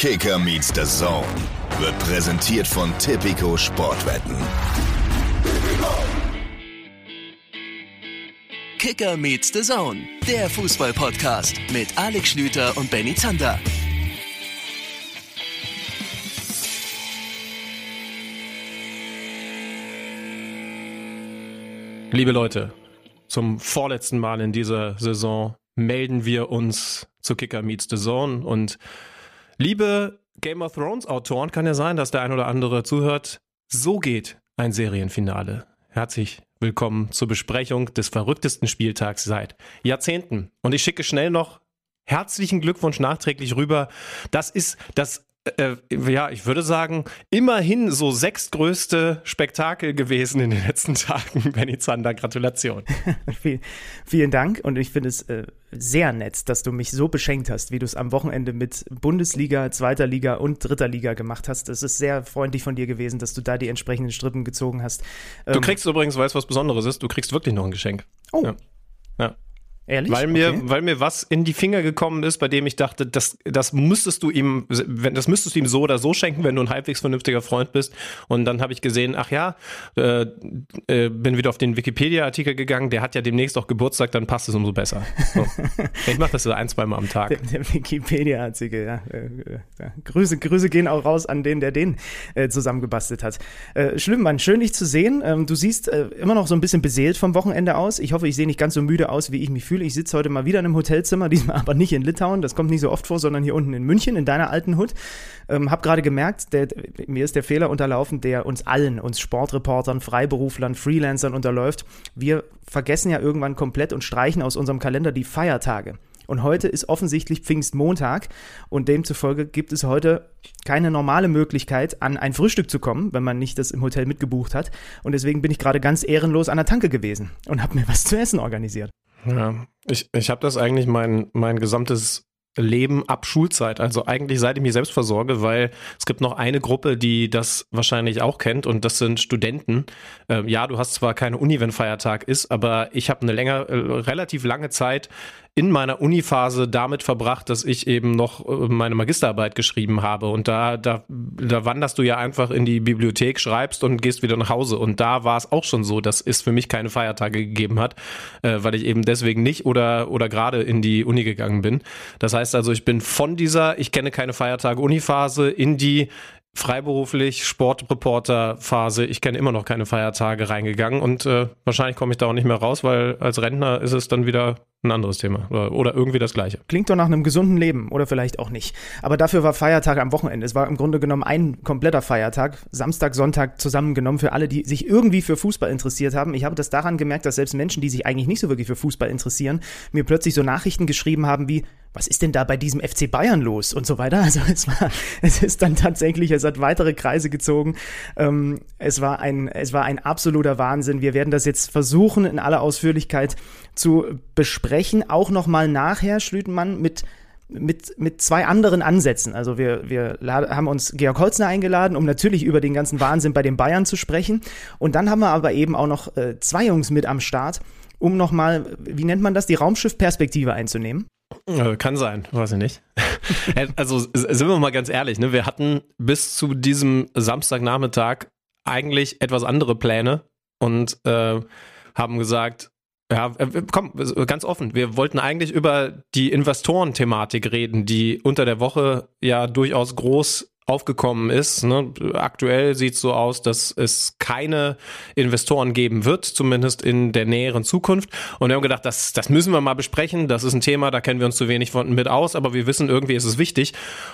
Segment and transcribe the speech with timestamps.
[0.00, 1.26] Kicker meets the Zone
[1.80, 4.36] wird präsentiert von Tipico Sportwetten.
[8.78, 13.58] Kicker meets the Zone, der Fußball-Podcast mit Alex Schlüter und Benny Zander.
[22.12, 22.72] Liebe Leute,
[23.26, 28.78] zum vorletzten Mal in dieser Saison melden wir uns zu Kicker Meets the Zone und
[29.58, 33.40] liebe Game of Thrones Autoren, kann ja sein, dass der ein oder andere zuhört.
[33.70, 35.66] So geht ein Serienfinale.
[35.88, 40.50] Herzlich willkommen zur Besprechung des verrücktesten Spieltags seit Jahrzehnten.
[40.62, 41.60] Und ich schicke schnell noch
[42.06, 43.88] herzlichen Glückwunsch nachträglich rüber.
[44.30, 45.26] Das ist das
[45.56, 51.52] äh, ja, ich würde sagen, immerhin so sechstgrößte Spektakel gewesen in den letzten Tagen.
[51.52, 52.84] Benny Zander, Gratulation.
[53.40, 53.60] Viel,
[54.04, 57.70] vielen Dank und ich finde es äh, sehr nett, dass du mich so beschenkt hast,
[57.70, 61.68] wie du es am Wochenende mit Bundesliga, zweiter Liga und dritter Liga gemacht hast.
[61.68, 65.02] Es ist sehr freundlich von dir gewesen, dass du da die entsprechenden Strippen gezogen hast.
[65.46, 67.02] Du ähm, kriegst übrigens, weißt du, was Besonderes ist?
[67.02, 68.04] Du kriegst wirklich noch ein Geschenk.
[68.32, 68.42] Oh.
[68.44, 68.56] Ja.
[69.18, 69.36] ja.
[69.88, 70.12] Ehrlich?
[70.12, 70.60] Weil mir, okay.
[70.64, 74.22] weil mir was in die Finger gekommen ist, bei dem ich dachte, das, das müsstest
[74.22, 77.40] du ihm, das müsstest du ihm so oder so schenken, wenn du ein halbwegs vernünftiger
[77.40, 77.94] Freund bist.
[78.28, 79.56] Und dann habe ich gesehen, ach ja,
[79.96, 80.26] äh,
[80.88, 84.50] äh, bin wieder auf den Wikipedia-Artikel gegangen, der hat ja demnächst auch Geburtstag, dann passt
[84.50, 85.02] es umso besser.
[85.32, 85.46] So.
[86.06, 87.30] ich mache das so ein, zweimal am Tag.
[87.30, 89.02] Der, der Wikipedia-Artikel, ja.
[89.10, 89.92] Äh, ja.
[90.04, 91.96] Grüße, Grüße gehen auch raus an den, der den
[92.34, 93.38] äh, zusammengebastelt hat.
[93.72, 95.22] Äh, Schlimmmann, schön dich zu sehen.
[95.24, 97.98] Ähm, du siehst äh, immer noch so ein bisschen beseelt vom Wochenende aus.
[97.98, 99.77] Ich hoffe, ich sehe nicht ganz so müde aus, wie ich mich fühle.
[99.78, 102.54] Gefühl, ich sitze heute mal wieder in einem Hotelzimmer, diesmal aber nicht in Litauen, das
[102.54, 104.94] kommt nicht so oft vor, sondern hier unten in München, in deiner alten Hut.
[105.48, 106.68] Ähm, hab gerade gemerkt, der,
[107.06, 111.84] mir ist der Fehler unterlaufen, der uns allen, uns Sportreportern, Freiberuflern, Freelancern unterläuft.
[112.14, 115.94] Wir vergessen ja irgendwann komplett und streichen aus unserem Kalender die Feiertage.
[116.26, 118.28] Und heute ist offensichtlich Pfingstmontag
[118.68, 120.28] und demzufolge gibt es heute
[120.66, 124.54] keine normale Möglichkeit, an ein Frühstück zu kommen, wenn man nicht das im Hotel mitgebucht
[124.54, 124.70] hat.
[125.04, 128.04] Und deswegen bin ich gerade ganz ehrenlos an der Tanke gewesen und habe mir was
[128.04, 128.90] zu essen organisiert.
[129.24, 133.80] Ja, ich, ich habe das eigentlich mein, mein gesamtes Leben ab Schulzeit.
[133.80, 137.66] Also eigentlich seit ich mich selbst versorge, weil es gibt noch eine Gruppe, die das
[137.70, 139.86] wahrscheinlich auch kennt und das sind Studenten.
[140.28, 143.68] Ähm, ja, du hast zwar keine Uni, wenn Feiertag ist, aber ich habe eine länger,
[143.68, 145.08] äh, relativ lange Zeit
[145.58, 150.28] in meiner Uniphase damit verbracht, dass ich eben noch äh, meine Magisterarbeit geschrieben habe.
[150.28, 154.36] Und da, da, da wanderst du ja einfach in die Bibliothek, schreibst und gehst wieder
[154.36, 154.78] nach Hause.
[154.78, 157.96] Und da war es auch schon so, dass es für mich keine Feiertage gegeben hat,
[158.42, 161.80] äh, weil ich eben deswegen nicht oder, oder gerade in die Uni gegangen bin.
[162.20, 166.08] Das heißt also, ich bin von dieser, ich kenne keine Feiertage Uniphase in die
[166.54, 169.04] freiberuflich Sportreporter-Phase.
[169.04, 172.46] Ich kenne immer noch keine Feiertage reingegangen und äh, wahrscheinlich komme ich da auch nicht
[172.46, 176.20] mehr raus, weil als Rentner ist es dann wieder ein anderes Thema oder, oder, irgendwie
[176.20, 176.60] das gleiche.
[176.68, 178.76] Klingt doch nach einem gesunden Leben oder vielleicht auch nicht.
[179.02, 180.46] Aber dafür war Feiertag am Wochenende.
[180.46, 184.86] Es war im Grunde genommen ein kompletter Feiertag, Samstag, Sonntag zusammengenommen für alle, die sich
[184.86, 186.32] irgendwie für Fußball interessiert haben.
[186.32, 188.76] Ich habe das daran gemerkt, dass selbst Menschen, die sich eigentlich nicht so wirklich für
[188.76, 192.80] Fußball interessieren, mir plötzlich so Nachrichten geschrieben haben wie, was ist denn da bei diesem
[192.80, 194.22] FC Bayern los und so weiter.
[194.22, 197.74] Also es war, es ist dann tatsächlich, es hat weitere Kreise gezogen.
[198.16, 201.00] Ähm, es war ein, es war ein absoluter Wahnsinn.
[201.00, 203.34] Wir werden das jetzt versuchen in aller Ausführlichkeit
[203.78, 207.04] zu besprechen, auch nochmal nachher, Schlütenmann, mit
[207.48, 209.34] mit, mit zwei anderen Ansätzen.
[209.34, 213.42] Also wir, wir haben uns Georg Holzner eingeladen, um natürlich über den ganzen Wahnsinn bei
[213.42, 214.42] den Bayern zu sprechen.
[214.78, 217.60] Und dann haben wir aber eben auch noch äh, zwei Jungs mit am Start,
[217.98, 221.06] um nochmal, wie nennt man das, die Raumschiffperspektive einzunehmen.
[221.46, 222.82] Äh, kann sein, weiß ich nicht.
[223.76, 225.32] also sind wir mal ganz ehrlich, ne?
[225.32, 228.26] wir hatten bis zu diesem Samstagnachmittag
[228.64, 230.24] eigentlich etwas andere Pläne
[230.58, 231.40] und äh,
[231.94, 232.70] haben gesagt,
[233.10, 233.92] ja, äh, komm,
[234.26, 234.74] ganz offen.
[234.74, 241.30] Wir wollten eigentlich über die Investorenthematik reden, die unter der Woche ja durchaus groß aufgekommen
[241.30, 241.64] ist.
[241.64, 241.94] Ne?
[242.12, 244.76] Aktuell sieht es so aus, dass es keine
[245.14, 248.10] Investoren geben wird, zumindest in der näheren Zukunft.
[248.38, 250.28] Und wir haben gedacht, das, das müssen wir mal besprechen.
[250.28, 252.66] Das ist ein Thema, da kennen wir uns zu wenig von mit aus, aber wir
[252.66, 253.72] wissen, irgendwie ist es wichtig.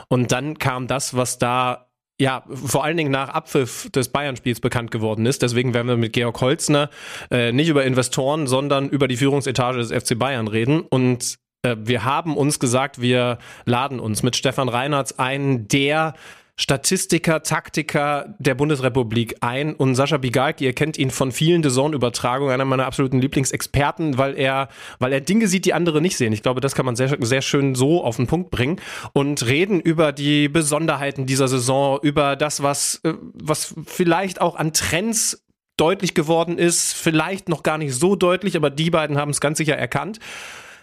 [0.09, 1.89] Und dann kam das, was da
[2.21, 5.43] ja, vor allen Dingen nach Abpfiff des Bayern-Spiels bekannt geworden ist.
[5.43, 6.91] Deswegen werden wir mit Georg Holzner
[7.31, 10.81] äh, nicht über Investoren, sondern über die Führungsetage des FC Bayern reden.
[10.81, 16.15] Und äh, wir haben uns gesagt, wir laden uns mit Stefan Reinhardt ein, der
[16.56, 22.65] Statistiker, Taktiker der Bundesrepublik ein und Sascha Bigalki, ihr kennt ihn von vielen Dazone-Übertragungen, einer
[22.65, 24.68] meiner absoluten Lieblingsexperten, weil er,
[25.01, 26.33] weil er Dinge sieht, die andere nicht sehen.
[26.33, 28.80] Ich glaube, das kann man sehr, sehr schön so auf den Punkt bringen
[29.12, 34.72] und reden über die Besonderheiten dieser Saison, über das, was, äh, was vielleicht auch an
[34.72, 35.45] Trends
[35.77, 39.59] deutlich geworden ist, vielleicht noch gar nicht so deutlich, aber die beiden haben es ganz
[39.59, 40.21] sicher erkannt.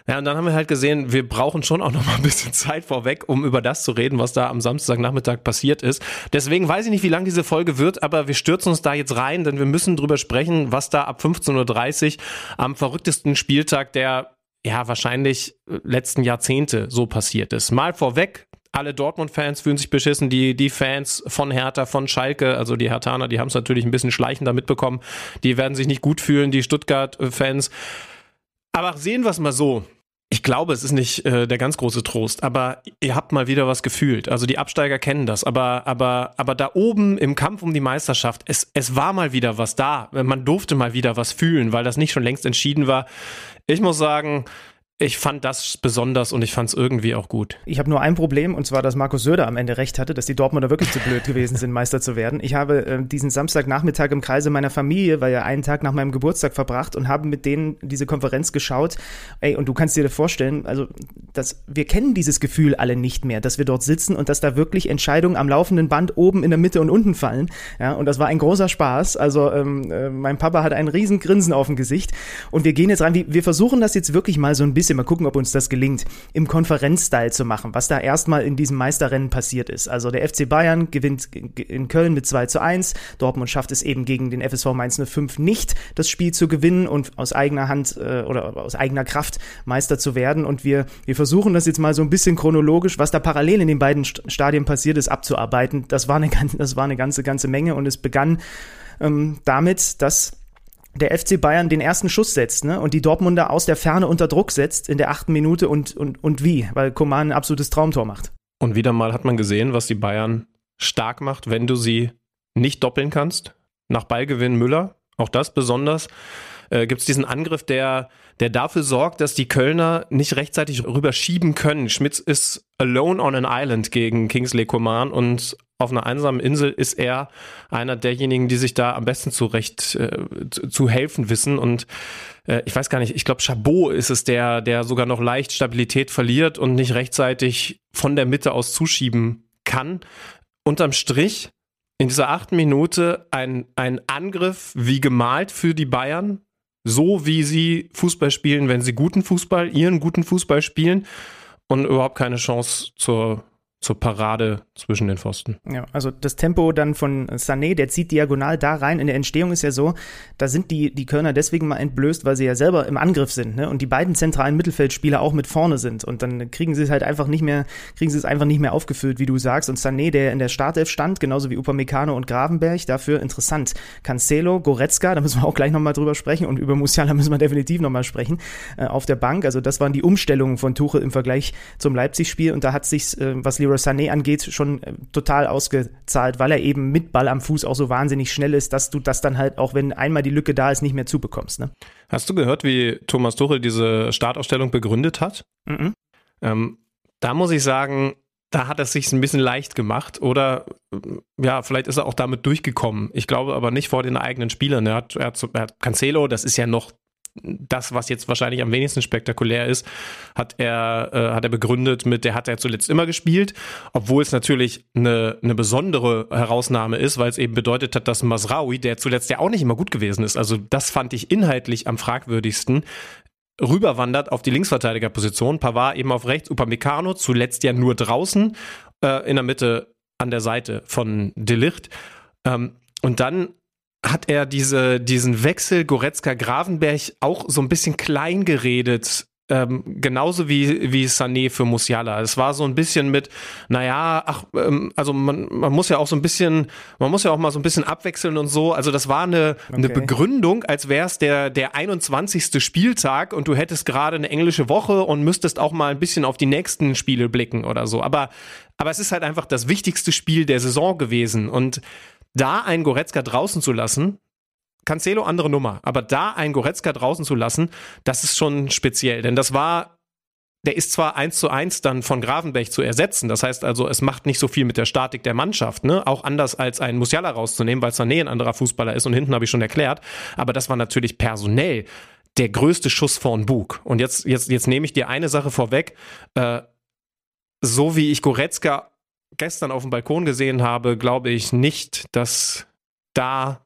[0.08, 2.52] Ja, und dann haben wir halt gesehen, wir brauchen schon auch noch mal ein bisschen
[2.52, 6.02] Zeit vorweg, um über das zu reden, was da am Samstagnachmittag passiert ist.
[6.32, 9.16] Deswegen weiß ich nicht, wie lang diese Folge wird, aber wir stürzen uns da jetzt
[9.16, 12.22] rein, denn wir müssen drüber sprechen, was da ab 15.30 Uhr
[12.58, 14.32] am verrücktesten Spieltag der
[14.64, 17.72] ja wahrscheinlich letzten Jahrzehnte so passiert ist.
[17.72, 22.76] Mal vorweg, alle Dortmund-Fans fühlen sich beschissen, die, die Fans von Hertha, von Schalke, also
[22.76, 25.00] die Hertaner, die haben es natürlich ein bisschen schleichender mitbekommen,
[25.44, 27.70] die werden sich nicht gut fühlen, die Stuttgart-Fans.
[28.72, 29.84] Aber sehen wir es mal so.
[30.30, 33.66] Ich glaube, es ist nicht äh, der ganz große Trost, aber ihr habt mal wieder
[33.66, 34.30] was gefühlt.
[34.30, 38.40] Also die Absteiger kennen das, aber aber aber da oben im Kampf um die Meisterschaft,
[38.46, 40.08] es es war mal wieder was da.
[40.12, 43.04] Man durfte mal wieder was fühlen, weil das nicht schon längst entschieden war.
[43.66, 44.46] Ich muss sagen,
[45.02, 47.58] ich fand das besonders und ich fand es irgendwie auch gut.
[47.66, 50.26] Ich habe nur ein Problem und zwar, dass Markus Söder am Ende recht hatte, dass
[50.26, 52.40] die Dortmunder wirklich zu blöd gewesen sind, Meister zu werden.
[52.42, 56.12] Ich habe äh, diesen Samstagnachmittag im Kreise meiner Familie, weil ja einen Tag nach meinem
[56.12, 58.96] Geburtstag verbracht und habe mit denen diese Konferenz geschaut.
[59.40, 60.86] Ey, und du kannst dir vorstellen, also
[61.32, 64.56] dass wir kennen dieses Gefühl alle nicht mehr, dass wir dort sitzen und dass da
[64.56, 67.50] wirklich Entscheidungen am laufenden Band oben in der Mitte und unten fallen.
[67.80, 69.16] Ja, und das war ein großer Spaß.
[69.16, 72.12] Also ähm, äh, mein Papa hat einen riesen Grinsen auf dem Gesicht
[72.50, 73.12] und wir gehen jetzt rein.
[73.14, 75.68] Wir versuchen das jetzt wirklich mal so ein bisschen bisschen, mal gucken, ob uns das
[75.68, 79.88] gelingt, im Konferenzstyle zu machen, was da erstmal in diesem Meisterrennen passiert ist.
[79.88, 82.94] Also der FC Bayern gewinnt in Köln mit 2 zu 1.
[83.18, 87.16] Dortmund schafft es eben gegen den FSV Mainz 05 nicht, das Spiel zu gewinnen und
[87.16, 90.44] aus eigener Hand äh, oder aus eigener Kraft Meister zu werden.
[90.44, 93.68] Und wir, wir versuchen das jetzt mal so ein bisschen chronologisch, was da parallel in
[93.68, 95.86] den beiden Stadien passiert ist, abzuarbeiten.
[95.88, 98.38] Das war eine, das war eine ganze, ganze Menge und es begann
[99.00, 100.41] ähm, damit, dass
[100.94, 102.80] der FC Bayern den ersten Schuss setzt ne?
[102.80, 106.22] und die Dortmunder aus der Ferne unter Druck setzt in der achten Minute und, und,
[106.22, 108.32] und wie, weil Coman ein absolutes Traumtor macht.
[108.60, 110.46] Und wieder mal hat man gesehen, was die Bayern
[110.78, 112.10] stark macht, wenn du sie
[112.54, 113.54] nicht doppeln kannst.
[113.88, 116.08] Nach Ballgewinn Müller, auch das besonders,
[116.70, 118.08] äh, gibt es diesen Angriff, der,
[118.40, 121.88] der dafür sorgt, dass die Kölner nicht rechtzeitig rüberschieben können.
[121.88, 126.94] Schmitz ist alone on an island gegen Kingsley Coman und auf einer einsamen Insel ist
[126.94, 127.28] er
[127.70, 131.58] einer derjenigen, die sich da am besten zurecht äh, zu, helfen wissen.
[131.58, 131.86] Und
[132.46, 135.52] äh, ich weiß gar nicht, ich glaube, Chabot ist es, der, der sogar noch leicht
[135.52, 140.00] Stabilität verliert und nicht rechtzeitig von der Mitte aus zuschieben kann.
[140.64, 141.50] Unterm Strich
[141.98, 146.40] in dieser achten Minute ein, ein Angriff wie gemalt für die Bayern,
[146.84, 151.06] so wie sie Fußball spielen, wenn sie guten Fußball, ihren guten Fußball spielen
[151.68, 153.44] und überhaupt keine Chance zur
[153.82, 155.58] zur Parade zwischen den Pfosten.
[155.70, 159.00] Ja, also das Tempo dann von Sané, der zieht diagonal da rein.
[159.00, 159.94] In der Entstehung ist ja so,
[160.38, 163.56] da sind die, die Kölner deswegen mal entblößt, weil sie ja selber im Angriff sind,
[163.56, 163.68] ne?
[163.68, 166.04] Und die beiden zentralen Mittelfeldspieler auch mit vorne sind.
[166.04, 168.72] Und dann kriegen sie es halt einfach nicht mehr, kriegen sie es einfach nicht mehr
[168.72, 169.68] aufgefüllt, wie du sagst.
[169.68, 173.74] Und Sané, der in der Startelf stand, genauso wie Upamecano und Gravenberg, dafür interessant.
[174.04, 177.38] Cancelo, Goretzka, da müssen wir auch gleich nochmal drüber sprechen und über Musiala müssen wir
[177.38, 178.38] definitiv nochmal sprechen,
[178.76, 179.44] äh, auf der Bank.
[179.44, 182.52] Also das waren die Umstellungen von Tuchel im Vergleich zum Leipzig-Spiel.
[182.52, 186.60] Und da hat sich, äh, was Leroy Sané angeht, schon äh, total ausgezahlt, weil er
[186.60, 189.58] eben mit Ball am Fuß auch so wahnsinnig schnell ist, dass du das dann halt
[189.58, 191.60] auch, wenn einmal die Lücke da ist, nicht mehr zubekommst.
[191.60, 191.70] Ne?
[192.08, 195.44] Hast du gehört, wie Thomas Tuchel diese Startausstellung begründet hat?
[195.68, 195.94] Mhm.
[196.42, 196.78] Ähm,
[197.20, 198.14] da muss ich sagen,
[198.50, 200.66] da hat er es sich ein bisschen leicht gemacht oder
[201.40, 203.10] ja, vielleicht ist er auch damit durchgekommen.
[203.14, 204.86] Ich glaube aber nicht vor den eigenen Spielern.
[204.86, 206.92] Er hat, er hat, er hat Cancelo, das ist ja noch
[207.42, 209.86] das, was jetzt wahrscheinlich am wenigsten spektakulär ist,
[210.34, 213.54] hat er, äh, hat er begründet mit, der hat er zuletzt immer gespielt,
[213.92, 218.78] obwohl es natürlich eine, eine besondere Herausnahme ist, weil es eben bedeutet hat, dass Masraoui,
[218.78, 221.96] der zuletzt ja auch nicht immer gut gewesen ist, also das fand ich inhaltlich am
[221.96, 222.84] fragwürdigsten,
[223.60, 228.56] rüberwandert auf die Linksverteidigerposition, Pavard eben auf rechts, Upamecano, zuletzt ja nur draußen,
[229.04, 231.88] äh, in der Mitte an der Seite von Delicht.
[232.46, 233.54] Ähm, und dann
[234.04, 239.26] hat er diese, diesen Wechsel Goretzka-Gravenberg auch so ein bisschen klein geredet.
[239.48, 242.20] Ähm, genauso wie, wie Sané für Musiala.
[242.22, 243.28] Es war so ein bisschen mit,
[243.68, 246.68] naja, ach, ähm, also man, man muss ja auch so ein bisschen,
[246.98, 248.72] man muss ja auch mal so ein bisschen abwechseln und so.
[248.72, 249.76] Also das war eine, okay.
[249.76, 252.64] eine Begründung, als wäre es der, der 21.
[252.64, 256.38] Spieltag und du hättest gerade eine englische Woche und müsstest auch mal ein bisschen auf
[256.38, 258.02] die nächsten Spiele blicken oder so.
[258.02, 258.30] Aber,
[258.78, 261.82] aber es ist halt einfach das wichtigste Spiel der Saison gewesen und
[262.34, 264.18] da einen Goretzka draußen zu lassen,
[264.84, 267.70] Cancelo andere Nummer, aber da einen Goretzka draußen zu lassen,
[268.04, 269.98] das ist schon speziell, denn das war
[270.64, 273.28] der ist zwar eins zu eins dann von Gravenberg zu ersetzen.
[273.28, 276.06] Das heißt also, es macht nicht so viel mit der Statik der Mannschaft, ne?
[276.06, 279.44] Auch anders als einen Musiala rauszunehmen, weil Sané ein anderer Fußballer ist und hinten habe
[279.44, 280.00] ich schon erklärt.
[280.36, 281.84] Aber das war natürlich personell
[282.36, 283.80] der größte Schuss von Bug.
[283.82, 285.96] Und jetzt, jetzt, jetzt nehme ich dir eine Sache vorweg.
[286.34, 286.62] Äh,
[287.60, 288.91] so wie ich Goretzka
[289.36, 292.66] gestern auf dem Balkon gesehen habe, glaube ich nicht, dass
[293.14, 293.64] da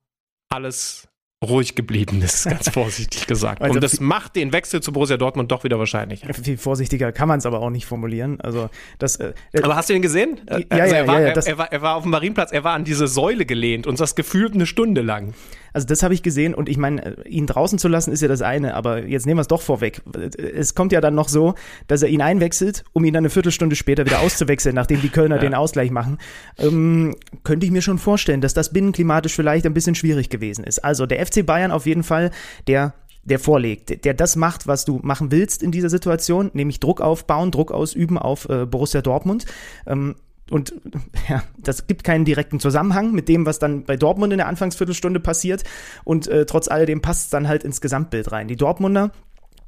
[0.49, 1.09] alles
[1.45, 3.61] ruhig geblieben ist, ganz vorsichtig gesagt.
[3.61, 6.33] Also und das macht den Wechsel zu Borussia Dortmund doch wieder wahrscheinlicher.
[6.33, 8.41] Viel vorsichtiger kann man es aber auch nicht formulieren.
[8.41, 9.17] Also das.
[9.17, 10.41] Äh, aber hast du ihn gesehen?
[10.49, 12.65] Ja, also ja, er, war, ja, er, er, war, er war auf dem Marienplatz, er
[12.65, 15.35] war an diese Säule gelehnt und das gefühlt eine Stunde lang.
[15.77, 18.41] Also das habe ich gesehen und ich meine, ihn draußen zu lassen ist ja das
[18.41, 20.01] eine, aber jetzt nehmen wir es doch vorweg.
[20.39, 21.55] Es kommt ja dann noch so,
[21.87, 25.35] dass er ihn einwechselt, um ihn dann eine Viertelstunde später wieder auszuwechseln, nachdem die Kölner
[25.35, 25.43] ja.
[25.43, 26.17] den Ausgleich machen.
[26.57, 27.15] Ähm,
[27.45, 30.83] könnte ich mir schon vorstellen, dass das binnenklimatisch vielleicht ein bisschen schwierig gewesen ist.
[30.83, 32.31] Also der FC Bayern auf jeden Fall,
[32.69, 37.01] der der vorlegt, der das macht, was du machen willst in dieser Situation, nämlich Druck
[37.01, 39.47] aufbauen, Druck ausüben auf äh, Borussia Dortmund.
[39.87, 40.15] Ähm,
[40.51, 40.75] und
[41.29, 45.21] ja, das gibt keinen direkten Zusammenhang mit dem, was dann bei Dortmund in der Anfangsviertelstunde
[45.21, 45.65] passiert.
[46.05, 48.49] Und äh, trotz alledem passt es dann halt ins Gesamtbild rein.
[48.49, 49.13] Die Dortmunder,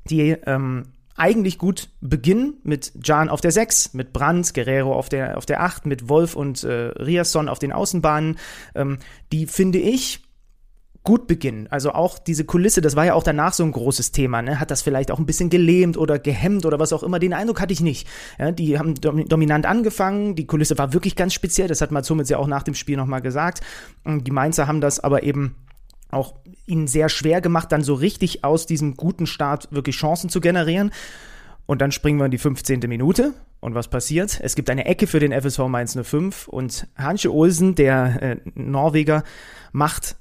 [0.09, 0.85] die ähm,
[1.17, 5.63] eigentlich gut beginnen mit Jan auf der 6, mit Brandt, Guerrero auf der, auf der
[5.63, 8.39] 8, mit Wolf und äh, Riasson auf den Außenbahnen.
[8.75, 8.99] Ähm,
[9.33, 10.28] die finde ich
[11.09, 11.69] gut beginnen.
[11.71, 14.61] Also auch diese Kulisse, das war ja auch danach so ein großes Thema, ne?
[14.61, 17.19] Hat das vielleicht auch ein bisschen gelähmt oder gehemmt oder was auch immer?
[17.19, 18.07] Den Eindruck hatte ich nicht.
[18.39, 22.29] Ja, die haben dominant angefangen, die Kulisse war wirklich ganz speziell, das hat Mats Hummels
[22.29, 23.63] ja auch nach dem Spiel nochmal gesagt.
[24.07, 25.55] Die Mainzer haben das aber eben
[26.11, 26.35] auch
[26.67, 30.91] ihnen sehr schwer gemacht, dann so richtig aus diesem guten Start wirklich Chancen zu generieren.
[31.65, 32.81] Und dann springen wir in die 15.
[32.87, 33.33] Minute.
[33.61, 34.41] Und was passiert?
[34.43, 39.25] Es gibt eine Ecke für den FSV Mainz 05 und Hansche Olsen, der äh, Norweger,
[39.73, 40.18] macht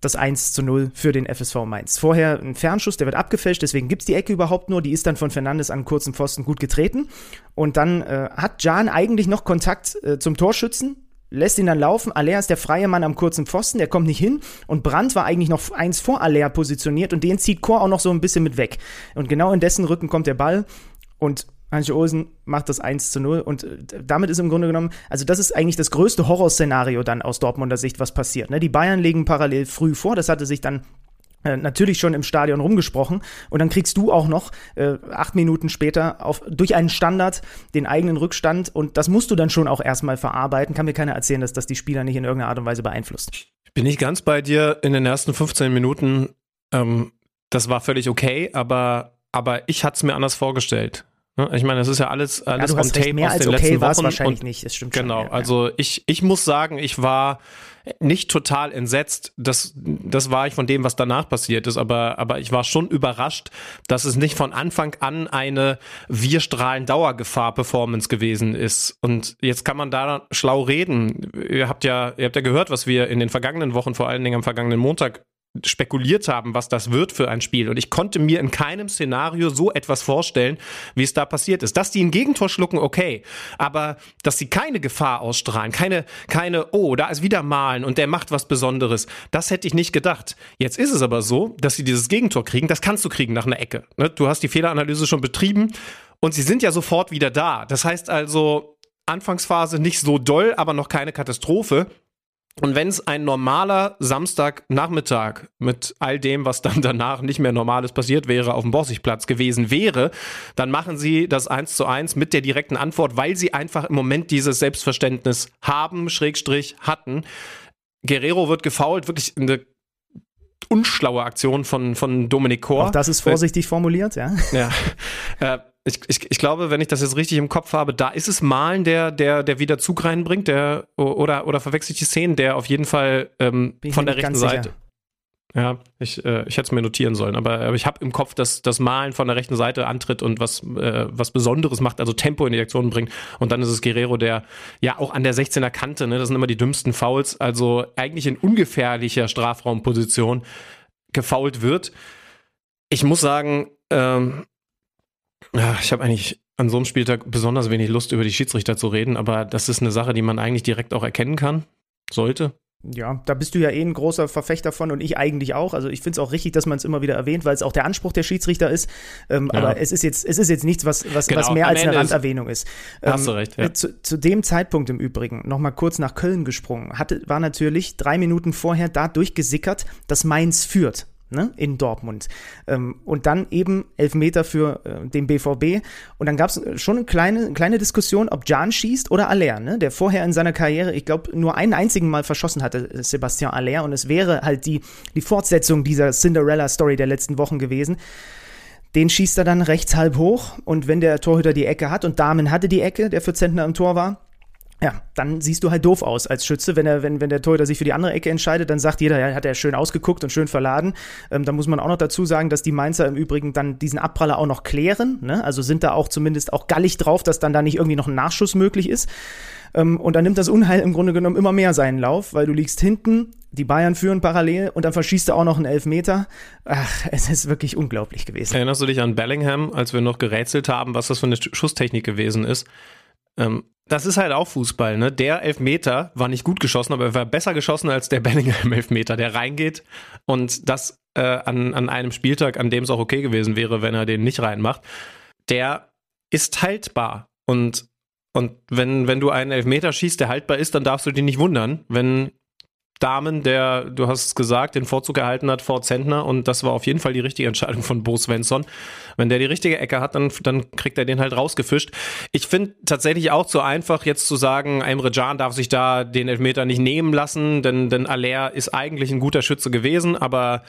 [0.00, 1.98] das 1 zu 0 für den FSV Mainz.
[1.98, 4.80] Vorher ein Fernschuss, der wird abgefälscht, deswegen gibt's die Ecke überhaupt nur.
[4.82, 7.08] Die ist dann von Fernandes an kurzen Pfosten gut getreten.
[7.54, 10.96] Und dann äh, hat Jan eigentlich noch Kontakt äh, zum Torschützen,
[11.28, 12.12] lässt ihn dann laufen.
[12.12, 14.40] Aller ist der freie Mann am kurzen Pfosten, der kommt nicht hin.
[14.66, 18.00] Und Brandt war eigentlich noch eins vor Aller positioniert und den zieht Chor auch noch
[18.00, 18.78] so ein bisschen mit weg.
[19.14, 20.64] Und genau in dessen Rücken kommt der Ball.
[21.18, 24.90] Und Heinz Olsen macht das 1 zu 0 und äh, damit ist im Grunde genommen,
[25.08, 28.50] also das ist eigentlich das größte Horrorszenario dann aus Dortmunder Sicht, was passiert.
[28.50, 28.60] Ne?
[28.60, 30.82] Die Bayern legen parallel früh vor, das hatte sich dann
[31.42, 35.68] äh, natürlich schon im Stadion rumgesprochen und dann kriegst du auch noch äh, acht Minuten
[35.68, 37.40] später auf, durch einen Standard
[37.74, 40.74] den eigenen Rückstand und das musst du dann schon auch erstmal verarbeiten.
[40.74, 43.30] Kann mir keiner erzählen, dass das die Spieler nicht in irgendeiner Art und Weise beeinflusst.
[43.32, 46.30] Ich bin nicht ganz bei dir in den ersten 15 Minuten.
[46.72, 47.12] Ähm,
[47.48, 51.04] das war völlig okay, aber, aber ich hatte es mir anders vorgestellt.
[51.36, 51.48] Ne?
[51.54, 53.70] Ich meine, es ist ja alles, alles ja, on tape mehr aus als den okay
[53.70, 54.04] letzten Wochen.
[54.04, 57.38] wahrscheinlich und, nicht, es stimmt Genau, schon, ja, also ich, ich muss sagen, ich war
[57.98, 62.38] nicht total entsetzt, das, das war ich von dem, was danach passiert ist, aber, aber
[62.38, 63.50] ich war schon überrascht,
[63.88, 68.98] dass es nicht von Anfang an eine Wir strahlen Dauergefahr-Performance gewesen ist.
[69.00, 71.30] Und jetzt kann man da schlau reden.
[71.48, 74.22] Ihr habt ja, ihr habt ja gehört, was wir in den vergangenen Wochen, vor allen
[74.22, 75.24] Dingen am vergangenen Montag
[75.64, 77.68] spekuliert haben, was das wird für ein Spiel.
[77.68, 80.58] Und ich konnte mir in keinem Szenario so etwas vorstellen,
[80.94, 81.76] wie es da passiert ist.
[81.76, 83.22] Dass die ein Gegentor schlucken, okay.
[83.58, 88.06] Aber dass sie keine Gefahr ausstrahlen, keine, keine, oh, da ist wieder Malen und der
[88.06, 90.36] macht was Besonderes, das hätte ich nicht gedacht.
[90.58, 92.68] Jetzt ist es aber so, dass sie dieses Gegentor kriegen.
[92.68, 93.84] Das kannst du kriegen nach einer Ecke.
[93.96, 94.08] Ne?
[94.08, 95.72] Du hast die Fehleranalyse schon betrieben
[96.20, 97.66] und sie sind ja sofort wieder da.
[97.66, 98.76] Das heißt also,
[99.06, 101.88] Anfangsphase nicht so doll, aber noch keine Katastrophe.
[102.60, 107.92] Und wenn es ein normaler Samstagnachmittag mit all dem, was dann danach nicht mehr Normales
[107.92, 110.10] passiert wäre, auf dem Borsigplatz gewesen wäre,
[110.56, 113.94] dann machen sie das eins zu eins mit der direkten Antwort, weil sie einfach im
[113.94, 117.24] Moment dieses Selbstverständnis haben, Schrägstrich hatten.
[118.06, 119.64] Guerrero wird gefault, wirklich eine
[120.68, 122.86] unschlaue Aktion von, von Dominik Kor.
[122.86, 124.34] Auch das ist vorsichtig formuliert, ja.
[124.52, 124.70] Ja.
[125.40, 128.28] Äh, ich, ich, ich glaube, wenn ich das jetzt richtig im Kopf habe, da ist
[128.28, 132.56] es Malen, der, der, der wieder Zug reinbringt, der, oder, oder verwechselt die Szenen, der
[132.56, 134.74] auf jeden Fall ähm, von der rechten Seite.
[135.54, 138.34] Ja, ich, äh, ich hätte es mir notieren sollen, aber, aber ich habe im Kopf,
[138.34, 142.12] dass das Malen von der rechten Seite antritt und was, äh, was Besonderes macht, also
[142.12, 143.10] Tempo in die Aktion bringt.
[143.40, 144.44] Und dann ist es Guerrero, der
[144.80, 148.28] ja auch an der 16er Kante, ne, das sind immer die dümmsten Fouls, also eigentlich
[148.28, 150.42] in ungefährlicher Strafraumposition
[151.12, 151.90] gefault wird.
[152.88, 154.44] Ich muss sagen, ähm,
[155.54, 158.88] ja, ich habe eigentlich an so einem Spieltag besonders wenig Lust, über die Schiedsrichter zu
[158.88, 161.64] reden, aber das ist eine Sache, die man eigentlich direkt auch erkennen kann.
[162.12, 162.52] Sollte.
[162.82, 165.74] Ja, da bist du ja eh ein großer Verfechter von und ich eigentlich auch.
[165.74, 167.72] Also ich finde es auch richtig, dass man es immer wieder erwähnt, weil es auch
[167.72, 168.88] der Anspruch der Schiedsrichter ist.
[169.28, 169.58] Ähm, ja.
[169.58, 171.94] Aber es ist jetzt, es ist jetzt nichts, was, was, genau, was mehr als eine
[171.94, 172.66] Randerwähnung ist.
[173.02, 173.58] Ähm, hast du recht.
[173.58, 173.72] Ja.
[173.74, 178.16] Zu, zu, dem Zeitpunkt im Übrigen, nochmal kurz nach Köln gesprungen, hatte, war natürlich drei
[178.16, 182.28] Minuten vorher da durchgesickert, dass Mainz führt ne, in Dortmund.
[182.66, 185.84] Ähm, und dann eben Elfmeter für äh, den BVB.
[186.18, 189.78] Und dann gab es schon eine kleine, kleine Diskussion, ob Jan schießt oder Aller, ne,
[189.78, 193.84] der vorher in seiner Karriere, ich glaube, nur einen einzigen Mal verschossen hatte, Sebastian Aller.
[193.84, 194.80] Und es wäre halt die,
[195.14, 197.96] die Fortsetzung dieser Cinderella-Story der letzten Wochen gewesen.
[198.94, 202.18] Den schießt er dann rechts halb hoch und wenn der Torhüter die Ecke hat und
[202.18, 204.29] Damen hatte die Ecke, der für Zentner im Tor war,
[204.82, 207.66] ja, dann siehst du halt doof aus als Schütze, wenn er, wenn, wenn der Torhüter
[207.66, 210.30] sich für die andere Ecke entscheidet, dann sagt jeder, ja, hat er schön ausgeguckt und
[210.30, 210.94] schön verladen.
[211.30, 213.98] Ähm, da muss man auch noch dazu sagen, dass die Mainzer im Übrigen dann diesen
[213.98, 215.44] Abpraller auch noch klären, ne?
[215.44, 218.14] Also sind da auch zumindest auch gallig drauf, dass dann da nicht irgendwie noch ein
[218.14, 219.08] Nachschuss möglich ist.
[219.74, 222.52] Ähm, und dann nimmt das Unheil im Grunde genommen immer mehr seinen Lauf, weil du
[222.52, 226.26] liegst hinten, die Bayern führen parallel und dann verschießt du auch noch einen Elfmeter.
[226.64, 228.54] Ach, es ist wirklich unglaublich gewesen.
[228.54, 232.04] Erinnerst du dich an Bellingham, als wir noch gerätselt haben, was das für eine Schusstechnik
[232.04, 232.66] gewesen ist?
[233.36, 235.10] Ähm, das ist halt auch Fußball, ne?
[235.10, 239.34] Der Elfmeter war nicht gut geschossen, aber er war besser geschossen als der Bellingham-Elfmeter, der
[239.34, 239.82] reingeht
[240.26, 243.94] und das äh, an, an einem Spieltag, an dem es auch okay gewesen wäre, wenn
[243.94, 244.82] er den nicht reinmacht.
[245.48, 245.90] Der
[246.32, 247.90] ist haltbar und
[248.32, 251.40] und wenn, wenn du einen Elfmeter schießt, der haltbar ist, dann darfst du dich nicht
[251.40, 252.30] wundern, wenn
[253.00, 256.72] Damen, der, du hast es gesagt, den Vorzug erhalten hat vor Zentner und das war
[256.72, 258.64] auf jeden Fall die richtige Entscheidung von Bo Svensson.
[259.16, 261.90] Wenn der die richtige Ecke hat, dann, dann kriegt er den halt rausgefischt.
[262.32, 266.28] Ich finde tatsächlich auch zu einfach, jetzt zu sagen, Emre Can darf sich da den
[266.28, 270.62] Elfmeter nicht nehmen lassen, denn, denn Aller ist eigentlich ein guter Schütze gewesen, aber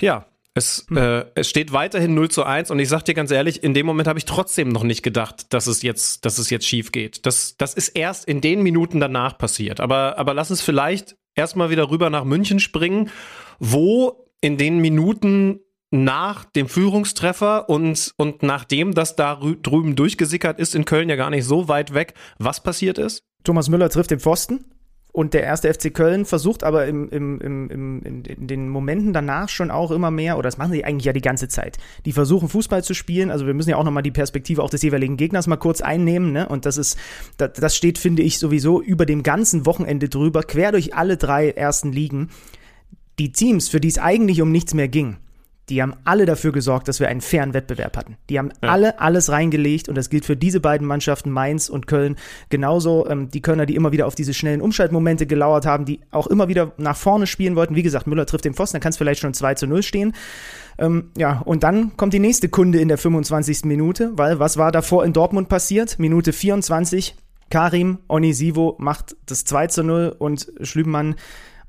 [0.00, 0.96] ja, es, hm.
[0.96, 3.86] äh, es steht weiterhin 0 zu 1 und ich sag dir ganz ehrlich, in dem
[3.86, 7.26] Moment habe ich trotzdem noch nicht gedacht, dass es jetzt, dass es jetzt schief geht.
[7.26, 9.80] Das, das ist erst in den Minuten danach passiert.
[9.80, 13.10] Aber, aber lass uns vielleicht erstmal wieder rüber nach München springen,
[13.58, 20.74] wo in den Minuten nach dem Führungstreffer und, und nachdem das da drüben durchgesickert ist,
[20.74, 23.22] in Köln ja gar nicht so weit weg, was passiert ist?
[23.44, 24.71] Thomas Müller trifft den Pfosten
[25.14, 29.50] und der erste FC Köln versucht aber im, im, im, im, in den Momenten danach
[29.50, 31.76] schon auch immer mehr, oder das machen sie eigentlich ja die ganze Zeit.
[32.06, 33.30] Die versuchen Fußball zu spielen.
[33.30, 36.32] Also wir müssen ja auch nochmal die Perspektive auch des jeweiligen Gegners mal kurz einnehmen.
[36.32, 36.48] Ne?
[36.48, 36.98] Und das ist,
[37.36, 41.50] das, das steht, finde ich, sowieso über dem ganzen Wochenende drüber, quer durch alle drei
[41.50, 42.30] ersten Ligen.
[43.18, 45.18] Die Teams, für die es eigentlich um nichts mehr ging,
[45.72, 48.18] die haben alle dafür gesorgt, dass wir einen fairen Wettbewerb hatten.
[48.28, 48.68] Die haben ja.
[48.68, 52.16] alle alles reingelegt und das gilt für diese beiden Mannschaften, Mainz und Köln,
[52.50, 53.08] genauso.
[53.08, 56.48] Ähm, die Kölner, die immer wieder auf diese schnellen Umschaltmomente gelauert haben, die auch immer
[56.48, 57.74] wieder nach vorne spielen wollten.
[57.74, 60.12] Wie gesagt, Müller trifft den Pfosten, dann kann es vielleicht schon 2 zu 0 stehen.
[60.78, 63.64] Ähm, ja, und dann kommt die nächste Kunde in der 25.
[63.64, 65.98] Minute, weil was war davor in Dortmund passiert?
[65.98, 67.16] Minute 24,
[67.48, 71.14] Karim Onisivo macht das 2 zu 0 und Schlübenmann,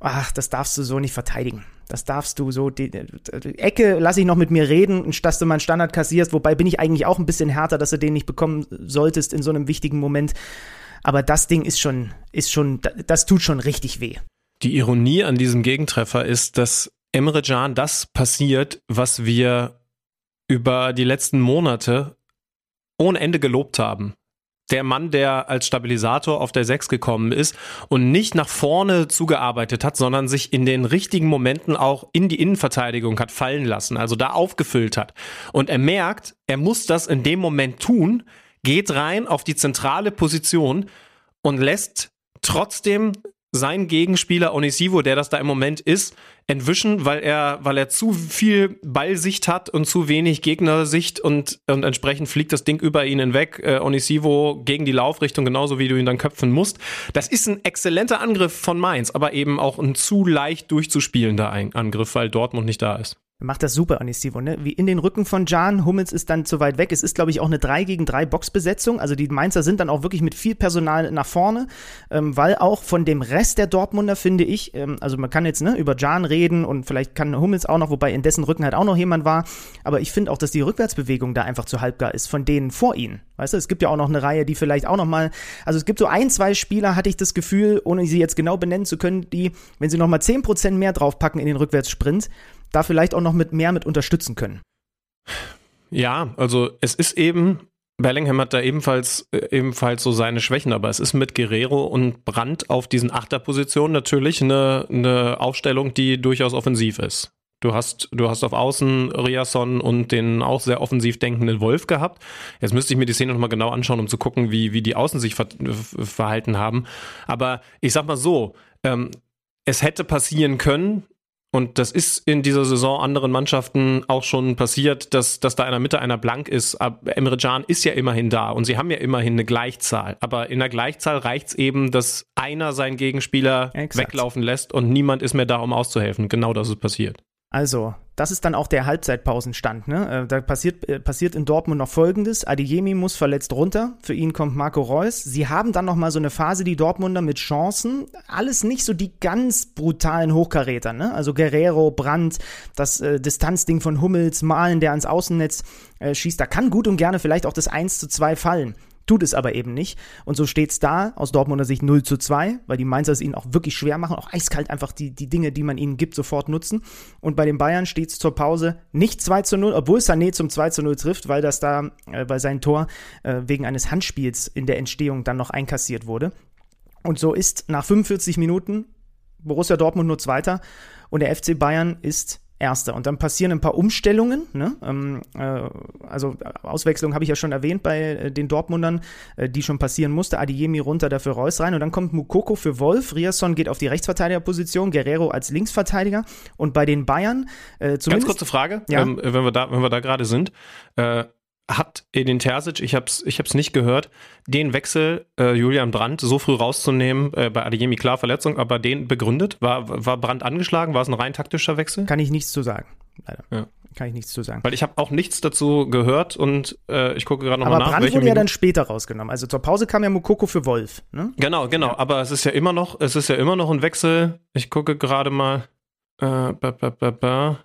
[0.04, 1.66] ach, das darfst du so nicht verteidigen.
[1.88, 2.70] Das darfst du so.
[2.70, 6.34] Die, die Ecke lasse ich noch mit mir reden, dass du mal einen Standard kassierst.
[6.34, 9.42] Wobei bin ich eigentlich auch ein bisschen härter, dass du den nicht bekommen solltest in
[9.42, 10.34] so einem wichtigen Moment.
[11.04, 14.16] Aber das Ding ist schon, ist schon, das tut schon richtig weh.
[14.62, 19.82] Die Ironie an diesem Gegentreffer ist, dass Emre Can das passiert, was wir
[20.48, 22.16] über die letzten Monate
[22.98, 24.13] ohne Ende gelobt haben
[24.71, 27.56] der Mann, der als Stabilisator auf der 6 gekommen ist
[27.89, 32.41] und nicht nach vorne zugearbeitet hat, sondern sich in den richtigen Momenten auch in die
[32.41, 35.13] Innenverteidigung hat fallen lassen, also da aufgefüllt hat.
[35.52, 38.23] Und er merkt, er muss das in dem Moment tun,
[38.63, 40.89] geht rein auf die zentrale Position
[41.41, 43.12] und lässt trotzdem
[43.54, 46.16] sein Gegenspieler Onisivo, der das da im Moment ist,
[46.48, 51.86] entwischen, weil er, weil er zu viel Ballsicht hat und zu wenig Gegnersicht und, und
[51.86, 53.62] entsprechend fliegt das Ding über ihn hinweg.
[53.63, 56.80] Äh, Onisivo gegen die Laufrichtung, genauso wie du ihn dann köpfen musst.
[57.13, 62.16] Das ist ein exzellenter Angriff von Mainz, aber eben auch ein zu leicht durchzuspielender Angriff,
[62.16, 64.58] weil Dortmund nicht da ist macht das super, Onistivo, ne?
[64.62, 66.91] Wie in den Rücken von Jan, Hummels ist dann zu weit weg.
[66.91, 68.99] Es ist, glaube ich, auch eine 3 gegen 3 Boxbesetzung.
[68.99, 71.67] Also die Mainzer sind dann auch wirklich mit viel Personal nach vorne,
[72.10, 75.62] ähm, weil auch von dem Rest der Dortmunder, finde ich, ähm, also man kann jetzt
[75.62, 78.75] ne, über Jan reden und vielleicht kann Hummels auch noch, wobei in dessen Rücken halt
[78.75, 79.45] auch noch jemand war.
[79.84, 82.95] Aber ich finde auch, dass die Rückwärtsbewegung da einfach zu halbgar ist von denen vor
[82.95, 83.21] ihnen.
[83.38, 85.32] Weißt du, es gibt ja auch noch eine Reihe, die vielleicht auch noch mal,
[85.65, 88.58] also es gibt so ein, zwei Spieler, hatte ich das Gefühl, ohne sie jetzt genau
[88.58, 92.29] benennen zu können, die, wenn sie noch mal 10% mehr draufpacken in den Rückwärtssprint,
[92.74, 94.62] da vielleicht auch noch mit mehr mit unterstützen können.
[95.90, 97.60] Ja, also es ist eben,
[97.98, 102.26] Bellingham hat da ebenfalls, äh, ebenfalls so seine Schwächen, aber es ist mit Guerrero und
[102.26, 107.32] Brandt auf diesen Achterpositionen natürlich eine, eine Aufstellung, die durchaus offensiv ist.
[107.62, 112.22] Du hast, du hast auf Außen Riasson und den auch sehr offensiv denkenden Wolf gehabt.
[112.60, 114.98] Jetzt müsste ich mir die Szene nochmal genau anschauen, um zu gucken, wie, wie die
[114.98, 116.86] Außen sich ver verhalten haben.
[117.26, 119.12] Aber ich sag mal so, ähm,
[119.64, 121.04] es hätte passieren können,
[121.56, 125.70] und das ist in dieser Saison anderen Mannschaften auch schon passiert, dass, dass da in
[125.70, 126.82] der Mitte einer blank ist.
[126.82, 130.18] Aber Emre Can ist ja immerhin da und sie haben ja immerhin eine Gleichzahl.
[130.20, 134.08] Aber in der Gleichzahl reicht es eben, dass einer seinen Gegenspieler Exakt.
[134.08, 136.28] weglaufen lässt und niemand ist mehr da, um auszuhelfen.
[136.28, 137.22] Genau das ist passiert.
[137.54, 139.88] Also, das ist dann auch der Halbzeitpausenstand.
[139.88, 140.24] Ne?
[140.24, 142.46] Äh, da passiert, äh, passiert in Dortmund noch Folgendes.
[142.46, 143.94] Adiyemi muss verletzt runter.
[144.02, 145.24] Für ihn kommt Marco Reus.
[145.24, 148.08] Sie haben dann noch mal so eine Phase, die Dortmunder mit Chancen.
[148.28, 150.94] Alles nicht so die ganz brutalen Hochkaräter.
[150.94, 151.13] Ne?
[151.13, 152.39] Also Guerrero, Brandt,
[152.76, 155.63] das äh, Distanzding von Hummels, Malen, der ans Außennetz
[156.00, 156.39] äh, schießt.
[156.39, 158.76] Da kann gut und gerne vielleicht auch das 1 zu 2 fallen.
[159.06, 160.00] Tut es aber eben nicht.
[160.26, 163.22] Und so steht es da aus Dortmunder Sicht 0 zu 2, weil die Mainzer es
[163.22, 166.16] ihnen auch wirklich schwer machen, auch eiskalt einfach die, die Dinge, die man ihnen gibt,
[166.16, 166.84] sofort nutzen.
[167.20, 170.50] Und bei den Bayern steht es zur Pause nicht 2 zu 0, obwohl Sané zum
[170.50, 172.88] 2 zu 0 trifft, weil das da äh, bei seinem Tor
[173.24, 176.32] äh, wegen eines Handspiels in der Entstehung dann noch einkassiert wurde.
[177.04, 178.86] Und so ist nach 45 Minuten
[179.39, 180.62] Borussia Dortmund nur Zweiter
[181.10, 182.95] und der FC Bayern ist Erster.
[182.95, 184.43] Und dann passieren ein paar Umstellungen.
[184.54, 184.78] Ne?
[184.82, 185.63] Ähm, äh,
[186.08, 189.02] also Auswechslung habe ich ja schon erwähnt bei äh, den Dortmundern,
[189.36, 190.39] äh, die schon passieren musste.
[190.39, 191.73] Adiemi runter, dafür Reus rein.
[191.73, 193.15] Und dann kommt Mukoko für Wolf.
[193.15, 196.23] Riasson geht auf die Rechtsverteidigerposition, Guerrero als Linksverteidiger.
[196.56, 197.49] Und bei den Bayern
[197.80, 198.10] äh, zumindest...
[198.10, 199.02] Ganz kurze Frage, ja?
[199.02, 200.54] ähm, wenn wir da, wenn wir da gerade sind.
[201.71, 204.10] Hat Edin Terzic, ich habe es ich hab's nicht gehört,
[204.47, 209.08] den Wechsel äh, Julian Brandt so früh rauszunehmen, äh, bei Adeyemi klar Verletzung, aber den
[209.08, 209.58] begründet?
[209.62, 210.93] War, war Brandt angeschlagen?
[210.93, 212.06] War es ein rein taktischer Wechsel?
[212.06, 212.88] Kann ich nichts zu sagen,
[213.26, 213.43] leider.
[213.49, 213.67] Ja.
[213.95, 214.62] Kann ich nichts zu sagen.
[214.63, 217.88] Weil ich habe auch nichts dazu gehört und äh, ich gucke gerade nochmal nach.
[217.88, 219.30] Aber Brandt wurde ja dann später rausgenommen.
[219.30, 221.04] Also zur Pause kam ja Mukoko für Wolf.
[221.12, 221.32] Ne?
[221.38, 221.88] Genau, genau.
[221.88, 221.99] Ja.
[221.99, 224.39] Aber es ist ja immer noch, es ist ja immer noch ein Wechsel.
[224.54, 225.67] Ich gucke gerade mal
[226.19, 227.60] äh, ba, ba, ba,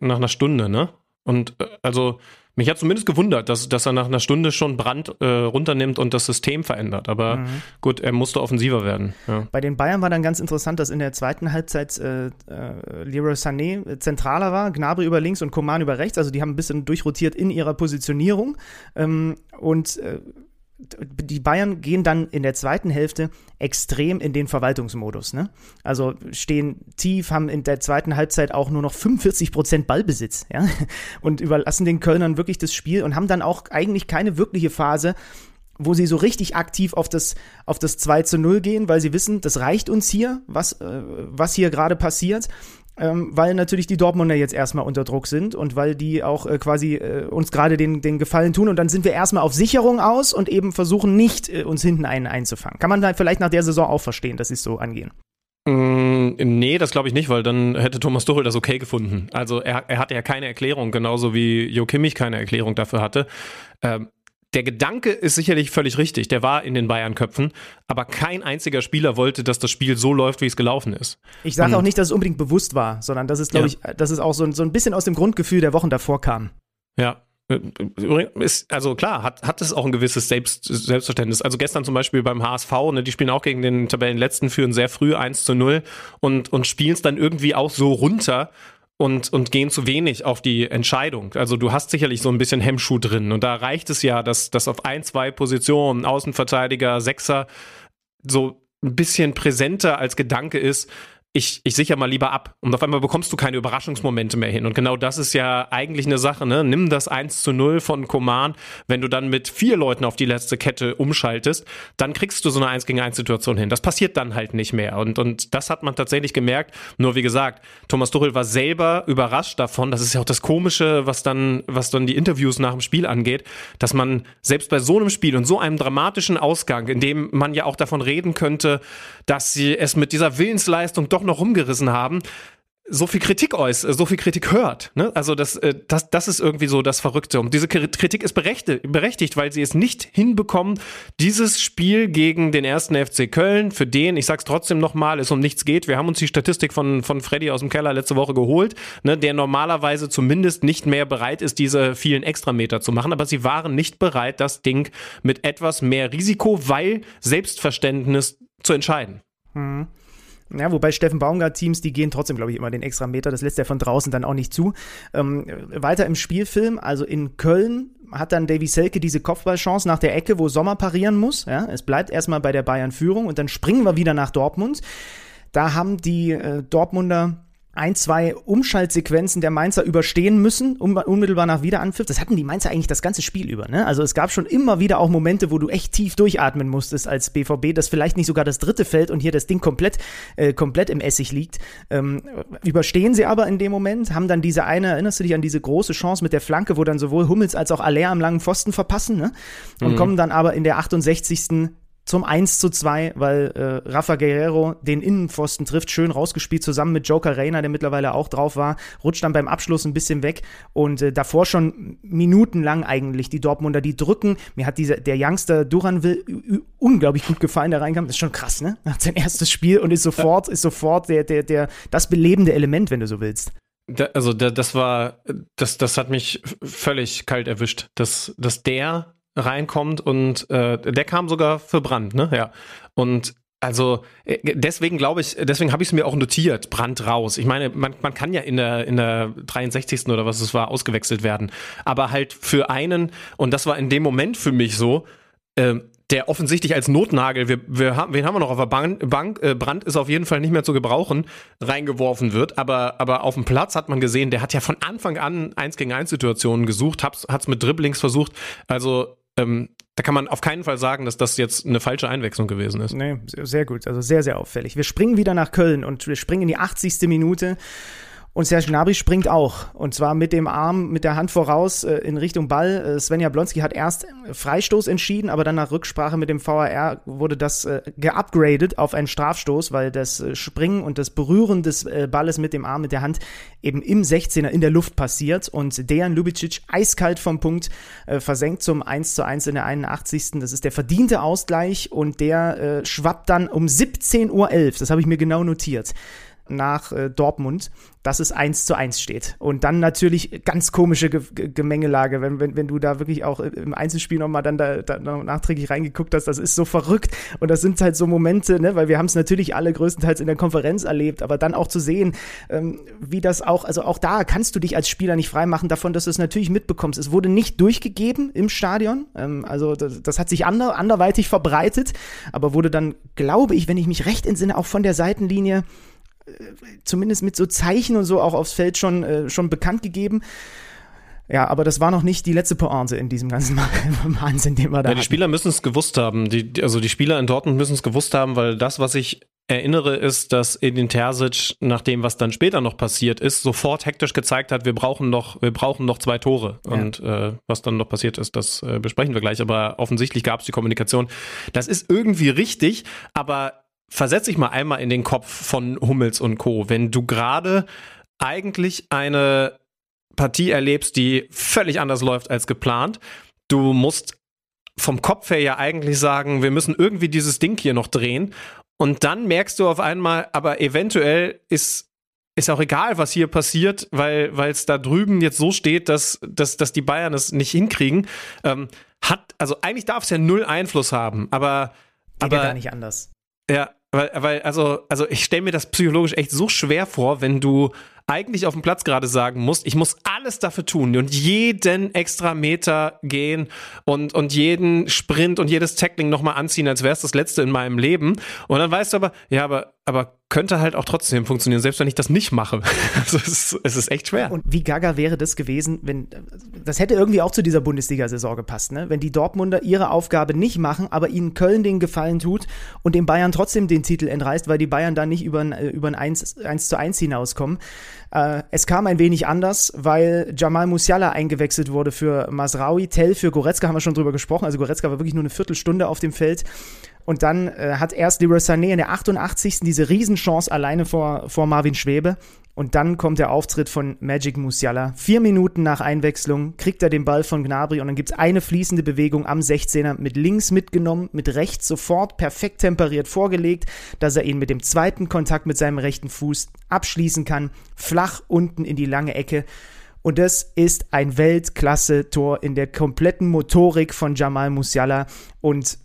[0.00, 0.90] nach einer Stunde, ne?
[1.24, 2.18] Und äh, also
[2.60, 6.12] mich hat zumindest gewundert, dass, dass er nach einer Stunde schon Brand äh, runternimmt und
[6.12, 7.08] das System verändert.
[7.08, 7.46] Aber mhm.
[7.80, 9.14] gut, er musste offensiver werden.
[9.26, 9.48] Ja.
[9.50, 12.30] Bei den Bayern war dann ganz interessant, dass in der zweiten Halbzeit äh, äh,
[13.04, 16.18] Leroy Sané äh, zentraler war, Gnabry über links und Coman über rechts.
[16.18, 18.58] Also die haben ein bisschen durchrotiert in ihrer Positionierung.
[18.94, 20.20] Ähm, und äh,
[20.80, 25.32] die Bayern gehen dann in der zweiten Hälfte extrem in den Verwaltungsmodus.
[25.32, 25.50] Ne?
[25.84, 30.66] Also stehen tief, haben in der zweiten Halbzeit auch nur noch 45 Prozent Ballbesitz ja?
[31.20, 35.14] und überlassen den Kölnern wirklich das Spiel und haben dann auch eigentlich keine wirkliche Phase,
[35.78, 39.12] wo sie so richtig aktiv auf das, auf das 2 zu 0 gehen, weil sie
[39.12, 42.48] wissen, das reicht uns hier, was, äh, was hier gerade passiert
[43.00, 46.58] ähm, weil natürlich die Dortmunder jetzt erstmal unter Druck sind und weil die auch äh,
[46.58, 50.00] quasi äh, uns gerade den, den Gefallen tun und dann sind wir erstmal auf Sicherung
[50.00, 52.78] aus und eben versuchen nicht, äh, uns hinten einen einzufangen.
[52.78, 55.10] Kann man vielleicht nach der Saison auch verstehen, dass sie es so angehen?
[55.66, 59.28] Mm, nee, das glaube ich nicht, weil dann hätte Thomas Tuchel das okay gefunden.
[59.32, 63.26] Also er, er hatte ja keine Erklärung, genauso wie Jo Kimmich keine Erklärung dafür hatte.
[63.82, 64.08] Ähm,
[64.54, 67.52] der Gedanke ist sicherlich völlig richtig, der war in den Bayern-Köpfen,
[67.86, 71.18] aber kein einziger Spieler wollte, dass das Spiel so läuft, wie es gelaufen ist.
[71.44, 73.74] Ich sage auch nicht, dass es unbedingt bewusst war, sondern dass es, glaube ja.
[73.74, 76.20] ich, dass es auch so ein, so ein bisschen aus dem Grundgefühl der Wochen davor
[76.20, 76.50] kam.
[76.98, 77.22] Ja,
[78.38, 81.42] ist, also klar, hat, hat es auch ein gewisses Selbst, Selbstverständnis.
[81.42, 84.88] Also gestern zum Beispiel beim HSV, ne, die spielen auch gegen den Tabellenletzten, führen sehr
[84.88, 85.82] früh 1 zu 0
[86.20, 88.50] und, und spielen es dann irgendwie auch so runter
[89.00, 91.32] und, und gehen zu wenig auf die Entscheidung.
[91.32, 93.32] Also du hast sicherlich so ein bisschen Hemmschuh drin.
[93.32, 97.46] Und da reicht es ja, dass, dass auf ein, zwei Positionen, Außenverteidiger, Sechser,
[98.22, 100.90] so ein bisschen präsenter als Gedanke ist,
[101.32, 102.56] ich, ich sicher mal lieber ab.
[102.60, 104.66] Und auf einmal bekommst du keine Überraschungsmomente mehr hin.
[104.66, 106.64] Und genau das ist ja eigentlich eine Sache, ne?
[106.64, 108.54] Nimm das 1 zu 0 von Koman,
[108.88, 111.64] wenn du dann mit vier Leuten auf die letzte Kette umschaltest,
[111.96, 113.68] dann kriegst du so eine 1 gegen 1 Situation hin.
[113.68, 114.98] Das passiert dann halt nicht mehr.
[114.98, 116.74] Und, und das hat man tatsächlich gemerkt.
[116.98, 119.92] Nur wie gesagt, Thomas Tuchel war selber überrascht davon.
[119.92, 123.06] Das ist ja auch das Komische, was dann, was dann die Interviews nach dem Spiel
[123.06, 123.44] angeht,
[123.78, 127.54] dass man selbst bei so einem Spiel und so einem dramatischen Ausgang, in dem man
[127.54, 128.80] ja auch davon reden könnte,
[129.26, 132.20] dass sie es mit dieser Willensleistung doch noch rumgerissen haben,
[132.90, 134.90] so viel Kritik äußert, so viel Kritik hört.
[134.94, 135.14] Ne?
[135.14, 137.38] Also das, äh, das, das ist irgendwie so das Verrückte.
[137.38, 140.78] Und diese Kritik ist berechtigt, berechtigt, weil sie es nicht hinbekommen,
[141.20, 145.38] dieses Spiel gegen den ersten FC Köln, für den, ich sag's trotzdem nochmal, es um
[145.38, 145.86] nichts geht.
[145.86, 149.16] Wir haben uns die Statistik von, von Freddy aus dem Keller letzte Woche geholt, ne,
[149.16, 153.12] der normalerweise zumindest nicht mehr bereit ist, diese vielen Extrameter zu machen.
[153.12, 154.90] Aber sie waren nicht bereit, das Ding
[155.22, 159.22] mit etwas mehr Risiko, weil Selbstverständnis zu entscheiden.
[159.54, 159.86] Mhm.
[160.56, 163.30] Ja, wobei Steffen Baumgart-Teams, die gehen trotzdem, glaube ich, immer den extra Meter.
[163.30, 164.72] Das lässt er von draußen dann auch nicht zu.
[165.14, 170.16] Ähm, weiter im Spielfilm, also in Köln hat dann Davy Selke diese Kopfballchance nach der
[170.16, 171.44] Ecke, wo Sommer parieren muss.
[171.44, 174.80] Ja, es bleibt erstmal bei der Bayern-Führung und dann springen wir wieder nach Dortmund.
[175.52, 177.44] Da haben die äh, Dortmunder
[177.80, 182.06] ein, zwei Umschaltsequenzen der Mainzer überstehen müssen, um, unmittelbar nach Wiederanpfiff.
[182.06, 183.68] Das hatten die Mainzer eigentlich das ganze Spiel über.
[183.68, 183.86] Ne?
[183.86, 187.30] Also es gab schon immer wieder auch Momente, wo du echt tief durchatmen musstest als
[187.30, 189.96] BVB, dass vielleicht nicht sogar das dritte fällt und hier das Ding komplett,
[190.36, 191.58] äh, komplett im Essig liegt.
[191.88, 192.22] Ähm,
[192.64, 195.60] überstehen sie aber in dem Moment, haben dann diese eine, erinnerst du dich an diese
[195.60, 198.72] große Chance mit der Flanke, wo dann sowohl Hummels als auch Aller am langen Pfosten
[198.72, 199.32] verpassen ne?
[199.80, 199.96] und mhm.
[199.96, 201.40] kommen dann aber in der 68
[202.04, 207.08] zum 1 zu 2, weil äh, Rafa Guerrero den Innenpfosten trifft, schön rausgespielt, zusammen mit
[207.08, 211.02] Joker Reina, der mittlerweile auch drauf war, rutscht dann beim Abschluss ein bisschen weg und
[211.02, 214.36] äh, davor schon minutenlang eigentlich die Dortmunder, die drücken.
[214.56, 216.24] Mir hat dieser, der Youngster Duranville
[216.78, 218.06] unglaublich gut gefallen, der reinkam.
[218.06, 218.76] Das ist schon krass, ne?
[218.84, 222.90] Hat sein erstes Spiel und ist sofort, ist sofort der, der, der, das belebende Element,
[222.90, 223.52] wenn du so willst.
[223.86, 225.18] Da, also da, das war,
[225.56, 231.28] das, das hat mich völlig kalt erwischt, dass, dass der reinkommt und äh, der kam
[231.28, 232.30] sogar für Brand, ne?
[232.32, 232.52] Ja.
[232.94, 237.38] Und also äh, deswegen glaube ich, deswegen habe ich es mir auch notiert, Brand raus.
[237.38, 240.08] Ich meine, man, man kann ja in der, in der 63.
[240.08, 241.52] oder was es war, ausgewechselt werden.
[241.84, 245.06] Aber halt für einen, und das war in dem Moment für mich so,
[245.56, 245.74] äh,
[246.10, 249.38] der offensichtlich als Notnagel, wir, wir haben, wen haben wir noch auf der Bank, Bank
[249.42, 251.26] äh, Brand ist auf jeden Fall nicht mehr zu gebrauchen,
[251.60, 252.58] reingeworfen wird.
[252.58, 255.76] Aber, aber auf dem Platz hat man gesehen, der hat ja von Anfang an eins
[255.76, 258.32] gegen eins Situationen gesucht, hat es mit Dribblings versucht.
[258.66, 262.48] Also ähm, da kann man auf keinen Fall sagen, dass das jetzt eine falsche Einwechslung
[262.48, 262.94] gewesen ist.
[262.94, 263.86] Nee, sehr gut.
[263.86, 264.76] Also sehr, sehr auffällig.
[264.76, 267.02] Wir springen wieder nach Köln und wir springen in die 80.
[267.08, 267.58] Minute.
[268.40, 269.66] Und Serge Gnabry springt auch.
[269.74, 272.96] Und zwar mit dem Arm, mit der Hand voraus äh, in Richtung Ball.
[272.96, 277.36] Äh, Svenja Blonski hat erst Freistoß entschieden, aber dann nach Rücksprache mit dem VAR wurde
[277.36, 282.08] das äh, geupgradet auf einen Strafstoß, weil das äh, Springen und das Berühren des äh,
[282.10, 283.18] Balles mit dem Arm, mit der Hand
[283.60, 285.50] eben im 16er in der Luft passiert.
[285.50, 287.68] Und Dejan Lubicic eiskalt vom Punkt
[288.06, 290.30] äh, versenkt zum 1 zu 1 in der 81.
[290.40, 294.48] Das ist der verdiente Ausgleich und der äh, schwappt dann um 17.11 Uhr,
[294.78, 295.92] das habe ich mir genau notiert,
[296.50, 297.70] nach äh, Dortmund,
[298.02, 299.36] dass es 1 zu 1 steht.
[299.38, 303.40] Und dann natürlich ganz komische Ge Ge Gemengelage, wenn, wenn, wenn du da wirklich auch
[303.40, 307.14] im Einzelspiel nochmal dann da, da nachträglich reingeguckt hast, das ist so verrückt.
[307.40, 310.26] Und das sind halt so Momente, ne, weil wir haben es natürlich alle größtenteils in
[310.26, 312.14] der Konferenz erlebt, aber dann auch zu sehen,
[312.48, 315.92] ähm, wie das auch, also auch da kannst du dich als Spieler nicht freimachen davon,
[315.92, 316.98] dass du es natürlich mitbekommst.
[316.98, 321.92] Es wurde nicht durchgegeben im Stadion, ähm, also das, das hat sich ander, anderweitig verbreitet,
[322.32, 325.64] aber wurde dann, glaube ich, wenn ich mich recht entsinne, auch von der Seitenlinie
[326.84, 330.22] zumindest mit so Zeichen und so auch aufs Feld schon, äh, schon bekannt gegeben.
[331.28, 333.56] Ja, aber das war noch nicht die letzte Pointe in diesem ganzen
[334.04, 336.28] Wahnsinn, den wir da ja, Die Spieler müssen es gewusst haben.
[336.28, 339.96] Die, also die Spieler in Dortmund müssen es gewusst haben, weil das, was ich erinnere,
[339.96, 344.52] ist, dass Edin Terzic nach dem, was dann später noch passiert ist, sofort hektisch gezeigt
[344.52, 346.60] hat, wir brauchen noch, wir brauchen noch zwei Tore.
[346.66, 346.72] Ja.
[346.72, 349.40] Und äh, was dann noch passiert ist, das äh, besprechen wir gleich.
[349.40, 351.08] Aber offensichtlich gab es die Kommunikation.
[351.52, 353.54] Das ist irgendwie richtig, aber
[353.90, 356.68] versetz dich mal einmal in den Kopf von Hummels und Co.
[356.68, 357.66] Wenn du gerade
[358.18, 359.58] eigentlich eine
[360.16, 363.00] Partie erlebst, die völlig anders läuft als geplant,
[363.48, 364.18] du musst
[364.78, 368.34] vom Kopf her ja eigentlich sagen, wir müssen irgendwie dieses Ding hier noch drehen.
[368.78, 371.90] Und dann merkst du auf einmal, aber eventuell ist
[372.36, 376.56] ist auch egal, was hier passiert, weil es da drüben jetzt so steht, dass, dass,
[376.56, 378.06] dass die Bayern es nicht hinkriegen.
[378.44, 378.68] Ähm,
[379.02, 381.72] hat, also eigentlich darf es ja null Einfluss haben, aber.
[382.14, 383.10] Geht aber, ja gar nicht anders.
[383.50, 387.40] Ja, weil, weil also, also ich stelle mir das psychologisch echt so schwer vor, wenn
[387.40, 387.70] du
[388.06, 392.34] eigentlich auf dem Platz gerade sagen musst, ich muss alles dafür tun und jeden extra
[392.34, 393.48] Meter gehen
[393.84, 397.50] und, und jeden Sprint und jedes Tackling nochmal anziehen, als wäre es das letzte in
[397.50, 398.16] meinem Leben.
[398.48, 401.88] Und dann weißt du aber, ja, aber, aber könnte halt auch trotzdem funktionieren, selbst wenn
[401.88, 402.60] ich das nicht mache.
[402.94, 404.30] Also es ist, es ist echt schwer.
[404.30, 406.08] Und wie gaga wäre das gewesen, wenn
[406.64, 408.90] das hätte irgendwie auch zu dieser Bundesliga-Saison gepasst, ne?
[408.90, 412.46] Wenn die Dortmunder ihre Aufgabe nicht machen, aber ihnen Köln den Gefallen tut
[412.82, 415.88] und den Bayern trotzdem den Titel entreißt, weil die Bayern dann nicht über ein, über
[415.88, 417.58] ein 1, 1 zu 1 hinauskommen.
[418.12, 423.30] Äh, es kam ein wenig anders, weil Jamal Musiala eingewechselt wurde für Masraoui, Tell für
[423.30, 424.44] Goretzka haben wir schon drüber gesprochen.
[424.44, 426.44] Also Goretzka war wirklich nur eine Viertelstunde auf dem Feld.
[427.04, 429.60] Und dann äh, hat erst Leroy Sané in der 88.
[429.60, 432.16] diese Riesenchance alleine vor, vor Marvin Schwebe.
[432.54, 434.92] Und dann kommt der Auftritt von Magic Musiala.
[434.96, 438.40] Vier Minuten nach Einwechslung kriegt er den Ball von Gnabry und dann gibt es eine
[438.40, 443.66] fließende Bewegung am 16er mit links mitgenommen, mit rechts sofort perfekt temperiert vorgelegt,
[443.98, 447.50] dass er ihn mit dem zweiten Kontakt mit seinem rechten Fuß abschließen kann.
[447.76, 449.44] Flach unten in die lange Ecke.
[450.02, 455.06] Und das ist ein Weltklasse-Tor in der kompletten Motorik von Jamal Musiala.
[455.40, 455.78] Und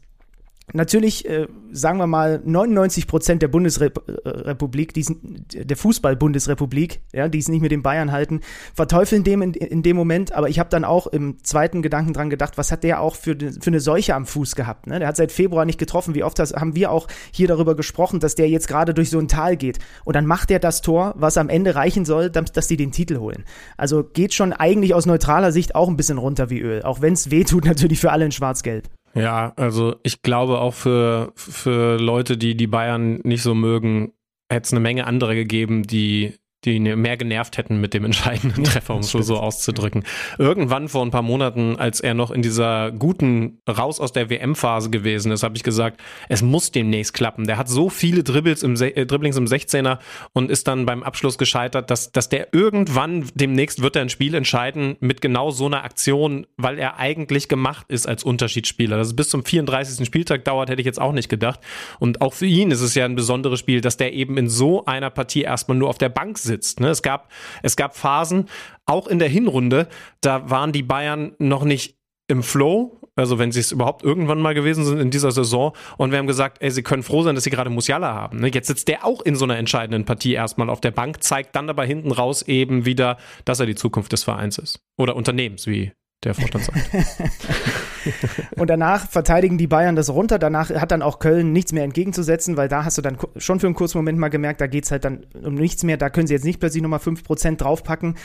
[0.74, 7.50] Natürlich, äh, sagen wir mal, 99 Prozent der Bundesrepublik, diesen, der Fußball-Bundesrepublik, ja, die es
[7.50, 8.42] nicht mit den Bayern halten,
[8.74, 10.32] verteufeln dem in, in dem Moment.
[10.32, 13.38] Aber ich habe dann auch im zweiten Gedanken dran gedacht, was hat der auch für,
[13.38, 14.88] für eine Seuche am Fuß gehabt?
[14.88, 14.98] Ne?
[14.98, 16.16] Der hat seit Februar nicht getroffen.
[16.16, 19.20] Wie oft das, haben wir auch hier darüber gesprochen, dass der jetzt gerade durch so
[19.20, 19.78] ein Tal geht.
[20.04, 23.20] Und dann macht er das Tor, was am Ende reichen soll, dass, die den Titel
[23.20, 23.46] holen.
[23.78, 26.82] Also geht schon eigentlich aus neutraler Sicht auch ein bisschen runter wie Öl.
[26.82, 28.90] Auch wenn es weh tut natürlich für alle in Schwarz-Gelb.
[29.16, 34.12] Ja, also ich glaube auch für, für Leute, die die Bayern nicht so mögen,
[34.50, 38.96] hätte es eine Menge andere gegeben, die die mehr genervt hätten mit dem entscheidenden Treffer,
[38.96, 40.04] um es so auszudrücken.
[40.38, 44.90] Irgendwann vor ein paar Monaten, als er noch in dieser guten raus aus der WM-Phase
[44.90, 47.46] gewesen ist, habe ich gesagt, es muss demnächst klappen.
[47.46, 50.00] Der hat so viele Dribbles im äh, Dribblings im 16er
[50.34, 54.34] und ist dann beim Abschluss gescheitert, dass, dass der irgendwann demnächst wird er ein Spiel
[54.34, 58.98] entscheiden mit genau so einer Aktion, weil er eigentlich gemacht ist als Unterschiedsspieler.
[58.98, 60.06] Dass es bis zum 34.
[60.06, 61.60] Spieltag dauert, hätte ich jetzt auch nicht gedacht.
[62.00, 64.86] Und auch für ihn ist es ja ein besonderes Spiel, dass der eben in so
[64.86, 66.80] einer Partie erstmal nur auf der Bank sitzt sitzt.
[66.80, 66.90] Ne?
[66.90, 67.32] Es, gab,
[67.64, 68.50] es gab Phasen,
[68.86, 69.88] auch in der Hinrunde,
[70.22, 74.54] da waren die Bayern noch nicht im Flow also wenn sie es überhaupt irgendwann mal
[74.54, 75.72] gewesen sind in dieser Saison.
[75.98, 78.40] Und wir haben gesagt, ey, sie können froh sein, dass sie gerade Musiala haben.
[78.40, 78.52] Ne?
[78.54, 81.68] Jetzt sitzt der auch in so einer entscheidenden Partie erstmal auf der Bank, zeigt dann
[81.68, 84.82] dabei hinten raus eben wieder, dass er die Zukunft des Vereins ist.
[84.98, 86.90] Oder Unternehmens, wie der Vorstand sagt.
[88.58, 90.40] und danach verteidigen die Bayern das runter.
[90.40, 93.68] Danach hat dann auch Köln nichts mehr entgegenzusetzen, weil da hast du dann schon für
[93.68, 95.98] einen kurzen Moment mal gemerkt, da geht es halt dann um nichts mehr.
[95.98, 98.16] Da können sie jetzt nicht plötzlich nochmal 5% draufpacken.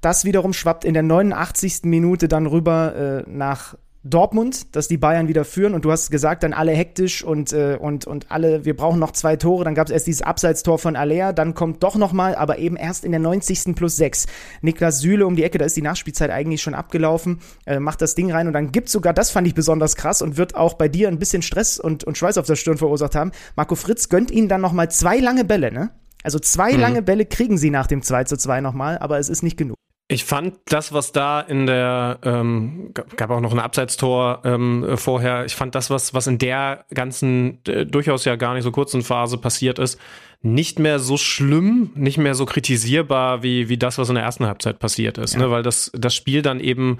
[0.00, 1.84] Das wiederum schwappt in der 89.
[1.84, 6.42] Minute dann rüber äh, nach Dortmund, dass die Bayern wieder führen und du hast gesagt,
[6.42, 9.86] dann alle hektisch und, äh, und, und alle, wir brauchen noch zwei Tore, dann gab
[9.86, 13.20] es erst dieses Abseitstor von Alea, dann kommt doch nochmal, aber eben erst in der
[13.20, 13.74] 90.
[13.74, 14.26] plus 6.
[14.60, 18.14] Niklas Süle um die Ecke, da ist die Nachspielzeit eigentlich schon abgelaufen, äh, macht das
[18.14, 20.88] Ding rein und dann gibt sogar, das fand ich besonders krass und wird auch bei
[20.88, 23.32] dir ein bisschen Stress und, und Schweiß auf der Stirn verursacht haben.
[23.56, 25.90] Marco Fritz gönnt ihnen dann nochmal zwei lange Bälle, ne?
[26.22, 26.80] Also zwei mhm.
[26.80, 29.76] lange Bälle kriegen sie nach dem 2 zu 2 nochmal, aber es ist nicht genug.
[30.06, 35.46] Ich fand das, was da in der, ähm, gab auch noch ein Abseitstor ähm, vorher,
[35.46, 39.02] ich fand das, was, was in der ganzen, äh, durchaus ja gar nicht so kurzen
[39.02, 39.98] Phase passiert ist,
[40.42, 44.46] nicht mehr so schlimm, nicht mehr so kritisierbar wie, wie das, was in der ersten
[44.46, 45.34] Halbzeit passiert ist.
[45.34, 45.40] Ja.
[45.40, 45.50] Ne?
[45.50, 46.98] Weil das, das Spiel dann eben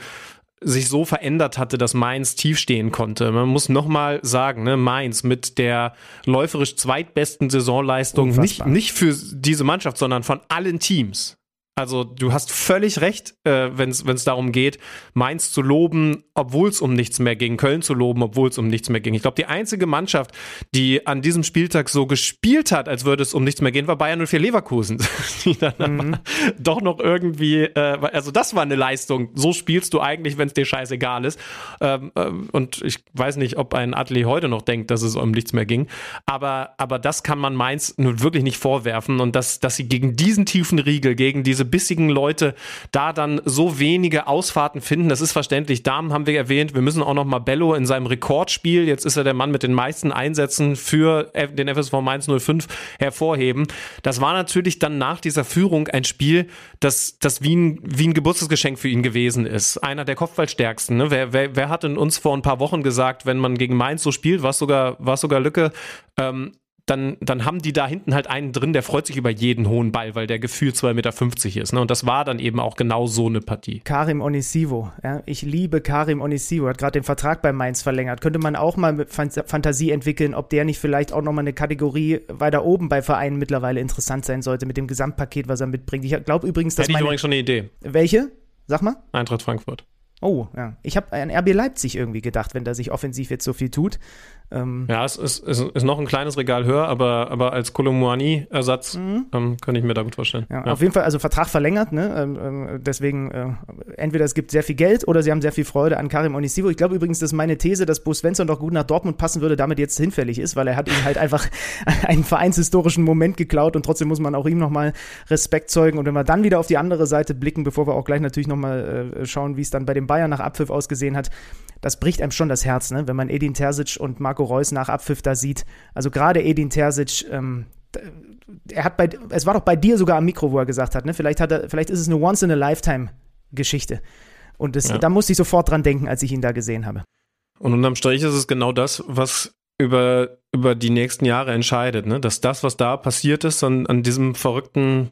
[0.63, 3.31] sich so verändert hatte, dass Mainz tief stehen konnte.
[3.33, 9.65] Man muss nochmal sagen, ne, Mainz mit der läuferisch zweitbesten Saisonleistung, nicht, nicht für diese
[9.65, 11.37] Mannschaft, sondern von allen Teams.
[11.77, 14.79] Also du hast völlig recht, äh, wenn es darum geht,
[15.13, 18.69] Mainz zu loben, obwohl es um nichts mehr ging, Köln zu loben, obwohl es um
[18.69, 19.13] nichts mehr ging.
[19.15, 20.31] Ich glaube, die einzige Mannschaft,
[20.73, 23.97] die an diesem Spieltag so gespielt hat, als würde es um nichts mehr gehen, war
[23.97, 24.99] Bayern 04 Leverkusen.
[25.45, 26.17] die dann mhm.
[26.61, 29.31] doch noch irgendwie, äh, also das war eine Leistung.
[29.35, 31.41] So spielst du eigentlich, wenn es dir scheißegal ist.
[31.81, 35.33] Ähm, äh, und ich weiß nicht, ob ein Atelier heute noch denkt, dass es um
[35.33, 35.89] nichts mehr ging.
[36.25, 39.19] Aber, aber das kann man Mainz nun wirklich nicht vorwerfen.
[39.19, 42.55] Und dass, dass sie gegen diesen tiefen Riegel, gegen diese diese bissigen Leute
[42.93, 45.09] da dann so wenige Ausfahrten finden.
[45.09, 45.83] Das ist verständlich.
[45.83, 46.75] Damen haben wir erwähnt.
[46.75, 49.63] Wir müssen auch noch mal Bello in seinem Rekordspiel, jetzt ist er der Mann mit
[49.63, 52.67] den meisten Einsätzen für den FSV Mainz 05
[52.99, 53.67] hervorheben.
[54.03, 56.49] Das war natürlich dann nach dieser Führung ein Spiel,
[56.81, 59.79] das, das wie, ein, wie ein Geburtstagsgeschenk für ihn gewesen ist.
[59.79, 60.97] Einer der Kopfballstärksten.
[60.97, 61.11] Ne?
[61.11, 64.03] Wer, wer, wer hat in uns vor ein paar Wochen gesagt, wenn man gegen Mainz
[64.03, 65.73] so spielt, war sogar, war sogar Lücke,
[66.19, 66.53] ähm,
[66.87, 69.91] dann, dann haben die da hinten halt einen drin, der freut sich über jeden hohen
[69.91, 71.73] Ball, weil der gefühlt 2,50 Meter ist.
[71.73, 71.81] Ne?
[71.81, 73.81] Und das war dann eben auch genau so eine Partie.
[73.81, 78.21] Karim Onisivo, ja, ich liebe Karim Onisivo, hat gerade den Vertrag bei Mainz verlängert.
[78.21, 82.21] Könnte man auch mal mit Fantasie entwickeln, ob der nicht vielleicht auch nochmal eine Kategorie
[82.29, 86.05] weiter oben bei Vereinen mittlerweile interessant sein sollte mit dem Gesamtpaket, was er mitbringt.
[86.05, 87.71] Ich glaube übrigens, dass Hätte ich übrigens schon eine Idee.
[87.81, 88.31] Welche?
[88.67, 88.97] Sag mal.
[89.13, 89.87] Eintracht Frankfurt.
[90.25, 90.73] Oh, ja.
[90.83, 93.99] Ich habe an RB Leipzig irgendwie gedacht, wenn da sich offensiv jetzt so viel tut.
[94.51, 98.97] Ähm, ja, es ist, es ist, noch ein kleines Regal höher, aber, aber als Kolomuani-Ersatz
[98.97, 99.27] mhm.
[99.33, 100.47] ähm, könnte ich mir da gut vorstellen.
[100.51, 100.73] Ja, ja.
[100.73, 102.15] Auf jeden Fall, also Vertrag verlängert, ne?
[102.17, 103.47] Ähm, ähm, deswegen, äh,
[103.97, 106.69] entweder es gibt sehr viel Geld oder sie haben sehr viel Freude an Karim Onisivo.
[106.69, 109.57] Ich glaube übrigens, dass meine These, dass Bo Svensson doch gut nach Dortmund passen würde,
[109.57, 111.49] damit jetzt hinfällig ist, weil er hat ihm halt einfach
[112.07, 114.93] einen vereinshistorischen Moment geklaut und trotzdem muss man auch ihm nochmal
[115.29, 115.99] Respekt zeugen.
[115.99, 118.47] Und wenn wir dann wieder auf die andere Seite blicken, bevor wir auch gleich natürlich
[118.47, 121.31] nochmal äh, schauen, wie es dann bei den Bayern nach Abpfiff ausgesehen hat,
[121.81, 123.09] das bricht einem schon das Herz, ne?
[123.09, 125.67] wenn man Edin Terzic und Marco Reus nach Abpfiff da sieht.
[125.93, 127.67] Also gerade Edin Terzic, ähm,
[128.71, 131.05] er hat bei, es war doch bei dir sogar am Mikro, wo er gesagt hat,
[131.05, 131.15] ne?
[131.15, 134.01] vielleicht, hat er, vielleicht ist es eine Once-in-a-Lifetime-Geschichte.
[134.57, 134.99] Und das, ja.
[134.99, 137.03] da musste ich sofort dran denken, als ich ihn da gesehen habe.
[137.59, 142.21] Und unterm Strich ist es genau das, was über, über die nächsten Jahre entscheidet, ne?
[142.21, 145.11] dass das, was da passiert ist, an, an diesem verrückten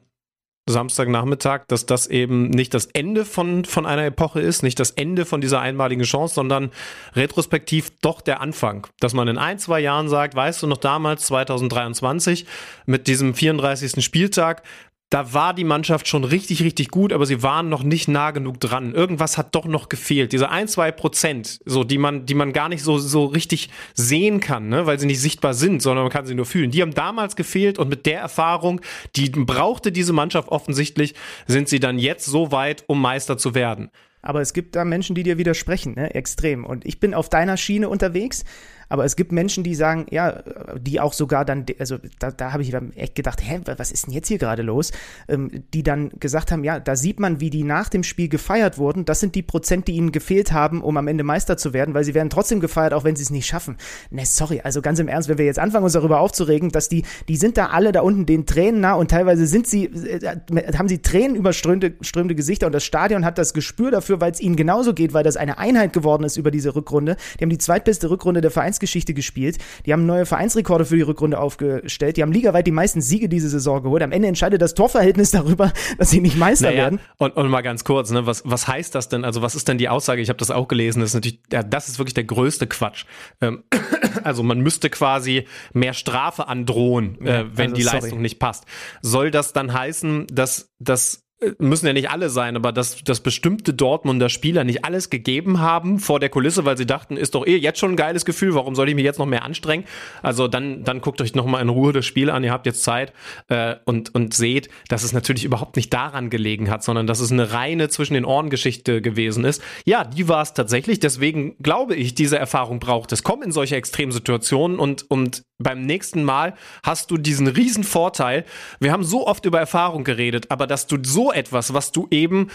[0.69, 5.25] Samstagnachmittag, dass das eben nicht das Ende von, von einer Epoche ist, nicht das Ende
[5.25, 6.71] von dieser einmaligen Chance, sondern
[7.15, 8.87] retrospektiv doch der Anfang.
[9.01, 12.47] Dass man in ein, zwei Jahren sagt, weißt du noch damals, 2023,
[12.87, 14.05] mit diesem 34.
[14.05, 14.63] Spieltag,
[15.13, 18.61] da war die Mannschaft schon richtig, richtig gut, aber sie waren noch nicht nah genug
[18.61, 18.95] dran.
[18.95, 20.33] Irgendwas hat doch noch gefehlt.
[20.33, 24.41] Diese ein, zwei Prozent, so, die man, die man gar nicht so, so richtig sehen
[24.41, 26.71] kann, ne, weil sie nicht sichtbar sind, sondern man kann sie nur fühlen.
[26.71, 28.81] Die haben damals gefehlt und mit der Erfahrung,
[29.15, 31.15] die brauchte diese Mannschaft offensichtlich,
[31.47, 33.91] sind sie dann jetzt so weit, um Meister zu werden.
[34.23, 36.15] Aber es gibt da Menschen, die dir widersprechen, ne?
[36.15, 36.65] extrem.
[36.65, 38.45] Und ich bin auf deiner Schiene unterwegs.
[38.93, 40.43] Aber es gibt Menschen, die sagen, ja,
[40.79, 44.13] die auch sogar dann, also da, da habe ich echt gedacht, hä, was ist denn
[44.13, 44.93] jetzt hier gerade los?
[45.29, 48.77] Ähm, die dann gesagt haben, ja, da sieht man, wie die nach dem Spiel gefeiert
[48.77, 49.07] wurden.
[49.07, 52.05] Das sind die Prozent, die ihnen gefehlt haben, um am Ende Meister zu werden, weil
[52.05, 53.79] sie werden trotzdem gefeiert, auch wenn sie es nicht schaffen.
[54.11, 57.05] Ne, sorry, also ganz im Ernst, wenn wir jetzt anfangen, uns darüber aufzuregen, dass die,
[57.29, 60.37] die sind da alle da unten den Tränen nah und teilweise sind sie, äh,
[60.77, 64.41] haben sie Tränen überströmte strömte Gesichter und das Stadion hat das Gespür dafür, weil es
[64.41, 67.17] ihnen genauso geht, weil das eine Einheit geworden ist über diese Rückrunde.
[67.41, 68.51] Die haben die zweitbeste Rückrunde der
[68.83, 69.59] Vereinsgeschichte gespielt.
[69.87, 72.17] Die haben neue Vereinsrekorde für die Rückrunde aufgestellt.
[72.17, 74.03] Die haben ligaweit die meisten Siege diese Saison geholt.
[74.03, 77.01] Am Ende entscheidet das Torverhältnis darüber, dass sie nicht Meister naja, werden.
[77.19, 79.25] Und, und mal ganz kurz, ne, was, was heißt das denn?
[79.25, 80.21] Also was ist denn die Aussage?
[80.21, 81.01] Ich habe das auch gelesen.
[81.01, 83.05] Das ist natürlich, ja, das ist wirklich der größte Quatsch.
[83.41, 83.63] Ähm,
[84.25, 88.23] also man müsste quasi mehr Strafe androhen, ja, äh, wenn also, die Leistung sorry.
[88.23, 88.65] nicht passt.
[89.01, 91.22] Soll das dann heißen, dass, dass
[91.59, 95.99] müssen ja nicht alle sein, aber dass, dass bestimmte Dortmunder Spieler nicht alles gegeben haben
[95.99, 98.75] vor der Kulisse, weil sie dachten, ist doch eh jetzt schon ein geiles Gefühl, warum
[98.75, 99.85] soll ich mich jetzt noch mehr anstrengen?
[100.23, 103.13] Also dann, dann guckt euch nochmal in Ruhe das Spiel an, ihr habt jetzt Zeit
[103.49, 107.33] äh, und, und seht, dass es natürlich überhaupt nicht daran gelegen hat, sondern dass es
[107.33, 109.63] eine reine zwischen den Ohren Geschichte gewesen ist.
[109.85, 113.23] Ja, die war es tatsächlich, deswegen glaube ich, diese Erfahrung braucht es.
[113.23, 118.45] Komm in solche Extremsituationen und, und beim nächsten Mal hast du diesen riesen Vorteil.
[118.81, 122.49] Wir haben so oft über Erfahrung geredet, aber dass du so etwas, was du eben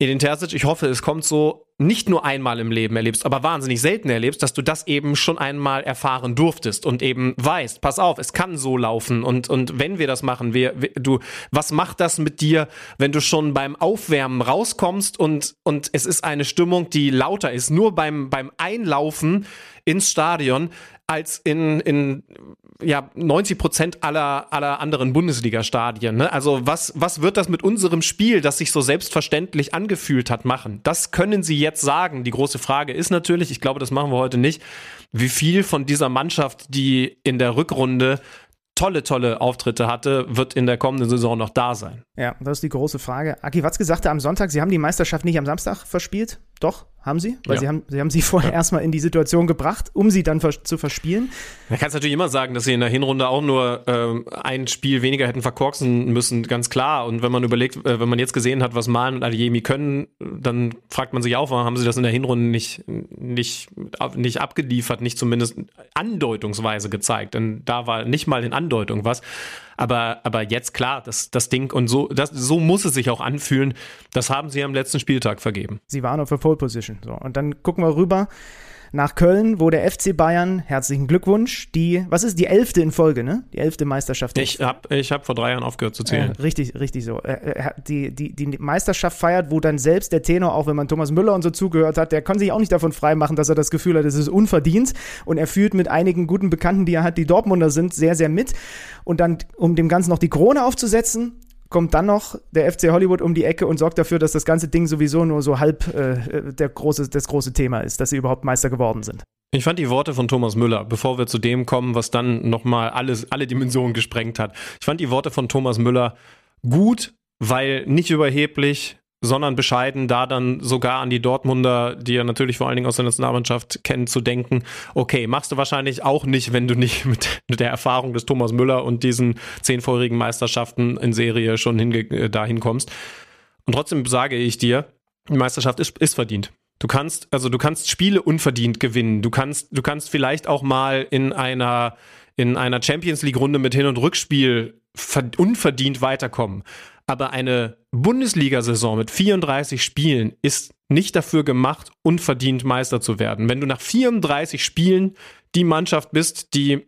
[0.00, 3.42] in den Terzic, ich hoffe, es kommt so, nicht nur einmal im Leben erlebst, aber
[3.42, 7.98] wahnsinnig selten erlebst, dass du das eben schon einmal erfahren durftest und eben weißt, pass
[7.98, 11.70] auf, es kann so laufen und, und wenn wir das machen, wir, wir, du, was
[11.70, 16.46] macht das mit dir, wenn du schon beim Aufwärmen rauskommst und, und es ist eine
[16.46, 19.46] Stimmung, die lauter ist, nur beim, beim Einlaufen
[19.84, 20.70] ins Stadion
[21.06, 22.22] als in, in
[22.82, 26.16] ja, 90 Prozent aller, aller anderen Bundesliga-Stadien.
[26.16, 26.32] Ne?
[26.32, 30.80] Also was, was wird das mit unserem Spiel, das sich so selbstverständlich angefühlt hat, machen?
[30.82, 32.24] Das können Sie jetzt sagen.
[32.24, 34.62] Die große Frage ist natürlich, ich glaube, das machen wir heute nicht,
[35.12, 38.20] wie viel von dieser Mannschaft, die in der Rückrunde
[38.74, 42.02] tolle, tolle Auftritte hatte, wird in der kommenden Saison noch da sein.
[42.16, 43.42] Ja, das ist die große Frage.
[43.44, 46.40] Aki Watzke sagte am Sonntag, Sie haben die Meisterschaft nicht am Samstag verspielt.
[46.60, 47.60] Doch, haben sie, weil ja.
[47.60, 48.56] sie, haben, sie haben sie vorher ja.
[48.56, 51.30] erstmal in die Situation gebracht, um sie dann vers zu verspielen.
[51.70, 54.66] Man kann es natürlich immer sagen, dass sie in der Hinrunde auch nur ähm, ein
[54.66, 57.06] Spiel weniger hätten verkorksen müssen, ganz klar.
[57.06, 60.08] Und wenn man überlegt, äh, wenn man jetzt gesehen hat, was Malen und Adiemi können,
[60.18, 63.70] dann fragt man sich auch, warum haben sie das in der Hinrunde nicht, nicht,
[64.14, 65.56] nicht abgeliefert, nicht zumindest
[65.94, 67.32] andeutungsweise gezeigt.
[67.32, 69.22] Denn da war nicht mal in Andeutung was.
[69.80, 73.20] Aber, aber jetzt klar, das, das Ding und so, das, so muss es sich auch
[73.20, 73.72] anfühlen.
[74.12, 75.80] Das haben sie am letzten Spieltag vergeben.
[75.86, 76.98] Sie waren auf der Pole Position.
[77.02, 77.12] So.
[77.12, 78.28] Und dann gucken wir rüber
[78.92, 83.22] nach Köln, wo der FC Bayern, herzlichen Glückwunsch, die, was ist die elfte in Folge,
[83.22, 83.44] ne?
[83.52, 84.36] Die elfte Meisterschaft.
[84.38, 86.32] Ich habe ich hab vor drei Jahren aufgehört zu zählen.
[86.36, 87.20] Äh, richtig, richtig so.
[87.22, 91.10] Äh, die, die, die Meisterschaft feiert, wo dann selbst der Tenor, auch wenn man Thomas
[91.10, 93.70] Müller und so zugehört hat, der kann sich auch nicht davon freimachen, dass er das
[93.70, 94.92] Gefühl hat, es ist unverdient.
[95.24, 98.28] Und er fühlt mit einigen guten Bekannten, die er hat, die Dortmunder sind, sehr, sehr
[98.28, 98.52] mit.
[99.04, 101.36] Und dann, um dem Ganzen noch die Krone aufzusetzen,
[101.70, 104.68] kommt dann noch der FC Hollywood um die Ecke und sorgt dafür, dass das ganze
[104.68, 108.44] Ding sowieso nur so halb äh, der große, das große Thema ist, dass sie überhaupt
[108.44, 109.22] Meister geworden sind.
[109.52, 112.90] Ich fand die Worte von Thomas Müller, bevor wir zu dem kommen, was dann nochmal
[112.90, 114.52] alles, alle Dimensionen gesprengt hat.
[114.80, 116.16] Ich fand die Worte von Thomas Müller
[116.68, 122.56] gut, weil nicht überheblich, sondern bescheiden, da dann sogar an die Dortmunder, die er natürlich
[122.56, 124.62] vor allen Dingen aus der Nationalmannschaft kennt, zu denken,
[124.94, 127.28] okay, machst du wahrscheinlich auch nicht, wenn du nicht mit
[127.60, 132.60] der Erfahrung des Thomas Müller und diesen zehn vorherigen Meisterschaften in Serie schon äh, dahin
[132.60, 132.90] kommst.
[133.66, 134.86] Und trotzdem sage ich dir,
[135.28, 136.50] die Meisterschaft ist, ist verdient.
[136.78, 139.20] Du kannst, also du kannst Spiele unverdient gewinnen.
[139.20, 141.96] Du kannst, du kannst vielleicht auch mal in einer,
[142.36, 144.80] in einer Champions League Runde mit Hin- und Rückspiel
[145.36, 146.64] unverdient weiterkommen.
[147.06, 153.48] Aber eine Bundesliga-Saison mit 34 Spielen ist nicht dafür gemacht, unverdient Meister zu werden.
[153.48, 155.16] Wenn du nach 34 Spielen
[155.54, 156.86] die Mannschaft bist, die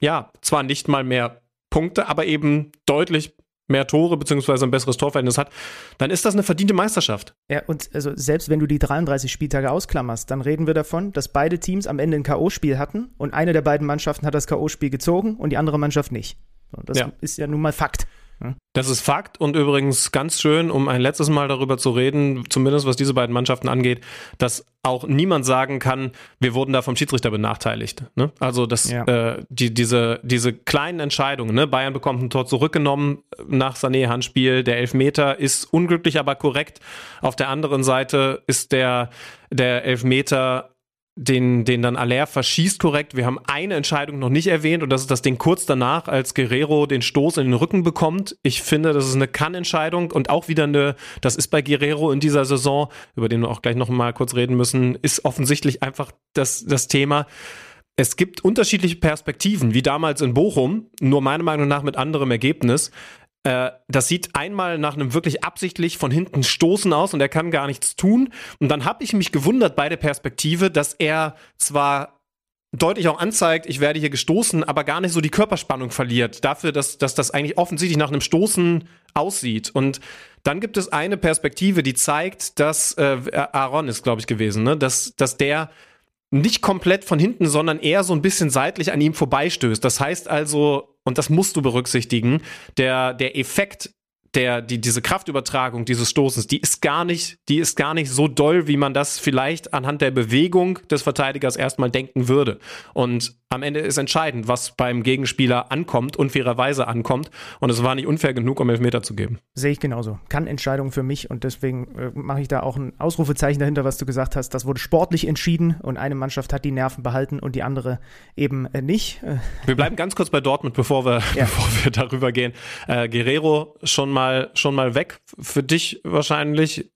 [0.00, 3.34] ja zwar nicht mal mehr Punkte, aber eben deutlich
[3.66, 5.50] mehr Tore beziehungsweise ein besseres Torverhältnis hat,
[5.98, 7.34] dann ist das eine verdiente Meisterschaft.
[7.50, 11.28] Ja, und also selbst wenn du die 33 Spieltage ausklammerst, dann reden wir davon, dass
[11.28, 14.90] beide Teams am Ende ein K.O.-Spiel hatten und eine der beiden Mannschaften hat das K.O.-Spiel
[14.90, 16.38] gezogen und die andere Mannschaft nicht.
[16.84, 17.12] das ja.
[17.20, 18.06] ist ja nun mal Fakt.
[18.72, 22.86] Das ist Fakt und übrigens ganz schön, um ein letztes Mal darüber zu reden, zumindest
[22.86, 24.00] was diese beiden Mannschaften angeht,
[24.38, 26.10] dass auch niemand sagen kann,
[26.40, 28.04] wir wurden da vom Schiedsrichter benachteiligt.
[28.16, 28.32] Ne?
[28.40, 29.04] Also dass ja.
[29.04, 31.66] äh, die, diese, diese kleinen Entscheidungen, ne?
[31.66, 36.80] Bayern bekommt ein Tor zurückgenommen nach Sané-Handspiel, der Elfmeter ist unglücklich, aber korrekt.
[37.22, 39.10] Auf der anderen Seite ist der,
[39.50, 40.73] der Elfmeter
[41.16, 43.16] den, den dann Aller verschießt korrekt.
[43.16, 46.34] Wir haben eine Entscheidung noch nicht erwähnt und das ist das Ding kurz danach, als
[46.34, 48.36] Guerrero den Stoß in den Rücken bekommt.
[48.42, 52.18] Ich finde, das ist eine Kann-Entscheidung und auch wieder eine, das ist bei Guerrero in
[52.18, 56.10] dieser Saison, über den wir auch gleich noch mal kurz reden müssen, ist offensichtlich einfach
[56.32, 57.26] das, das Thema.
[57.96, 62.90] Es gibt unterschiedliche Perspektiven, wie damals in Bochum, nur meiner Meinung nach mit anderem Ergebnis.
[63.44, 67.50] Äh, das sieht einmal nach einem wirklich absichtlich von hinten Stoßen aus und er kann
[67.50, 68.30] gar nichts tun.
[68.58, 72.20] Und dann habe ich mich gewundert bei der Perspektive, dass er zwar
[72.72, 76.44] deutlich auch anzeigt, ich werde hier gestoßen, aber gar nicht so die Körperspannung verliert.
[76.44, 79.70] Dafür, dass, dass das eigentlich offensichtlich nach einem Stoßen aussieht.
[79.72, 80.00] Und
[80.42, 83.18] dann gibt es eine Perspektive, die zeigt, dass äh,
[83.52, 84.76] Aaron ist, glaube ich, gewesen, ne?
[84.76, 85.70] dass, dass der
[86.30, 89.84] nicht komplett von hinten, sondern eher so ein bisschen seitlich an ihm vorbeistößt.
[89.84, 92.42] Das heißt also, und das musst du berücksichtigen,
[92.76, 93.93] der, der Effekt
[94.34, 98.28] der, die, diese Kraftübertragung dieses Stoßens, die ist gar nicht, die ist gar nicht so
[98.28, 102.58] doll, wie man das vielleicht anhand der Bewegung des Verteidigers erstmal denken würde.
[102.92, 107.30] Und am Ende ist entscheidend, was beim Gegenspieler ankommt, unfairerweise ankommt.
[107.60, 109.38] Und es war nicht unfair genug, um Elfmeter zu geben.
[109.54, 110.18] Sehe ich genauso.
[110.28, 113.96] Kann Entscheidung für mich und deswegen äh, mache ich da auch ein Ausrufezeichen dahinter, was
[113.96, 114.50] du gesagt hast.
[114.50, 118.00] Das wurde sportlich entschieden und eine Mannschaft hat die Nerven behalten und die andere
[118.34, 119.22] eben äh, nicht.
[119.22, 121.44] Äh, wir bleiben ganz kurz bei Dortmund, bevor wir, ja.
[121.44, 122.52] bevor wir darüber gehen.
[122.88, 124.23] Äh, Guerrero schon mal,
[124.54, 125.20] schon mal weg.
[125.38, 126.90] Für dich wahrscheinlich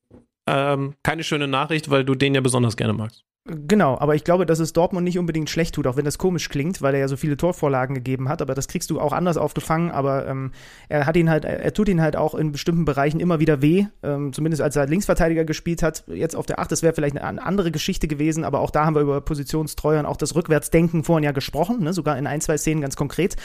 [0.46, 3.24] ähm, keine schöne Nachricht, weil du den ja besonders gerne magst.
[3.50, 6.50] Genau, aber ich glaube, dass es Dortmund nicht unbedingt schlecht tut, auch wenn das komisch
[6.50, 9.38] klingt, weil er ja so viele Torvorlagen gegeben hat, aber das kriegst du auch anders
[9.38, 10.52] aufgefangen, aber ähm,
[10.90, 13.86] er hat ihn halt, er tut ihn halt auch in bestimmten Bereichen immer wieder weh,
[14.02, 17.42] ähm, zumindest als er Linksverteidiger gespielt hat, jetzt auf der 8, das wäre vielleicht eine
[17.42, 21.24] andere Geschichte gewesen, aber auch da haben wir über Positionstreuer und auch das Rückwärtsdenken vorhin
[21.24, 21.94] ja gesprochen, ne?
[21.94, 23.36] sogar in ein, zwei Szenen ganz konkret,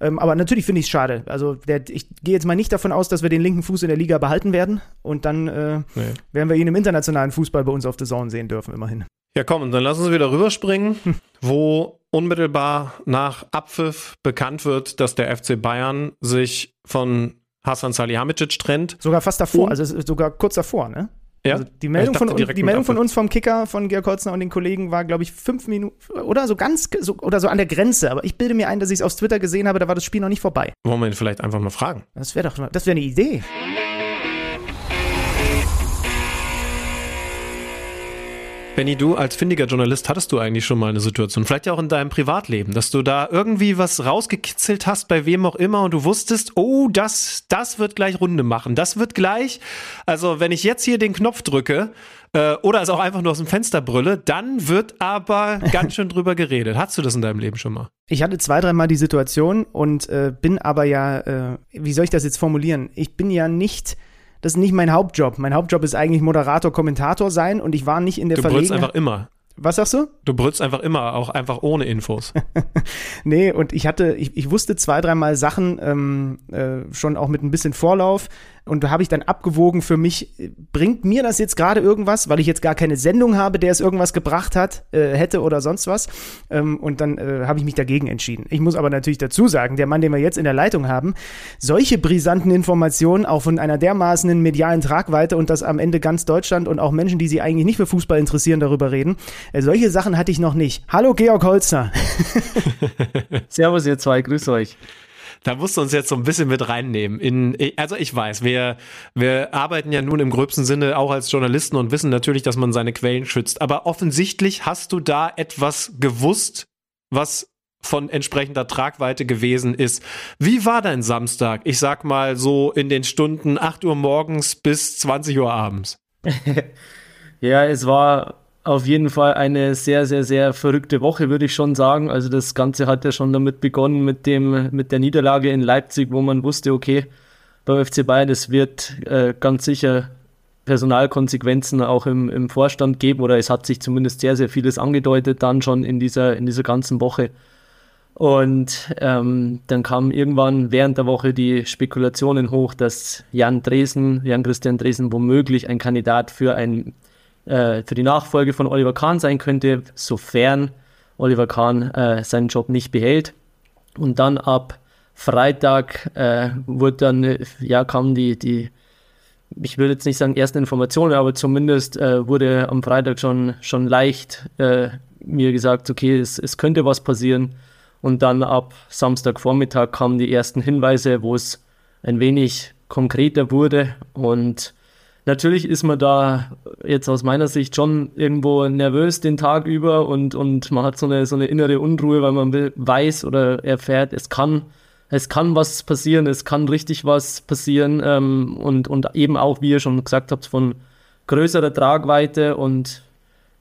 [0.00, 2.92] ähm, aber natürlich finde ich es schade, also der, ich gehe jetzt mal nicht davon
[2.92, 6.14] aus, dass wir den linken Fuß in der Liga behalten werden und dann äh, nee.
[6.32, 9.04] werden wir ihn im internationalen Fußball bei uns auf der Zone sehen dürfen, immerhin.
[9.36, 10.96] Ja, komm, und dann lass uns wieder rüberspringen,
[11.40, 17.34] wo unmittelbar nach Abpfiff bekannt wird, dass der FC Bayern sich von
[17.64, 18.96] Hasan Salihamidzic trennt.
[19.00, 21.08] Sogar fast davor, und, also sogar kurz davor, ne?
[21.44, 21.54] Ja.
[21.54, 24.50] Also die Meldung, von, die Meldung von uns vom Kicker, von Georg Holzner und den
[24.50, 28.10] Kollegen war, glaube ich, fünf Minuten oder so ganz so, oder so an der Grenze.
[28.10, 30.04] Aber ich bilde mir ein, dass ich es auf Twitter gesehen habe, da war das
[30.04, 30.72] Spiel noch nicht vorbei.
[30.84, 32.04] Wollen wir ihn vielleicht einfach mal fragen?
[32.14, 33.42] Das wäre doch, das wäre eine Idee.
[38.80, 41.78] Benny, du als findiger Journalist hattest du eigentlich schon mal eine Situation, vielleicht ja auch
[41.78, 45.90] in deinem Privatleben, dass du da irgendwie was rausgekitzelt hast, bei wem auch immer, und
[45.90, 48.74] du wusstest, oh, das, das wird gleich Runde machen.
[48.74, 49.60] Das wird gleich,
[50.06, 51.92] also wenn ich jetzt hier den Knopf drücke,
[52.32, 56.08] äh, oder es auch einfach nur aus dem Fenster brülle, dann wird aber ganz schön
[56.08, 56.78] drüber geredet.
[56.78, 57.90] Hattest du das in deinem Leben schon mal?
[58.08, 62.10] Ich hatte zwei, dreimal die Situation und äh, bin aber ja, äh, wie soll ich
[62.10, 62.88] das jetzt formulieren?
[62.94, 63.98] Ich bin ja nicht
[64.40, 65.38] das ist nicht mein Hauptjob.
[65.38, 68.70] Mein Hauptjob ist eigentlich Moderator, Kommentator sein und ich war nicht in der du Verlegenheit.
[68.70, 69.28] Du einfach immer.
[69.62, 70.06] Was sagst du?
[70.24, 72.32] Du brüllst einfach immer, auch einfach ohne Infos.
[73.24, 77.42] nee, und ich hatte, ich, ich wusste zwei, dreimal Sachen ähm, äh, schon auch mit
[77.42, 78.28] ein bisschen Vorlauf
[78.70, 80.32] und da habe ich dann abgewogen für mich,
[80.72, 83.80] bringt mir das jetzt gerade irgendwas, weil ich jetzt gar keine Sendung habe, der es
[83.80, 86.08] irgendwas gebracht hat, äh, hätte oder sonst was.
[86.50, 88.46] Ähm, und dann äh, habe ich mich dagegen entschieden.
[88.48, 91.14] Ich muss aber natürlich dazu sagen, der Mann, den wir jetzt in der Leitung haben,
[91.58, 96.68] solche brisanten Informationen auch von einer dermaßenen medialen Tragweite und dass am Ende ganz Deutschland
[96.68, 99.16] und auch Menschen, die sich eigentlich nicht für Fußball interessieren, darüber reden.
[99.52, 100.84] Äh, solche Sachen hatte ich noch nicht.
[100.86, 101.90] Hallo Georg Holzer.
[103.48, 104.76] Servus ihr zwei, grüß euch
[105.42, 107.18] da musst du uns jetzt so ein bisschen mit reinnehmen.
[107.18, 108.76] In, also ich weiß, wir,
[109.14, 112.72] wir arbeiten ja nun im gröbsten Sinne auch als Journalisten und wissen natürlich, dass man
[112.72, 113.62] seine Quellen schützt.
[113.62, 116.66] Aber offensichtlich hast du da etwas gewusst,
[117.10, 117.50] was
[117.82, 120.02] von entsprechender Tragweite gewesen ist.
[120.38, 121.62] Wie war dein Samstag?
[121.64, 125.98] Ich sag mal so in den Stunden 8 Uhr morgens bis 20 Uhr abends.
[127.40, 131.74] ja, es war auf jeden Fall eine sehr, sehr, sehr verrückte Woche, würde ich schon
[131.74, 132.08] sagen.
[132.08, 136.12] Also das Ganze hat ja schon damit begonnen mit dem, mit der Niederlage in Leipzig,
[136.12, 137.06] wo man wusste, okay,
[137.64, 140.10] beim FC Bayern, es wird äh, ganz sicher
[140.66, 145.42] Personalkonsequenzen auch im, im Vorstand geben oder es hat sich zumindest sehr, sehr vieles angedeutet
[145.42, 147.30] dann schon in dieser, in dieser ganzen Woche.
[148.14, 154.44] Und ähm, dann kamen irgendwann während der Woche die Spekulationen hoch, dass Jan Dresen, Jan
[154.44, 156.94] Christian Dresen womöglich ein Kandidat für ein
[157.46, 160.70] äh, für die Nachfolge von Oliver Kahn sein könnte, sofern
[161.18, 163.34] Oliver Kahn äh, seinen Job nicht behält.
[163.98, 164.78] Und dann ab
[165.14, 168.70] Freitag äh, wurde dann, ja, kam die, die,
[169.62, 173.86] ich will jetzt nicht sagen ersten Informationen, aber zumindest äh, wurde am Freitag schon, schon
[173.86, 174.88] leicht äh,
[175.22, 177.54] mir gesagt, okay, es, es könnte was passieren.
[178.00, 181.62] Und dann ab Samstagvormittag kamen die ersten Hinweise, wo es
[182.02, 184.72] ein wenig konkreter wurde und
[185.30, 186.50] Natürlich ist man da
[186.84, 191.06] jetzt aus meiner Sicht schon irgendwo nervös den Tag über und, und man hat so
[191.06, 194.62] eine, so eine innere Unruhe, weil man weiß oder erfährt, es kann,
[195.08, 199.70] es kann was passieren, es kann richtig was passieren ähm, und, und eben auch, wie
[199.70, 200.74] ihr schon gesagt habt, von
[201.28, 203.04] größerer Tragweite und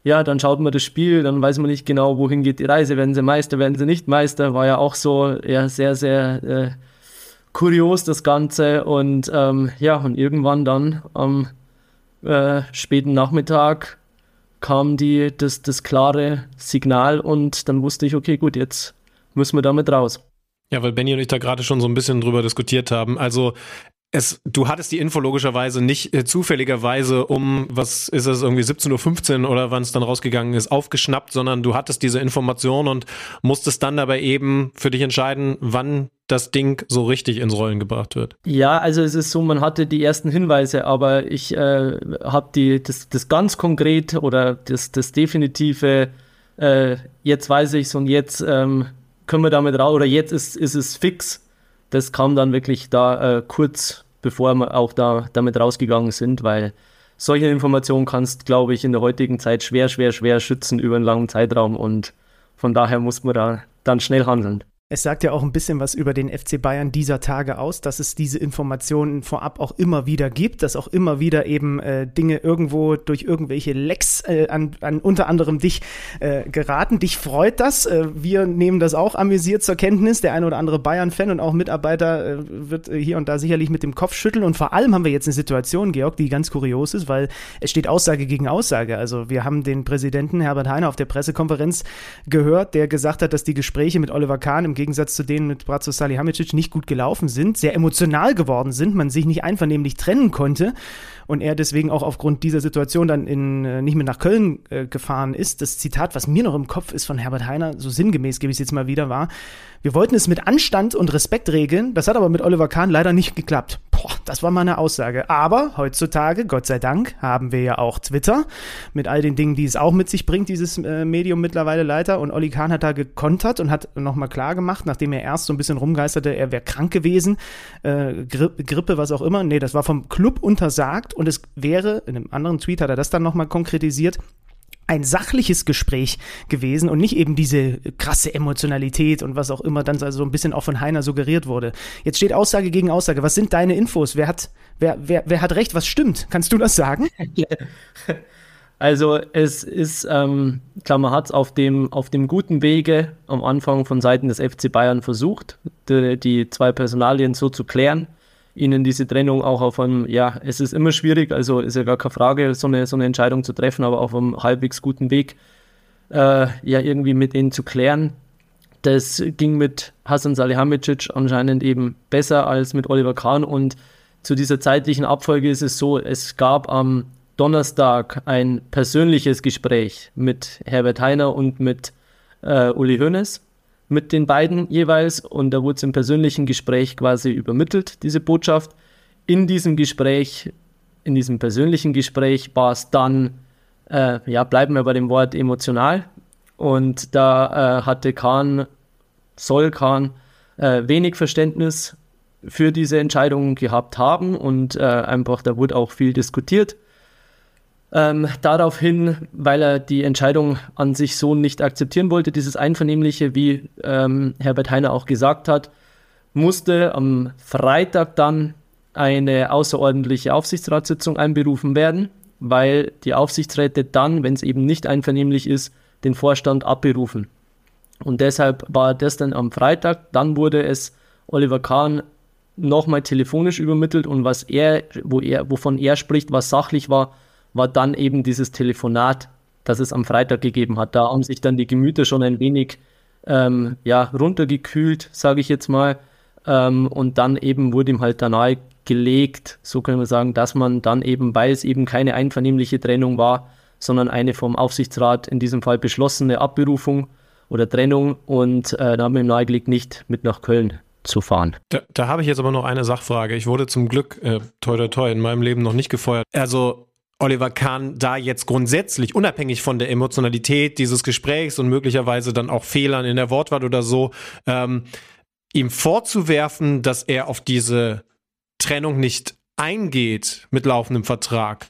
[0.04, 2.98] ja, dann schaut man das Spiel, dann weiß man nicht genau, wohin geht die Reise.
[2.98, 6.70] Werden sie Meister, werden sie nicht Meister, war ja auch so ja, sehr, sehr äh,
[7.54, 11.48] kurios das Ganze und ähm, ja, und irgendwann dann am
[12.24, 13.98] äh, späten Nachmittag
[14.60, 18.94] kam die, das, das klare Signal und dann wusste ich, okay, gut, jetzt
[19.34, 20.24] müssen wir damit raus.
[20.72, 23.18] Ja, weil Benny und ich da gerade schon so ein bisschen drüber diskutiert haben.
[23.18, 23.54] Also
[24.12, 29.44] es, du hattest die Info logischerweise nicht äh, zufälligerweise um, was ist es, irgendwie 17.15
[29.44, 33.06] Uhr oder wann es dann rausgegangen ist, aufgeschnappt, sondern du hattest diese Information und
[33.44, 38.16] musstest dann dabei eben für dich entscheiden, wann das Ding so richtig ins Rollen gebracht
[38.16, 38.36] wird.
[38.46, 43.10] Ja, also es ist so, man hatte die ersten Hinweise, aber ich äh, habe das,
[43.10, 46.10] das ganz konkret oder das, das definitive,
[46.58, 48.88] äh, jetzt weiß ich's und jetzt ähm,
[49.28, 51.48] können wir damit raus oder jetzt ist, ist es fix
[51.90, 56.74] das kam dann wirklich da äh, kurz bevor wir auch da damit rausgegangen sind, weil
[57.18, 61.06] solche Informationen kannst, glaube ich, in der heutigen Zeit schwer, schwer, schwer schützen über einen
[61.06, 62.14] langen Zeitraum und
[62.56, 64.64] von daher muss man da dann schnell handeln.
[64.92, 68.00] Es sagt ja auch ein bisschen was über den FC Bayern dieser Tage aus, dass
[68.00, 72.38] es diese Informationen vorab auch immer wieder gibt, dass auch immer wieder eben äh, Dinge
[72.38, 75.82] irgendwo durch irgendwelche Lecks äh, an, an unter anderem dich
[76.22, 76.98] äh, geraten.
[76.98, 77.86] Dich freut das.
[77.86, 80.22] Äh, wir nehmen das auch amüsiert zur Kenntnis.
[80.22, 83.70] Der eine oder andere Bayern-Fan und auch Mitarbeiter äh, wird äh, hier und da sicherlich
[83.70, 84.44] mit dem Kopf schütteln.
[84.44, 87.30] Und vor allem haben wir jetzt eine Situation, Georg, die ganz kurios ist, weil
[87.62, 88.98] es steht Aussage gegen Aussage.
[88.98, 91.84] Also wir haben den Präsidenten Herbert Heiner auf der Pressekonferenz
[92.26, 95.66] gehört, der gesagt hat, dass die Gespräche mit Oliver Kahn im Gegensatz zu denen mit
[95.66, 100.32] Bratzo Salihamidzic nicht gut gelaufen sind, sehr emotional geworden sind, man sich nicht einvernehmlich trennen
[100.32, 100.74] konnte
[101.28, 104.88] und er deswegen auch aufgrund dieser Situation dann in, äh, nicht mehr nach Köln äh,
[104.88, 105.62] gefahren ist.
[105.62, 108.56] Das Zitat, was mir noch im Kopf ist von Herbert Heiner, so sinngemäß gebe ich
[108.56, 109.28] es jetzt mal wieder, war,
[109.82, 113.14] wir wollten es mit Anstand und Respekt regeln, das hat aber mit Oliver Kahn leider
[113.14, 113.80] nicht geklappt.
[113.92, 115.30] Boah, das war mal eine Aussage.
[115.30, 118.46] Aber heutzutage, Gott sei Dank, haben wir ja auch Twitter
[118.94, 122.20] mit all den Dingen, die es auch mit sich bringt, dieses äh, Medium mittlerweile Leiter.
[122.20, 125.54] Und Olli Kahn hat da gekontert und hat nochmal klar gemacht, nachdem er erst so
[125.54, 127.38] ein bisschen rumgeisterte, er wäre krank gewesen,
[127.84, 129.44] äh, Gri Grippe, was auch immer.
[129.44, 132.96] Nee, das war vom Club untersagt und es wäre, in einem anderen Tweet hat er
[132.96, 134.18] das dann nochmal konkretisiert,
[134.90, 136.18] ein sachliches Gespräch
[136.50, 140.52] gewesen und nicht eben diese krasse Emotionalität und was auch immer dann so ein bisschen
[140.52, 141.74] auch von Heiner suggeriert wurde.
[142.04, 143.22] Jetzt steht Aussage gegen Aussage.
[143.22, 144.16] Was sind deine Infos?
[144.16, 145.76] Wer hat, wer, wer, wer hat recht?
[145.76, 146.28] Was stimmt?
[146.32, 147.08] Kannst du das sagen?
[148.82, 153.44] Also es ist, ähm, klar, man hat es auf dem, auf dem guten Wege am
[153.44, 155.60] Anfang von Seiten des FC Bayern versucht,
[155.90, 158.08] die, die zwei Personalien so zu klären
[158.60, 161.98] ihnen diese Trennung auch auf einem, ja, es ist immer schwierig, also ist ja gar
[161.98, 165.36] keine Frage, so eine, so eine Entscheidung zu treffen, aber auf einem halbwegs guten Weg,
[166.10, 168.14] äh, ja, irgendwie mit ihnen zu klären.
[168.82, 173.76] Das ging mit Hasan Salihamidzic anscheinend eben besser als mit Oliver Kahn und
[174.24, 177.06] zu dieser zeitlichen Abfolge ist es so, es gab am
[177.38, 181.94] Donnerstag ein persönliches Gespräch mit Herbert Heiner und mit
[182.42, 183.42] äh, Uli Hoeneß
[183.90, 185.20] mit den beiden jeweils.
[185.20, 188.72] Und da wurde es im persönlichen Gespräch quasi übermittelt, diese Botschaft.
[189.26, 190.54] In diesem Gespräch,
[191.04, 193.40] in diesem persönlichen Gespräch war es dann,
[193.90, 196.06] äh, ja, bleiben wir bei dem Wort emotional.
[196.56, 198.68] Und da äh, hatte Kahn,
[199.36, 200.12] soll Kahn,
[200.58, 201.98] äh, wenig Verständnis
[202.44, 204.36] für diese Entscheidungen gehabt haben.
[204.36, 206.76] Und äh, einfach, da wurde auch viel diskutiert
[207.92, 213.70] ähm, daraufhin, weil er die Entscheidung an sich so nicht akzeptieren wollte, dieses Einvernehmliche, wie
[213.84, 215.72] ähm, Herbert Heiner auch gesagt hat,
[216.34, 218.54] musste am Freitag dann
[218.94, 222.10] eine außerordentliche Aufsichtsratssitzung einberufen werden,
[222.40, 225.74] weil die Aufsichtsräte dann, wenn es eben nicht einvernehmlich ist,
[226.04, 227.28] den Vorstand abberufen.
[228.04, 230.12] Und deshalb war das dann am Freitag.
[230.14, 230.96] Dann wurde es
[231.28, 232.04] Oliver Kahn
[232.56, 237.14] nochmal telefonisch übermittelt und was er, wo er, wovon er spricht, was sachlich war,
[237.54, 239.30] war dann eben dieses Telefonat,
[239.64, 240.96] das es am Freitag gegeben hat.
[240.96, 242.80] Da haben sich dann die Gemüter schon ein wenig
[243.28, 246.00] ähm, ja, runtergekühlt, sage ich jetzt mal.
[246.46, 250.82] Ähm, und dann eben wurde ihm halt danach gelegt, so können wir sagen, dass man
[250.82, 255.62] dann eben, weil es eben keine einvernehmliche Trennung war, sondern eine vom Aufsichtsrat in diesem
[255.62, 257.08] Fall beschlossene Abberufung
[257.50, 261.56] oder Trennung und äh, da haben wir ihm nahegelegt, nicht mit nach Köln zu fahren.
[261.70, 263.36] Da, da habe ich jetzt aber noch eine Sachfrage.
[263.36, 266.26] Ich wurde zum Glück, äh, toi toi toi, in meinem Leben noch nicht gefeuert.
[266.34, 266.89] Also
[267.20, 272.64] Oliver Kahn da jetzt grundsätzlich, unabhängig von der Emotionalität dieses Gesprächs und möglicherweise dann auch
[272.64, 274.12] Fehlern in der Wortwahl oder so,
[274.48, 274.86] ähm,
[275.54, 278.06] ihm vorzuwerfen, dass er auf diese
[278.58, 281.68] Trennung nicht eingeht mit laufendem Vertrag,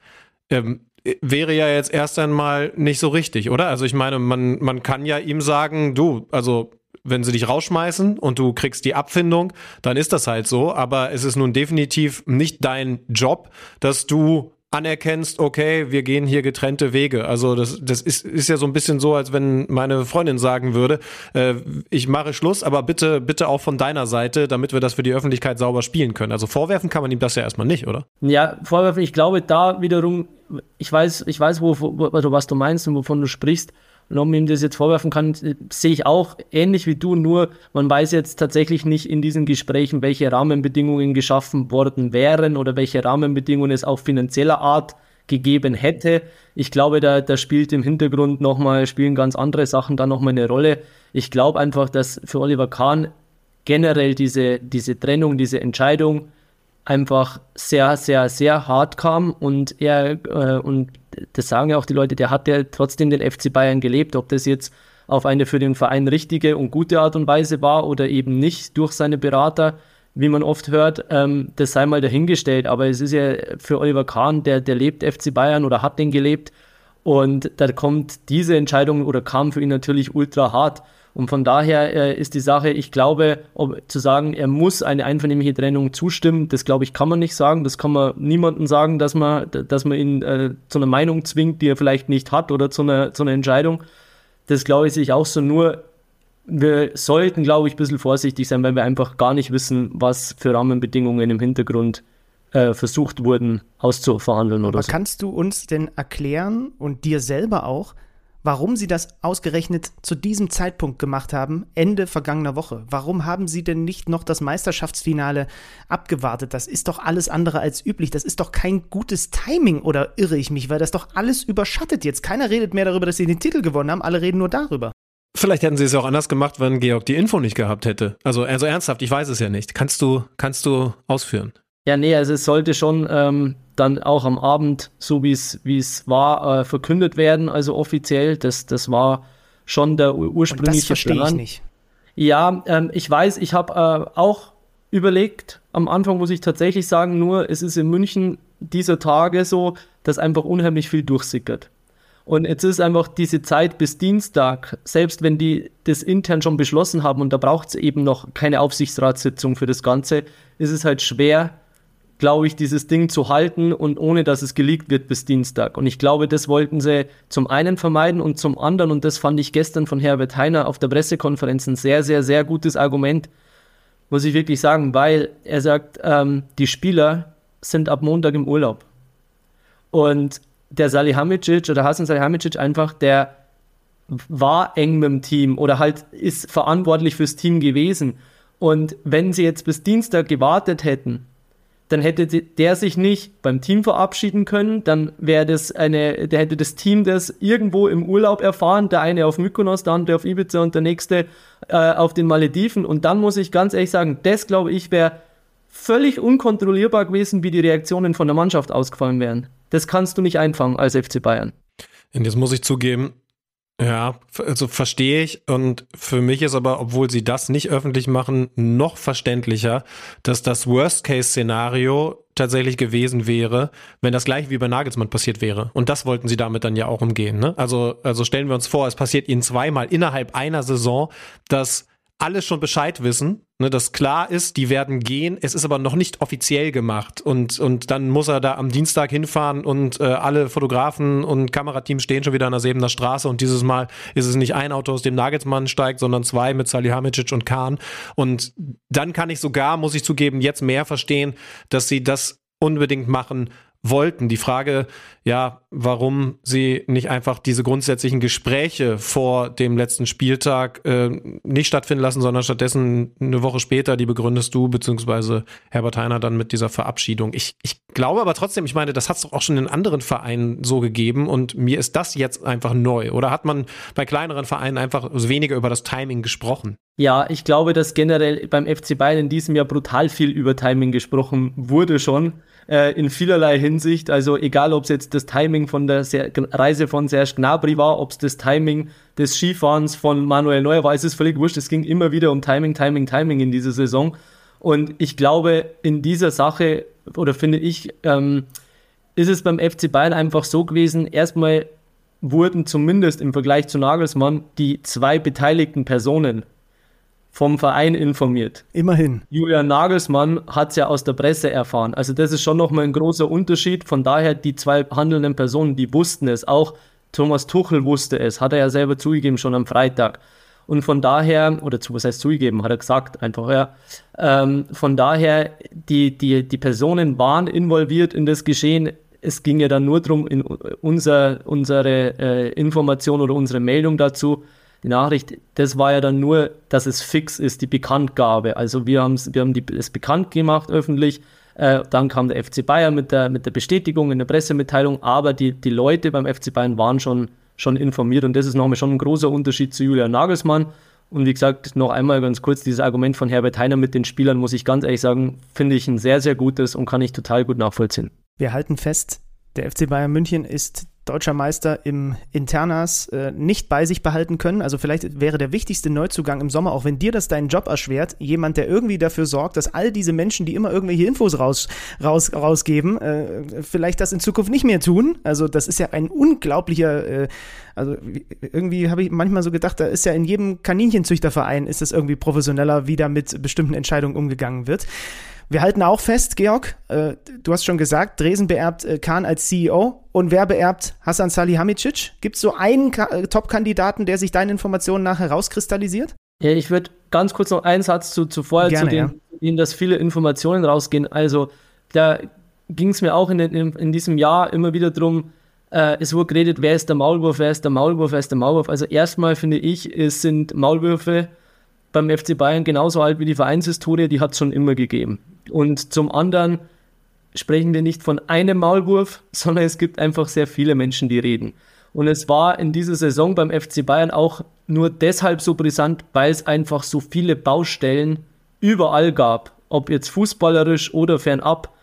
[0.50, 0.86] ähm,
[1.22, 3.68] wäre ja jetzt erst einmal nicht so richtig, oder?
[3.68, 6.72] Also ich meine, man, man kann ja ihm sagen, du, also
[7.04, 10.74] wenn sie dich rausschmeißen und du kriegst die Abfindung, dann ist das halt so.
[10.74, 16.42] Aber es ist nun definitiv nicht dein Job, dass du anerkennst, okay, wir gehen hier
[16.42, 17.26] getrennte Wege.
[17.26, 20.74] Also das, das ist, ist ja so ein bisschen so, als wenn meine Freundin sagen
[20.76, 21.00] würde,
[21.34, 21.56] äh,
[21.90, 25.14] ich mache Schluss, aber bitte, bitte auch von deiner Seite, damit wir das für die
[25.14, 26.32] Öffentlichkeit sauber spielen können.
[26.32, 28.06] Also vorwerfen kann man ihm das ja erstmal nicht, oder?
[28.22, 30.28] Ja, vorwerfen, ich glaube da wiederum,
[30.78, 33.74] ich weiß, ich weiß, wo, wo, was du meinst und wovon du sprichst.
[34.10, 35.36] Und ob man ihm das jetzt vorwerfen kann,
[35.72, 40.02] sehe ich auch ähnlich wie du, nur man weiß jetzt tatsächlich nicht in diesen Gesprächen,
[40.02, 44.96] welche Rahmenbedingungen geschaffen worden wären oder welche Rahmenbedingungen es auch finanzieller Art
[45.28, 46.24] gegeben hätte.
[46.56, 50.48] Ich glaube, da, da spielt im Hintergrund nochmal, spielen ganz andere Sachen da nochmal eine
[50.48, 50.80] Rolle.
[51.14, 53.10] Ich glaube einfach, dass für Oliver Kahn
[53.64, 56.30] generell diese, diese Trennung, diese Entscheidung
[56.90, 60.90] einfach sehr, sehr, sehr hart kam und er, äh, und
[61.34, 64.28] das sagen ja auch die Leute, der hat ja trotzdem den FC Bayern gelebt, ob
[64.30, 64.74] das jetzt
[65.06, 68.76] auf eine für den Verein richtige und gute Art und Weise war oder eben nicht
[68.76, 69.78] durch seine Berater,
[70.16, 72.66] wie man oft hört, ähm, das sei mal dahingestellt.
[72.66, 76.10] Aber es ist ja für Oliver Kahn, der, der lebt FC Bayern oder hat den
[76.10, 76.52] gelebt.
[77.04, 80.82] Und da kommt diese Entscheidung oder kam für ihn natürlich ultra hart.
[81.14, 85.06] Und von daher äh, ist die Sache, ich glaube, ob, zu sagen, er muss eine
[85.06, 87.64] einvernehmliche Trennung zustimmen, das glaube ich, kann man nicht sagen.
[87.64, 91.62] Das kann man niemandem sagen, dass man, dass man ihn äh, zu einer Meinung zwingt,
[91.62, 93.84] die er vielleicht nicht hat oder zu einer, zu einer Entscheidung.
[94.48, 95.42] Das glaube ich sich auch so.
[95.42, 95.84] Nur
[96.46, 100.36] wir sollten, glaube ich, ein bisschen vorsichtig sein, weil wir einfach gar nicht wissen, was
[100.38, 102.04] für Rahmenbedingungen im Hintergrund
[102.52, 104.92] äh, versucht wurden auszuverhandeln oder Aber so.
[104.92, 107.94] Kannst du uns denn erklären und dir selber auch,
[108.44, 112.86] warum Sie das ausgerechnet zu diesem Zeitpunkt gemacht haben, Ende vergangener Woche.
[112.90, 115.48] Warum haben Sie denn nicht noch das Meisterschaftsfinale
[115.88, 116.54] abgewartet?
[116.54, 118.10] Das ist doch alles andere als üblich.
[118.10, 122.06] Das ist doch kein gutes Timing, oder irre ich mich, weil das doch alles überschattet
[122.06, 122.24] jetzt.
[122.24, 124.92] Keiner redet mehr darüber, dass Sie den Titel gewonnen haben, alle reden nur darüber.
[125.38, 128.18] Vielleicht hätten sie es auch anders gemacht, wenn Georg die Info nicht gehabt hätte.
[128.24, 129.74] Also, also ernsthaft, ich weiß es ja nicht.
[129.74, 131.54] Kannst du, kannst du ausführen?
[131.88, 135.78] Ja, nee, also es sollte schon ähm, dann auch am Abend, so wie es wie
[135.78, 138.38] es war, äh, verkündet werden, also offiziell.
[138.38, 139.26] Das, das war
[139.66, 141.36] schon der ur- Und das ursprüngliche verstehe ich Plan.
[141.36, 141.62] nicht.
[142.16, 144.52] Ja, ähm, ich weiß, ich habe äh, auch
[144.92, 149.76] überlegt, am Anfang muss ich tatsächlich sagen, nur es ist in München dieser Tage so,
[150.04, 151.70] dass einfach unheimlich viel durchsickert.
[152.26, 157.02] Und jetzt ist einfach diese Zeit bis Dienstag, selbst wenn die das intern schon beschlossen
[157.04, 160.24] haben und da braucht es eben noch keine Aufsichtsratssitzung für das Ganze,
[160.60, 161.59] ist es halt schwer,
[162.20, 165.78] glaube ich, dieses Ding zu halten und ohne dass es geleakt wird bis Dienstag.
[165.78, 169.40] Und ich glaube, das wollten sie zum einen vermeiden und zum anderen, und das fand
[169.40, 173.30] ich gestern von Herbert Heiner auf der Pressekonferenz ein sehr, sehr, sehr gutes Argument,
[174.10, 178.84] muss ich wirklich sagen, weil er sagt, ähm, die Spieler sind ab Montag im Urlaub.
[179.92, 183.36] Und der Salihamidzic oder Hasan Salihamidzic einfach, der
[184.28, 188.18] war eng mit dem Team oder halt ist verantwortlich fürs Team gewesen.
[188.58, 191.26] Und wenn sie jetzt bis Dienstag gewartet hätten,
[191.90, 196.56] dann hätte der sich nicht beim Team verabschieden können, dann wäre das eine, der hätte
[196.56, 200.62] das Team das irgendwo im Urlaub erfahren, der eine auf Mykonos, der andere auf Ibiza
[200.62, 201.26] und der nächste
[201.68, 202.86] äh, auf den Malediven.
[202.86, 205.14] Und dann muss ich ganz ehrlich sagen, das glaube ich wäre
[205.68, 209.48] völlig unkontrollierbar gewesen, wie die Reaktionen von der Mannschaft ausgefallen wären.
[209.72, 211.54] Das kannst du nicht einfangen als FC Bayern.
[212.14, 213.14] Und jetzt muss ich zugeben,
[213.82, 215.48] ja, also verstehe ich.
[215.48, 219.84] Und für mich ist aber, obwohl sie das nicht öffentlich machen, noch verständlicher,
[220.24, 223.72] dass das Worst-Case-Szenario tatsächlich gewesen wäre,
[224.02, 225.72] wenn das gleich wie bei Nagelsmann passiert wäre.
[225.74, 227.40] Und das wollten sie damit dann ja auch umgehen.
[227.40, 227.54] Ne?
[227.58, 231.12] Also, also stellen wir uns vor, es passiert ihnen zweimal innerhalb einer Saison,
[231.48, 235.78] dass alle schon Bescheid wissen, ne, dass klar ist, die werden gehen, es ist aber
[235.78, 237.22] noch nicht offiziell gemacht.
[237.22, 242.04] Und, und dann muss er da am Dienstag hinfahren und äh, alle Fotografen und Kamerateams
[242.04, 243.28] stehen schon wieder an der Sebener Straße.
[243.28, 246.68] Und dieses Mal ist es nicht ein Auto, aus dem Nagelsmann steigt, sondern zwei mit
[246.68, 247.78] Salihamidzic und Kahn.
[248.16, 248.54] Und
[248.90, 251.34] dann kann ich sogar, muss ich zugeben, jetzt mehr verstehen,
[251.68, 253.50] dass sie das unbedingt machen
[253.82, 254.28] wollten.
[254.28, 254.88] Die Frage,
[255.24, 261.10] ja, warum sie nicht einfach diese grundsätzlichen Gespräche vor dem letzten Spieltag äh,
[261.44, 266.36] nicht stattfinden lassen, sondern stattdessen eine Woche später, die begründest du, beziehungsweise Herbert Heiner dann
[266.36, 267.32] mit dieser Verabschiedung.
[267.34, 270.02] Ich, ich glaube aber trotzdem, ich meine, das hat es doch auch schon in anderen
[270.02, 273.12] Vereinen so gegeben und mir ist das jetzt einfach neu.
[273.12, 273.66] Oder hat man
[273.96, 276.76] bei kleineren Vereinen einfach weniger über das Timing gesprochen?
[276.98, 280.92] Ja, ich glaube, dass generell beim FC Bayern in diesem Jahr brutal viel über Timing
[280.92, 282.34] gesprochen wurde schon,
[282.70, 284.10] äh, in vielerlei Hinsicht.
[284.10, 288.00] Also egal, ob es jetzt das Timing von der Ser Reise von Serge Gnabry war,
[288.00, 291.58] ob es das Timing des Skifahrens von Manuel Neuer war, es ist völlig wurscht.
[291.58, 294.16] Es ging immer wieder um Timing, Timing, Timing in dieser Saison.
[294.60, 298.44] Und ich glaube, in dieser Sache, oder finde ich, ähm,
[299.16, 301.66] ist es beim FC Bayern einfach so gewesen, erstmal
[302.22, 306.44] wurden zumindest im Vergleich zu Nagelsmann die zwei beteiligten Personen
[307.40, 308.66] vom Verein informiert.
[308.74, 309.22] Immerhin.
[309.30, 311.94] Julian Nagelsmann hat es ja aus der Presse erfahren.
[311.94, 313.88] Also das ist schon nochmal ein großer Unterschied.
[313.88, 316.46] Von daher, die zwei handelnden Personen, die wussten es.
[316.46, 316.74] Auch
[317.14, 320.20] Thomas Tuchel wusste es, hat er ja selber zugegeben schon am Freitag.
[320.68, 323.74] Und von daher, oder zu, was heißt zugegeben, hat er gesagt, einfach, ja.
[324.18, 328.92] Ähm, von daher, die, die, die Personen waren involviert in das Geschehen.
[329.22, 334.44] Es ging ja dann nur darum, in unser, unsere äh, Information oder unsere Meldung dazu,
[334.84, 338.58] die Nachricht, das war ja dann nur, dass es fix ist, die Bekanntgabe.
[338.58, 341.22] Also wir, wir haben es bekannt gemacht öffentlich.
[341.56, 345.34] Äh, dann kam der FC Bayern mit der, mit der Bestätigung in der Pressemitteilung, aber
[345.34, 348.24] die, die Leute beim FC Bayern waren schon schon informiert.
[348.24, 350.68] Und das ist nochmal schon ein großer Unterschied zu Julian Nagelsmann.
[351.10, 354.38] Und wie gesagt, noch einmal ganz kurz, dieses Argument von Herbert Heiner mit den Spielern,
[354.38, 357.46] muss ich ganz ehrlich sagen, finde ich ein sehr, sehr gutes und kann ich total
[357.46, 358.12] gut nachvollziehen.
[358.38, 359.22] Wir halten fest,
[359.56, 364.62] der FC Bayern München ist deutscher Meister im Internas äh, nicht bei sich behalten können.
[364.62, 368.16] Also vielleicht wäre der wichtigste Neuzugang im Sommer, auch wenn dir das deinen Job erschwert,
[368.20, 371.68] jemand, der irgendwie dafür sorgt, dass all diese Menschen, die immer irgendwelche Infos raus,
[372.04, 375.18] raus, rausgeben, äh, vielleicht das in Zukunft nicht mehr tun.
[375.24, 377.28] Also das ist ja ein unglaublicher, äh,
[377.76, 377.96] also
[378.42, 382.18] irgendwie habe ich manchmal so gedacht, da ist ja in jedem Kaninchenzüchterverein ist es irgendwie
[382.18, 384.86] professioneller, wie da mit bestimmten Entscheidungen umgegangen wird.
[385.52, 389.48] Wir halten auch fest, Georg, äh, du hast schon gesagt, Dresen beerbt äh, Kahn als
[389.48, 392.12] CEO und wer beerbt Hassan Salihamidzic?
[392.22, 396.14] Gibt es so einen Ka äh, Top-Kandidaten, der sich deinen Informationen nach herauskristallisiert?
[396.44, 399.56] Ja, ich würde ganz kurz noch einen Satz zu, zuvor Gerne, zu den, ja.
[399.56, 401.08] dass viele Informationen rausgehen.
[401.08, 401.50] Also
[401.94, 402.20] da
[402.70, 405.32] ging es mir auch in, in, in, diesem Jahr immer wieder darum,
[405.72, 408.38] äh, es wurde geredet, wer ist der Maulwurf, wer ist der Maulwurf, wer ist der
[408.38, 408.70] Maulwurf.
[408.70, 411.28] Also erstmal finde ich, es sind Maulwürfe
[411.92, 415.20] beim FC Bayern genauso alt wie die Vereinshistorie, die hat es schon immer gegeben.
[415.50, 416.60] Und zum anderen
[417.36, 421.54] sprechen wir nicht von einem Maulwurf, sondern es gibt einfach sehr viele Menschen, die reden.
[421.94, 426.32] Und es war in dieser Saison beim FC Bayern auch nur deshalb so brisant, weil
[426.32, 428.20] es einfach so viele Baustellen
[428.60, 431.74] überall gab, ob jetzt fußballerisch oder fernab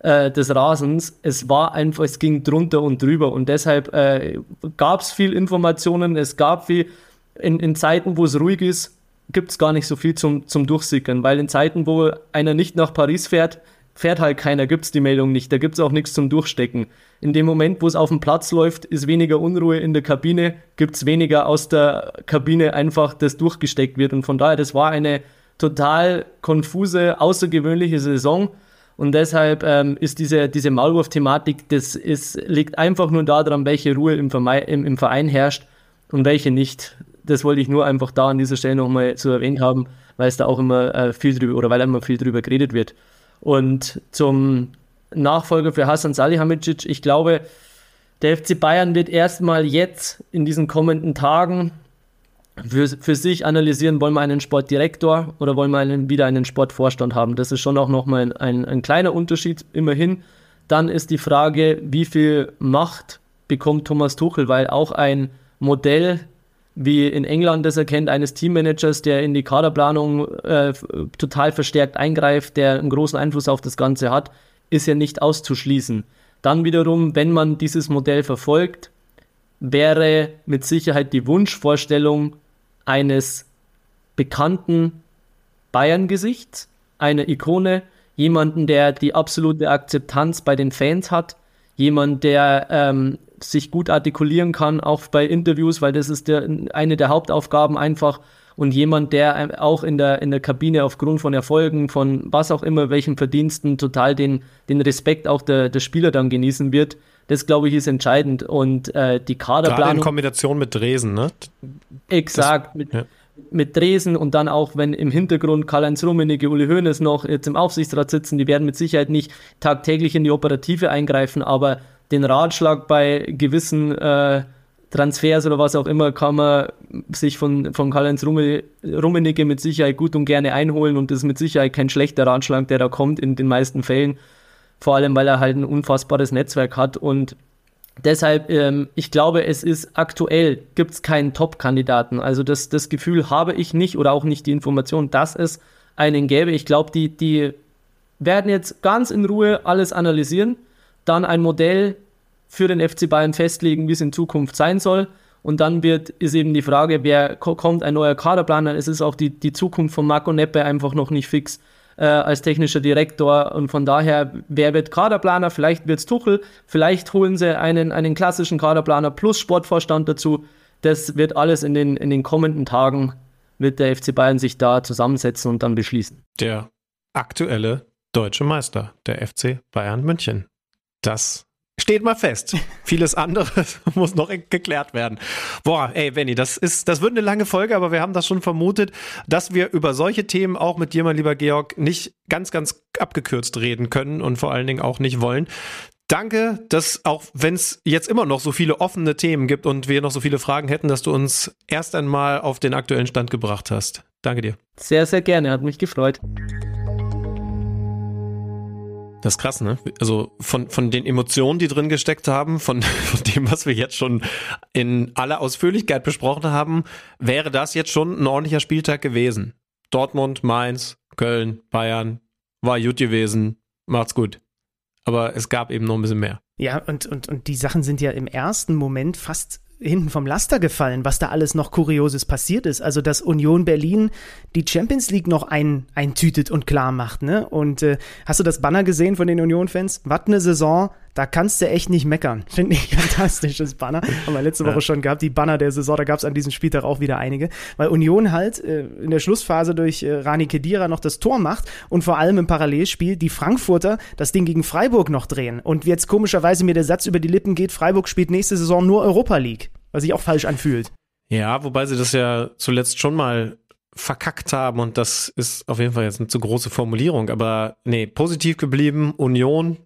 [0.00, 1.18] äh, des Rasens.
[1.22, 4.38] Es war einfach, es ging drunter und drüber und deshalb äh,
[4.76, 6.90] gab es viel Informationen, es gab viel
[7.36, 8.98] in, in Zeiten, wo es ruhig ist,
[9.32, 12.76] gibt es gar nicht so viel zum, zum Durchsickern, weil in Zeiten, wo einer nicht
[12.76, 13.60] nach Paris fährt,
[13.94, 16.86] fährt halt keiner, gibt es die Meldung nicht, da gibt es auch nichts zum Durchstecken.
[17.20, 20.54] In dem Moment, wo es auf dem Platz läuft, ist weniger Unruhe in der Kabine,
[20.76, 24.12] gibt es weniger aus der Kabine einfach, das durchgesteckt wird.
[24.12, 25.22] Und von daher, das war eine
[25.58, 28.50] total konfuse, außergewöhnliche Saison.
[28.96, 34.14] Und deshalb ähm, ist diese, diese Maulwurf-Thematik, das ist, liegt einfach nur daran, welche Ruhe
[34.14, 35.66] im, im, im Verein herrscht
[36.10, 39.60] und welche nicht das wollte ich nur einfach da an dieser Stelle nochmal zu erwähnt
[39.60, 42.72] haben, weil es da auch immer äh, viel drüber oder weil immer viel drüber geredet
[42.72, 42.94] wird.
[43.40, 44.68] Und zum
[45.14, 47.40] Nachfolger für Hassan Salihamidzic, ich glaube,
[48.22, 51.72] der FC Bayern wird erstmal jetzt in diesen kommenden Tagen
[52.66, 57.14] für, für sich analysieren, wollen wir einen Sportdirektor oder wollen wir einen, wieder einen Sportvorstand
[57.14, 57.36] haben.
[57.36, 60.22] Das ist schon auch nochmal ein, ein, ein kleiner Unterschied, immerhin.
[60.68, 66.20] Dann ist die Frage, wie viel Macht bekommt Thomas Tuchel, weil auch ein Modell
[66.74, 70.72] wie in England das erkennt, eines Teammanagers, der in die Kaderplanung äh,
[71.18, 74.30] total verstärkt eingreift, der einen großen Einfluss auf das Ganze hat,
[74.70, 76.04] ist ja nicht auszuschließen.
[76.42, 78.90] Dann wiederum, wenn man dieses Modell verfolgt,
[79.60, 82.36] wäre mit Sicherheit die Wunschvorstellung
[82.84, 83.46] eines
[84.16, 85.02] bekannten
[85.72, 86.68] Bayern-Gesichts,
[86.98, 87.82] einer Ikone,
[88.16, 91.36] jemanden, der die absolute Akzeptanz bei den Fans hat,
[91.76, 93.18] jemand, der ähm,
[93.50, 98.20] sich gut artikulieren kann, auch bei Interviews, weil das ist der, eine der Hauptaufgaben einfach.
[98.56, 102.62] Und jemand, der auch in der, in der Kabine aufgrund von Erfolgen, von was auch
[102.62, 106.96] immer, welchen Verdiensten, total den, den Respekt auch der, der Spieler dann genießen wird.
[107.26, 108.44] Das, glaube ich, ist entscheidend.
[108.44, 109.84] Und äh, die Kaderplanung.
[109.84, 111.28] Gerade in Kombination mit Dresen, ne?
[112.08, 112.68] Exakt.
[112.68, 113.06] Das, mit, ja.
[113.50, 117.56] mit Dresen und dann auch, wenn im Hintergrund Karl-Heinz Rummenigge, Uli Hoeneß noch jetzt im
[117.56, 121.80] Aufsichtsrat sitzen, die werden mit Sicherheit nicht tagtäglich in die Operative eingreifen, aber
[122.14, 124.44] den Ratschlag bei gewissen äh,
[124.90, 126.68] Transfers oder was auch immer kann man
[127.10, 131.38] sich von, von Karl-Heinz Rummenigge mit Sicherheit gut und gerne einholen und das ist mit
[131.38, 134.18] Sicherheit kein schlechter Ratschlag, der da kommt in den meisten Fällen.
[134.80, 137.36] Vor allem, weil er halt ein unfassbares Netzwerk hat und
[138.04, 142.20] deshalb, ähm, ich glaube, es ist aktuell, gibt es keinen Top-Kandidaten.
[142.20, 145.58] Also das, das Gefühl habe ich nicht oder auch nicht die Information, dass es
[145.96, 146.52] einen gäbe.
[146.52, 147.52] Ich glaube, die, die
[148.18, 150.56] werden jetzt ganz in Ruhe alles analysieren
[151.04, 151.96] dann ein Modell
[152.54, 155.08] für den FC Bayern festlegen, wie es in Zukunft sein soll.
[155.42, 158.74] Und dann wird, ist eben die Frage, wer kommt ein neuer Kaderplaner?
[158.74, 161.58] Es ist auch die, die Zukunft von Marco Neppe einfach noch nicht fix
[161.96, 163.52] äh, als technischer Direktor.
[163.54, 165.50] Und von daher, wer wird Kaderplaner?
[165.50, 170.46] Vielleicht wird es Tuchel, vielleicht holen sie einen, einen klassischen Kaderplaner plus Sportvorstand dazu.
[170.80, 173.12] Das wird alles in den, in den kommenden Tagen
[173.58, 176.22] wird der FC Bayern sich da zusammensetzen und dann beschließen.
[176.40, 176.70] Der
[177.12, 180.46] aktuelle deutsche Meister, der FC Bayern München.
[181.02, 181.46] Das
[181.84, 182.56] steht mal fest.
[182.84, 185.18] Vieles andere muss noch geklärt werden.
[185.64, 188.40] Boah, ey, Benny, das ist, das wird eine lange Folge, aber wir haben das schon
[188.40, 188.90] vermutet,
[189.28, 193.58] dass wir über solche Themen auch mit dir, mein lieber Georg, nicht ganz, ganz abgekürzt
[193.58, 195.46] reden können und vor allen Dingen auch nicht wollen.
[196.08, 200.00] Danke, dass auch wenn es jetzt immer noch so viele offene Themen gibt und wir
[200.00, 203.70] noch so viele Fragen hätten, dass du uns erst einmal auf den aktuellen Stand gebracht
[203.70, 204.04] hast.
[204.22, 204.56] Danke dir.
[204.78, 206.20] Sehr, sehr gerne, hat mich gefreut.
[209.24, 209.78] Das ist krass, ne?
[210.00, 213.96] Also von, von den Emotionen, die drin gesteckt haben, von, von dem, was wir jetzt
[213.96, 214.22] schon
[214.74, 216.84] in aller Ausführlichkeit besprochen haben,
[217.18, 219.54] wäre das jetzt schon ein ordentlicher Spieltag gewesen.
[219.88, 222.20] Dortmund, Mainz, Köln, Bayern,
[222.60, 224.42] war gut gewesen, macht's gut.
[225.06, 226.42] Aber es gab eben noch ein bisschen mehr.
[226.58, 230.58] Ja, und, und, und die Sachen sind ja im ersten Moment fast hinten vom Laster
[230.58, 232.80] gefallen, was da alles noch Kurioses passiert ist.
[232.80, 234.10] Also, dass Union Berlin
[234.54, 237.48] die Champions League noch ein, eintütet und klar macht, ne?
[237.48, 240.02] Und äh, hast du das Banner gesehen von den Union-Fans?
[240.04, 242.44] Was eine Saison, da kannst du echt nicht meckern.
[242.50, 244.02] Finde ich fantastisches Banner.
[244.26, 244.80] Haben wir letzte Woche ja.
[244.80, 247.48] schon gehabt, die Banner der Saison, da gab es an diesem Spieltag auch wieder einige.
[247.76, 251.70] Weil Union halt äh, in der Schlussphase durch äh, Rani Kedira noch das Tor macht
[251.88, 255.60] und vor allem im Parallelspiel die Frankfurter das Ding gegen Freiburg noch drehen.
[255.60, 259.02] Und jetzt komischerweise mir der Satz über die Lippen geht, Freiburg spielt nächste Saison nur
[259.02, 259.70] Europa League.
[259.92, 260.90] Was sich auch falsch anfühlt.
[261.30, 263.56] Ja, wobei sie das ja zuletzt schon mal
[263.94, 268.08] verkackt haben und das ist auf jeden Fall jetzt eine zu große Formulierung, aber nee,
[268.08, 269.76] positiv geblieben, Union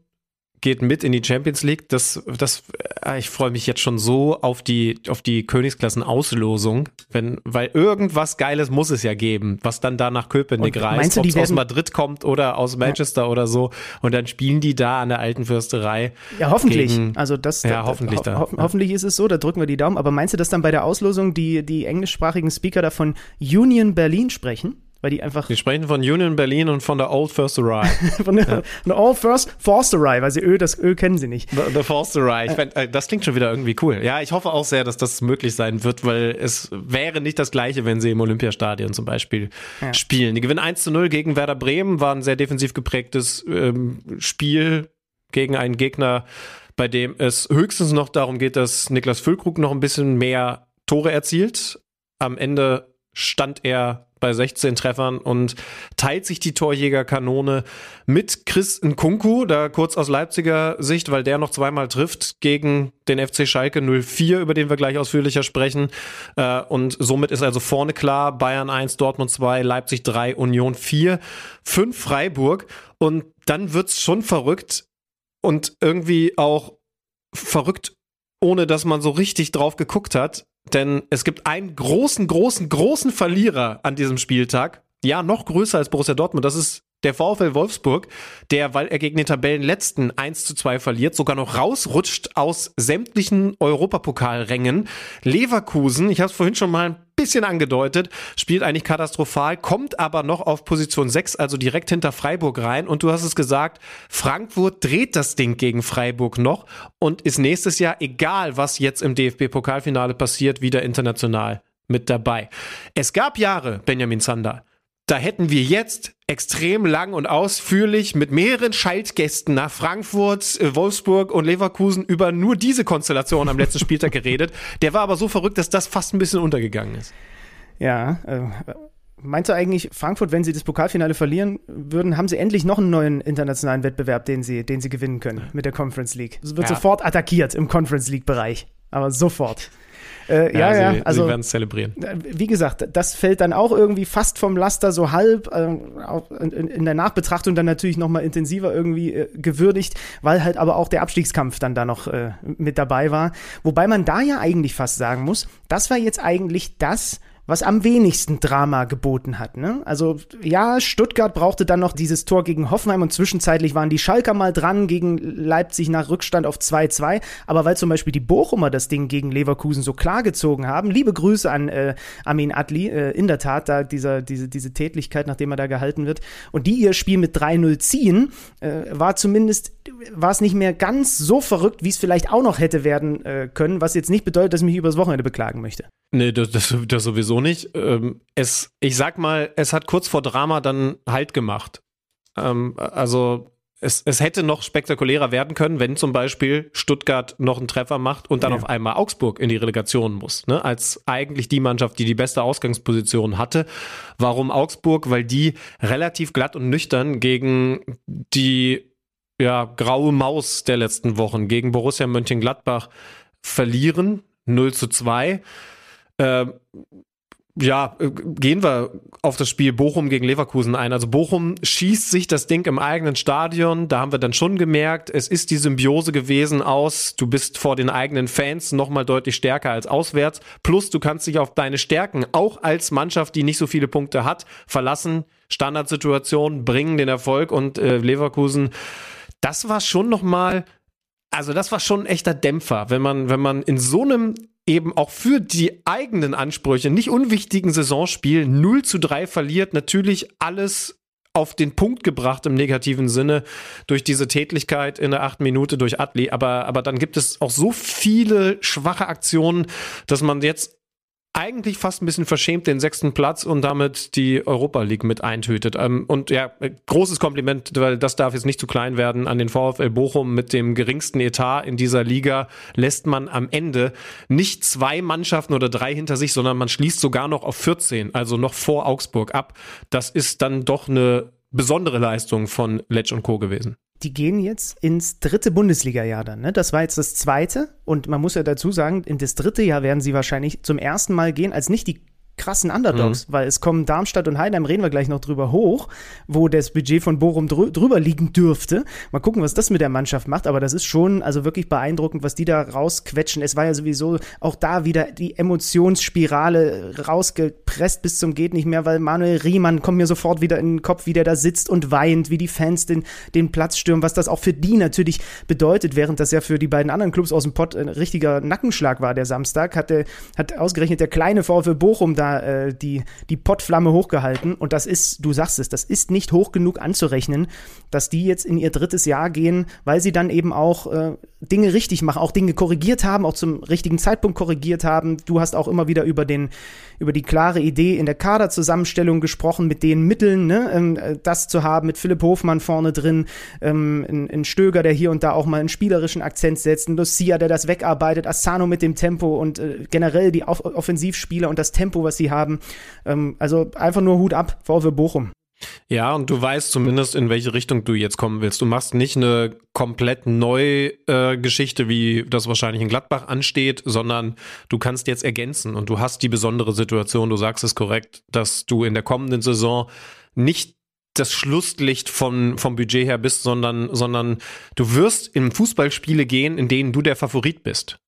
[0.61, 1.89] geht mit in die Champions League.
[1.89, 2.63] Das, das,
[3.05, 8.37] äh, ich freue mich jetzt schon so auf die, auf die Königsklassen-Auslosung, wenn, weil irgendwas
[8.37, 11.51] Geiles muss es ja geben, was dann da nach Köpenick und reist, ob es aus
[11.51, 13.29] Madrid kommt oder aus Manchester ja.
[13.29, 13.71] oder so.
[14.03, 16.13] Und dann spielen die da an der alten Fürsterei.
[16.39, 16.91] Ja, hoffentlich.
[16.91, 18.41] Gegen, also das, ja, hoffentlich da.
[18.41, 19.97] Ho hoffentlich ist es so, da drücken wir die Daumen.
[19.97, 23.95] Aber meinst du, dass dann bei der Auslosung die, die englischsprachigen Speaker da von Union
[23.95, 24.77] Berlin sprechen?
[25.01, 25.49] Weil die einfach.
[25.49, 27.87] Wir sprechen von Union Berlin und von der Old Forstery.
[28.25, 28.55] von, der, ja.
[28.57, 31.51] von der Old First Forstery, weil sie Öl, das Öl kennen sie nicht.
[31.51, 32.47] The, the Forstery.
[32.47, 34.03] Ich find, äh, das klingt schon wieder irgendwie cool.
[34.03, 37.53] Ja, ich hoffe auch sehr, dass das möglich sein wird, weil es wäre nicht das
[37.53, 39.95] Gleiche, wenn sie im Olympiastadion zum Beispiel ja.
[39.95, 40.35] spielen.
[40.35, 44.89] Die gewinnen 1 zu 0 gegen Werder Bremen, war ein sehr defensiv geprägtes ähm, Spiel
[45.31, 46.25] gegen einen Gegner,
[46.75, 51.13] bei dem es höchstens noch darum geht, dass Niklas Füllkrug noch ein bisschen mehr Tore
[51.13, 51.81] erzielt.
[52.19, 55.55] Am Ende stand er bei 16 Treffern und
[55.97, 57.65] teilt sich die Torjägerkanone
[58.07, 63.25] mit Chris Nkunku, da kurz aus Leipziger Sicht, weil der noch zweimal trifft gegen den
[63.27, 65.89] FC Schalke 04, über den wir gleich ausführlicher sprechen.
[66.37, 71.19] Äh, und somit ist also vorne klar, Bayern 1, Dortmund 2, Leipzig 3, Union 4,
[71.65, 72.67] 5 Freiburg.
[72.99, 74.85] Und dann wird's schon verrückt
[75.43, 76.75] und irgendwie auch
[77.35, 77.98] verrückt,
[78.41, 80.47] ohne dass man so richtig drauf geguckt hat.
[80.73, 84.83] Denn es gibt einen großen, großen, großen Verlierer an diesem Spieltag.
[85.05, 86.45] Ja, noch größer als Borussia Dortmund.
[86.45, 88.09] Das ist der VfL Wolfsburg,
[88.51, 93.57] der, weil er gegen den Tabellenletzten 1 zu 2 verliert, sogar noch rausrutscht aus sämtlichen
[93.61, 94.89] Europapokalrängen.
[95.23, 100.25] Leverkusen, ich habe es vorhin schon mal ein bisschen angedeutet, spielt eigentlich katastrophal, kommt aber
[100.25, 102.89] noch auf Position 6, also direkt hinter Freiburg rein.
[102.89, 106.67] Und du hast es gesagt, Frankfurt dreht das Ding gegen Freiburg noch
[106.99, 112.51] und ist nächstes Jahr, egal was jetzt im DFB-Pokalfinale passiert, wieder international mit dabei.
[112.95, 114.65] Es gab Jahre, Benjamin Zander,
[115.09, 121.33] da hätten wir jetzt extrem lang und ausführlich mit mehreren Schaltgästen nach Frankfurt, äh, Wolfsburg
[121.33, 124.53] und Leverkusen über nur diese Konstellation am letzten Spieltag geredet.
[124.83, 127.15] Der war aber so verrückt, dass das fast ein bisschen untergegangen ist.
[127.79, 128.75] Ja, äh,
[129.21, 132.91] Meinst du eigentlich, Frankfurt, wenn sie das Pokalfinale verlieren würden, haben sie endlich noch einen
[132.91, 136.39] neuen internationalen Wettbewerb, den sie, den sie gewinnen können mit der Conference League?
[136.41, 136.77] Es wird ja.
[136.77, 138.69] sofort attackiert im Conference League-Bereich.
[138.93, 139.71] Aber sofort.
[140.29, 141.23] Äh, ja, ja, sie, also.
[141.23, 141.95] Sie werden es zelebrieren.
[142.25, 145.77] Wie gesagt, das fällt dann auch irgendwie fast vom Laster so halb, äh,
[146.41, 150.89] in, in, der Nachbetrachtung dann natürlich nochmal intensiver irgendwie äh, gewürdigt, weil halt aber auch
[150.89, 153.33] der Abstiegskampf dann da noch äh, mit dabei war.
[153.63, 157.83] Wobei man da ja eigentlich fast sagen muss, das war jetzt eigentlich das, was am
[157.83, 159.57] wenigsten Drama geboten hat.
[159.57, 159.81] Ne?
[159.87, 164.35] Also ja, Stuttgart brauchte dann noch dieses Tor gegen Hoffenheim und zwischenzeitlich waren die Schalker
[164.35, 167.23] mal dran gegen Leipzig nach Rückstand auf 2-2.
[167.47, 171.13] Aber weil zum Beispiel die Bochumer das Ding gegen Leverkusen so klar gezogen haben, liebe
[171.13, 171.95] Grüße an äh,
[172.27, 176.05] Amin Adli, äh, in der Tat, da dieser, diese, diese Tätlichkeit, nachdem er da gehalten
[176.05, 176.21] wird,
[176.53, 179.73] und die ihr Spiel mit 3-0 ziehen, äh, war zumindest,
[180.15, 183.49] war es nicht mehr ganz so verrückt, wie es vielleicht auch noch hätte werden äh,
[183.53, 185.89] können, was jetzt nicht bedeutet, dass ich mich übers Wochenende beklagen möchte.
[186.11, 187.71] Nee, das, das, das sowieso nicht.
[187.75, 191.83] Ähm, es, ich sag mal, es hat kurz vor Drama dann Halt gemacht.
[192.37, 197.69] Ähm, also es, es hätte noch spektakulärer werden können, wenn zum Beispiel Stuttgart noch einen
[197.69, 198.57] Treffer macht und dann Ja.
[198.59, 200.65] auf einmal Augsburg in die Relegation muss, ne?
[200.65, 203.67] als eigentlich die Mannschaft, die die beste Ausgangsposition hatte.
[204.19, 205.11] Warum Augsburg?
[205.11, 208.91] Weil die relativ glatt und nüchtern gegen die
[209.41, 212.89] ja, graue Maus der letzten Wochen, gegen Borussia Mönchengladbach
[213.41, 215.43] verlieren, 0 zu 2.
[216.19, 216.55] Ähm,
[217.61, 220.93] ja, äh, gehen wir auf das Spiel Bochum gegen Leverkusen ein.
[220.93, 223.89] Also Bochum schießt sich das Ding im eigenen Stadion.
[223.89, 227.77] Da haben wir dann schon gemerkt, es ist die Symbiose gewesen aus, du bist vor
[227.77, 230.41] den eigenen Fans nochmal deutlich stärker als auswärts.
[230.63, 234.25] Plus du kannst dich auf deine Stärken, auch als Mannschaft, die nicht so viele Punkte
[234.25, 235.25] hat, verlassen.
[235.49, 238.71] Standardsituation, bringen den Erfolg und äh, Leverkusen,
[239.41, 240.65] das war schon nochmal,
[241.31, 244.35] also das war schon ein echter Dämpfer, wenn man, wenn man in so einem
[244.67, 250.99] eben auch für die eigenen Ansprüche nicht unwichtigen Saisonspiel 0 zu 3 verliert, natürlich alles
[251.33, 253.45] auf den Punkt gebracht im negativen Sinne
[253.87, 256.31] durch diese Tätlichkeit in der achten Minute durch Atli.
[256.31, 259.67] Aber, aber dann gibt es auch so viele schwache Aktionen,
[260.07, 260.78] dass man jetzt
[261.33, 265.77] eigentlich fast ein bisschen verschämt den sechsten Platz und damit die Europa League mit eintötet.
[265.79, 266.51] Ähm, und ja,
[266.87, 270.53] großes Kompliment, weil das darf jetzt nicht zu klein werden an den VfL Bochum mit
[270.53, 273.93] dem geringsten Etat in dieser Liga lässt man am Ende
[274.29, 278.37] nicht zwei Mannschaften oder drei hinter sich, sondern man schließt sogar noch auf 14, also
[278.37, 279.55] noch vor Augsburg ab.
[279.91, 283.39] Das ist dann doch eine besondere Leistung von Letsch und Co.
[283.39, 283.77] gewesen.
[284.03, 286.41] Die gehen jetzt ins dritte Bundesliga-Jahr dann.
[286.41, 286.53] Ne?
[286.53, 287.75] Das war jetzt das zweite.
[287.85, 291.15] Und man muss ja dazu sagen, in das dritte Jahr werden sie wahrscheinlich zum ersten
[291.15, 292.01] Mal gehen, als nicht die
[292.39, 295.89] krassen Underdogs, weil es kommen Darmstadt und Heidenheim, reden wir gleich noch drüber hoch,
[296.27, 298.85] wo das Budget von Bochum drü drüber liegen dürfte.
[299.13, 302.23] Mal gucken, was das mit der Mannschaft macht, aber das ist schon also wirklich beeindruckend,
[302.23, 303.43] was die da rausquetschen.
[303.43, 308.85] Es war ja sowieso auch da wieder die Emotionsspirale rausgepresst bis zum geht nicht mehr,
[308.85, 311.91] weil Manuel Riemann kommt mir sofort wieder in den Kopf, wie der da sitzt und
[311.91, 315.97] weint, wie die Fans den, den Platz stürmen, was das auch für die natürlich bedeutet,
[315.97, 319.15] während das ja für die beiden anderen Clubs aus dem Pott ein richtiger Nackenschlag war
[319.15, 320.05] der Samstag, hat, der,
[320.37, 325.25] hat ausgerechnet der kleine VfL Bochum da äh, die, die Pottflamme hochgehalten und das ist,
[325.25, 327.47] du sagst es, das ist nicht hoch genug anzurechnen,
[327.91, 331.73] dass die jetzt in ihr drittes Jahr gehen, weil sie dann eben auch äh, Dinge
[331.73, 335.19] richtig machen, auch Dinge korrigiert haben, auch zum richtigen Zeitpunkt korrigiert haben.
[335.25, 336.49] Du hast auch immer wieder über den,
[336.99, 341.47] über die klare Idee in der Kaderzusammenstellung gesprochen, mit den Mitteln, ne, ähm, äh, das
[341.47, 343.27] zu haben, mit Philipp Hofmann vorne drin,
[343.61, 346.97] ähm, ein, ein Stöger, der hier und da auch mal einen spielerischen Akzent setzt, ein
[346.97, 351.59] Lucia, der das wegarbeitet, Asano mit dem Tempo und äh, generell die Off Offensivspieler und
[351.59, 352.61] das Tempo, was sie haben.
[353.07, 355.33] Ähm, also einfach nur Hut ab, VfL Bochum.
[355.89, 358.61] Ja, und du weißt zumindest, in welche Richtung du jetzt kommen willst.
[358.61, 364.37] Du machst nicht eine komplett neue äh, Geschichte, wie das wahrscheinlich in Gladbach ansteht, sondern
[364.69, 368.67] du kannst jetzt ergänzen und du hast die besondere Situation, du sagst es korrekt, dass
[368.67, 369.91] du in der kommenden Saison
[370.35, 370.77] nicht
[371.15, 374.39] das Schlusslicht von, vom Budget her bist, sondern, sondern
[374.77, 377.99] du wirst in Fußballspiele gehen, in denen du der Favorit bist.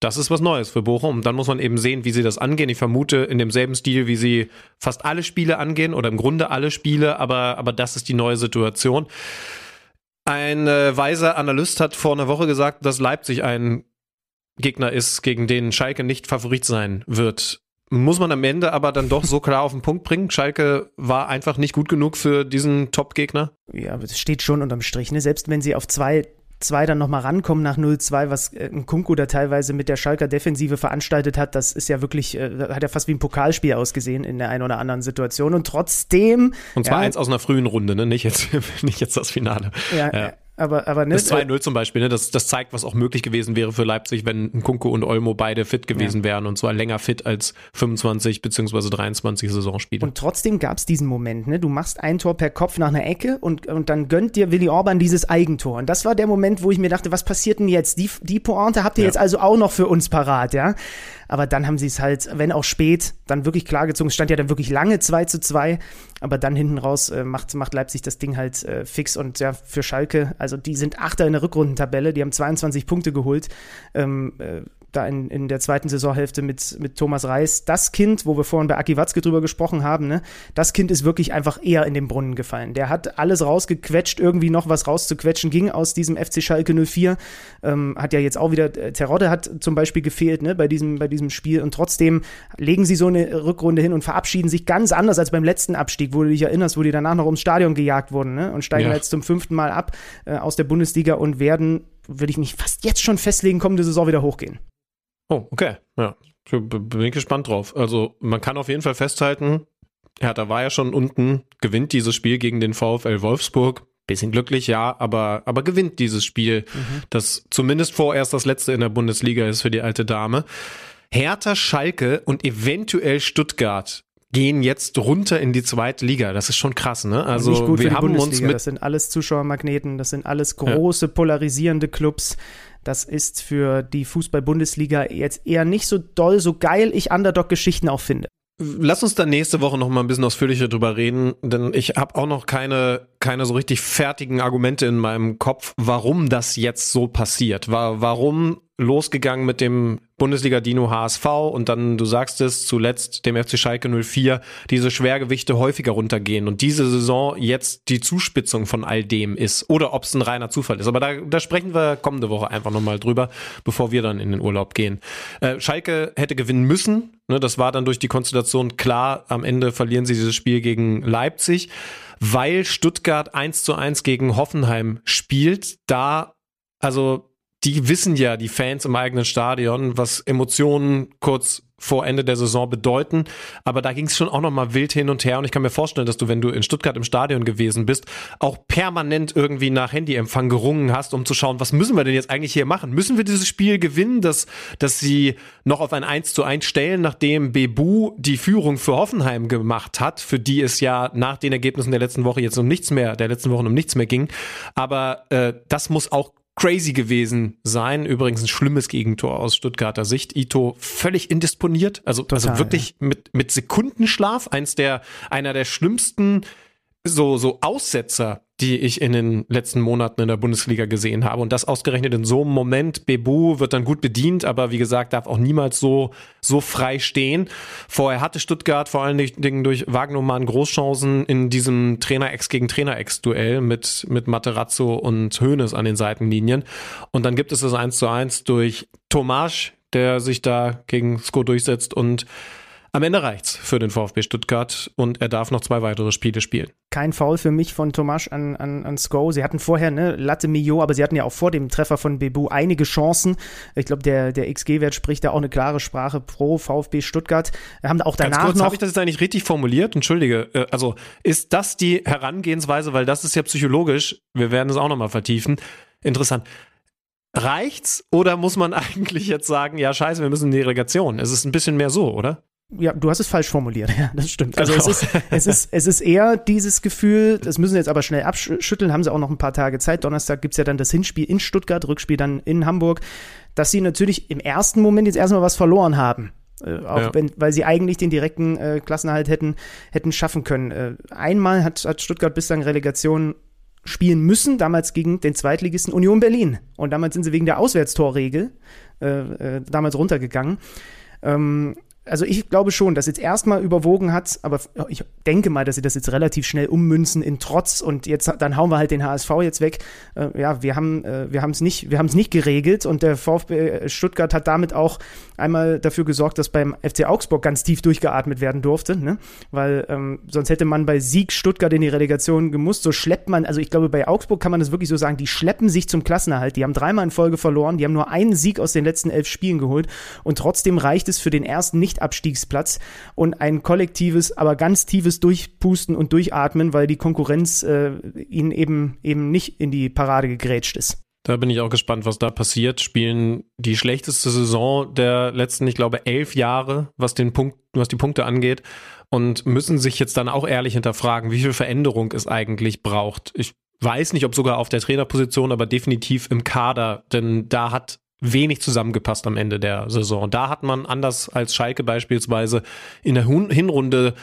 [0.00, 1.22] Das ist was Neues für Bochum.
[1.22, 2.68] Dann muss man eben sehen, wie sie das angehen.
[2.68, 6.70] Ich vermute in demselben Stil, wie sie fast alle Spiele angehen oder im Grunde alle
[6.70, 9.06] Spiele, aber, aber das ist die neue Situation.
[10.24, 13.84] Ein äh, weiser Analyst hat vor einer Woche gesagt, dass Leipzig ein
[14.60, 17.60] Gegner ist, gegen den Schalke nicht Favorit sein wird.
[17.90, 20.30] Muss man am Ende aber dann doch so klar auf den Punkt bringen.
[20.30, 23.52] Schalke war einfach nicht gut genug für diesen Top-Gegner.
[23.72, 25.10] Ja, aber das steht schon unterm Strich.
[25.10, 25.22] Ne?
[25.22, 26.28] Selbst wenn sie auf zwei
[26.60, 30.28] zwei dann nochmal rankommen nach 0-2, was äh, ein Kunku da teilweise mit der Schalker
[30.28, 34.24] Defensive veranstaltet hat, das ist ja wirklich, äh, hat ja fast wie ein Pokalspiel ausgesehen
[34.24, 35.54] in der einen oder anderen Situation.
[35.54, 36.54] Und trotzdem.
[36.74, 38.06] Und zwar ja, eins aus einer frühen Runde, ne?
[38.06, 38.48] Nicht jetzt,
[38.82, 39.70] nicht jetzt das Finale.
[39.96, 40.32] Ja, Ja.
[40.58, 42.08] Aber, aber ne, Das 2-0 zum Beispiel, ne?
[42.08, 45.64] das, das zeigt, was auch möglich gewesen wäre für Leipzig, wenn Kunko und Olmo beide
[45.64, 50.04] fit gewesen wären und zwar länger fit als 25 beziehungsweise 23 Saisonspiele.
[50.04, 51.58] Und trotzdem gab es diesen Moment, ne?
[51.58, 54.68] Du machst ein Tor per Kopf nach einer Ecke und, und dann gönnt dir Willi
[54.68, 55.78] Orban dieses Eigentor.
[55.78, 57.98] Und das war der Moment, wo ich mir dachte, was passiert denn jetzt?
[57.98, 59.08] Die, die Pointe habt ihr Ja.
[59.08, 60.74] jetzt also auch noch für uns parat, ja?
[61.28, 64.08] Aber dann haben sie es halt, wenn auch spät, dann wirklich klargezogen.
[64.08, 65.78] Es stand ja dann wirklich lange 2 zu 2,
[66.20, 69.16] aber dann hinten raus äh, macht, macht Leipzig das Ding halt äh, fix.
[69.16, 73.12] Und ja, für Schalke, also die sind Achter in der Rückrundentabelle, die haben 22 Punkte
[73.12, 73.48] geholt.
[73.94, 74.62] Ähm, äh,
[74.92, 77.64] da in, in der zweiten Saisonhälfte mit, mit Thomas Reis.
[77.64, 80.22] Das Kind, wo wir vorhin bei Aki Watzke drüber gesprochen haben, ne,
[80.54, 82.74] das Kind ist wirklich einfach eher in den Brunnen gefallen.
[82.74, 87.16] Der hat alles rausgequetscht, irgendwie noch was rauszuquetschen ging aus diesem FC Schalke 04.
[87.62, 90.98] Ähm, hat ja jetzt auch wieder, äh, Terodde hat zum Beispiel gefehlt, ne, bei diesem,
[90.98, 91.60] bei diesem Spiel.
[91.62, 92.22] Und trotzdem
[92.56, 96.14] legen sie so eine Rückrunde hin und verabschieden sich ganz anders als beim letzten Abstieg,
[96.14, 98.88] wo du dich erinnerst, wo die danach noch ums Stadion gejagt wurden, ne, und steigen
[98.88, 98.94] Ja.
[98.94, 99.92] jetzt zum fünften Mal ab
[100.24, 104.06] äh, aus der Bundesliga und werden, würde ich mich fast jetzt schon festlegen, kommende Saison
[104.06, 104.58] wieder hochgehen.
[105.28, 105.76] Oh, okay.
[105.96, 106.16] Ja.
[106.44, 107.76] Ich bin gespannt drauf.
[107.76, 109.66] Also man kann auf jeden Fall festhalten,
[110.20, 113.86] Hertha war ja schon unten, gewinnt dieses Spiel gegen den VfL Wolfsburg.
[114.06, 117.02] bisschen glücklich, ja, aber, aber gewinnt dieses Spiel, mhm.
[117.10, 120.44] das zumindest vorerst das letzte in der Bundesliga ist für die alte Dame.
[121.12, 126.32] Hertha, Schalke und eventuell Stuttgart gehen jetzt runter in die zweite Liga.
[126.32, 127.24] Das ist schon krass, ne?
[127.24, 131.12] Also wir haben uns mit das sind alles Zuschauermagneten, das sind alles große ja.
[131.12, 132.36] polarisierende Clubs.
[132.84, 138.00] Das ist für die Fußball-Bundesliga jetzt eher nicht so doll, so geil ich Underdog-Geschichten auch
[138.00, 138.28] finde.
[138.60, 142.16] Lass uns dann nächste Woche noch mal ein bisschen ausführlicher drüber reden, denn ich habe
[142.16, 147.06] auch noch keine keine so richtig fertigen Argumente in meinem Kopf, warum das jetzt so
[147.06, 147.70] passiert.
[147.70, 153.58] War, warum losgegangen mit dem Bundesliga-Dino HSV und dann, du sagst es, zuletzt dem FC
[153.58, 154.40] Schalke 04,
[154.70, 159.92] diese Schwergewichte häufiger runtergehen und diese Saison jetzt die Zuspitzung von all dem ist oder
[159.92, 160.86] ob es ein reiner Zufall ist.
[160.86, 163.30] Aber da, da sprechen wir kommende Woche einfach nochmal drüber,
[163.64, 165.00] bevor wir dann in den Urlaub gehen.
[165.40, 169.72] Äh, Schalke hätte gewinnen müssen, ne, das war dann durch die Konstellation klar, am Ende
[169.72, 171.68] verlieren sie dieses Spiel gegen Leipzig
[172.20, 175.78] weil Stuttgart 1 zu 1 gegen Hoffenheim spielt.
[175.88, 176.34] Da,
[176.80, 177.27] also
[177.64, 182.68] die wissen ja, die Fans im eigenen Stadion, was Emotionen kurz vor Ende der Saison
[182.68, 183.24] bedeuten.
[183.64, 185.38] Aber da ging es schon auch noch mal wild hin und her.
[185.38, 188.06] Und ich kann mir vorstellen, dass du, wenn du in Stuttgart im Stadion gewesen bist,
[188.40, 192.30] auch permanent irgendwie nach Handyempfang gerungen hast, um zu schauen, was müssen wir denn jetzt
[192.30, 192.90] eigentlich hier machen?
[192.90, 194.46] Müssen wir dieses Spiel gewinnen, dass,
[194.80, 199.46] dass sie noch auf ein 1 zu 1 stellen, nachdem Bebu die Führung für Hoffenheim
[199.46, 202.90] gemacht hat, für die es ja nach den Ergebnissen der letzten Woche jetzt um nichts
[202.90, 204.28] mehr, der letzten Wochen um nichts mehr ging.
[204.74, 208.04] Aber äh, das muss auch crazy gewesen sein.
[208.04, 210.36] Übrigens ein schlimmes Gegentor aus Stuttgarter Sicht.
[210.36, 213.06] Ito völlig indisponiert, also, also Total, also wirklich ja.
[213.06, 214.48] mit, mit Sekundenschlaf.
[214.48, 216.42] Eins der, einer der schlimmsten
[217.04, 221.40] so, so Aussetzer, die ich in den letzten Monaten in der Bundesliga gesehen habe.
[221.40, 223.06] Und das ausgerechnet in so einem Moment.
[223.06, 226.10] Bebu wird dann gut bedient, aber wie gesagt, darf auch niemals so,
[226.40, 227.48] so frei stehen.
[227.88, 234.06] Vorher hatte Stuttgart vor allen Dingen durch Wagnermann Großchancen in diesem Trainer-Ex gegen Trainer-Ex-Duell mit,
[234.08, 236.64] mit Materazzo und Hoeneß an den Seitenlinien.
[237.12, 241.44] Und dann gibt es das 1 zu 1 durch Tomasch, der sich da gegen Sko
[241.44, 242.26] durchsetzt und
[242.92, 246.70] am Ende reicht's für den VfB Stuttgart und er darf noch zwei weitere Spiele spielen.
[246.90, 249.30] Kein Foul für mich von Tomasch an, an, an Sko.
[249.30, 252.18] Sie hatten vorher ne, Latte Mio, aber sie hatten ja auch vor dem Treffer von
[252.18, 253.36] Bebu einige Chancen.
[253.74, 257.52] Ich glaube, der, der XG-Wert spricht da auch eine klare Sprache pro VfB Stuttgart.
[257.82, 259.94] Wir haben auch danach Ganz kurz, habe ich das jetzt eigentlich richtig formuliert?
[259.94, 260.48] Entschuldige.
[260.54, 264.88] Äh, also ist das die Herangehensweise, weil das ist ja psychologisch, wir werden es auch
[264.88, 265.56] nochmal vertiefen,
[266.02, 266.44] interessant.
[267.36, 271.18] Reicht's oder muss man eigentlich jetzt sagen, ja scheiße, wir müssen in die Relegation?
[271.18, 272.42] Es ist ein bisschen mehr so, oder?
[272.70, 274.58] Ja, du hast es falsch formuliert, ja, das stimmt.
[274.58, 274.84] Also genau.
[274.86, 278.24] es, ist, es, ist, es ist eher dieses Gefühl, das müssen sie jetzt aber schnell
[278.24, 280.04] abschütteln, haben sie auch noch ein paar Tage Zeit.
[280.04, 283.00] Donnerstag gibt's ja dann das Hinspiel in Stuttgart, Rückspiel dann in Hamburg,
[283.54, 286.32] dass sie natürlich im ersten Moment jetzt erstmal was verloren haben.
[286.62, 287.14] Äh, auch ja.
[287.14, 289.56] wenn, weil sie eigentlich den direkten äh, Klassenerhalt hätten,
[289.90, 290.70] hätten schaffen können.
[290.70, 293.34] Äh, einmal hat, hat Stuttgart bislang Relegation
[293.84, 296.58] spielen müssen, damals gegen den Zweitligisten Union Berlin.
[296.76, 298.50] Und damals sind sie wegen der Auswärtstorregel
[299.00, 300.58] äh, äh, damals runtergegangen.
[301.22, 301.76] Ähm,
[302.08, 305.82] also ich glaube schon, dass jetzt erstmal überwogen hat, aber ich denke mal, dass sie
[305.82, 309.30] das jetzt relativ schnell ummünzen in Trotz und jetzt dann hauen wir halt den HSV
[309.42, 309.78] jetzt weg.
[310.14, 313.02] Äh, ja, wir haben äh, wir haben es nicht wir haben es nicht geregelt und
[313.02, 314.98] der VfB Stuttgart hat damit auch
[315.36, 319.18] einmal dafür gesorgt, dass beim FC Augsburg ganz tief durchgeatmet werden durfte, ne?
[319.50, 322.82] Weil ähm, sonst hätte man bei Sieg Stuttgart in die Relegation gemusst.
[322.82, 325.26] So schleppt man, also ich glaube bei Augsburg kann man das wirklich so sagen, die
[325.26, 326.56] schleppen sich zum Klassenerhalt.
[326.56, 329.26] Die haben dreimal in Folge verloren, die haben nur einen Sieg aus den letzten elf
[329.26, 329.86] Spielen geholt
[330.24, 332.78] und trotzdem reicht es für den ersten nicht Abstiegsplatz
[333.14, 337.92] und ein kollektives, aber ganz tiefes Durchpusten und Durchatmen, weil die Konkurrenz äh,
[338.28, 341.02] ihnen eben, eben nicht in die Parade gegrätscht ist.
[341.24, 342.80] Da bin ich auch gespannt, was da passiert.
[342.80, 347.96] Spielen die schlechteste Saison der letzten, ich glaube, elf Jahre, was den Punkt, was die
[347.96, 348.62] Punkte angeht,
[349.10, 353.32] und müssen sich jetzt dann auch ehrlich hinterfragen, wie viel Veränderung es eigentlich braucht.
[353.34, 358.00] Ich weiß nicht, ob sogar auf der Trainerposition, aber definitiv im Kader, denn da hat
[358.20, 360.30] wenig zusammengepasst am Ende der Saison.
[360.30, 362.62] Da hat man anders als Schalke beispielsweise
[363.02, 364.14] in der Hinrunde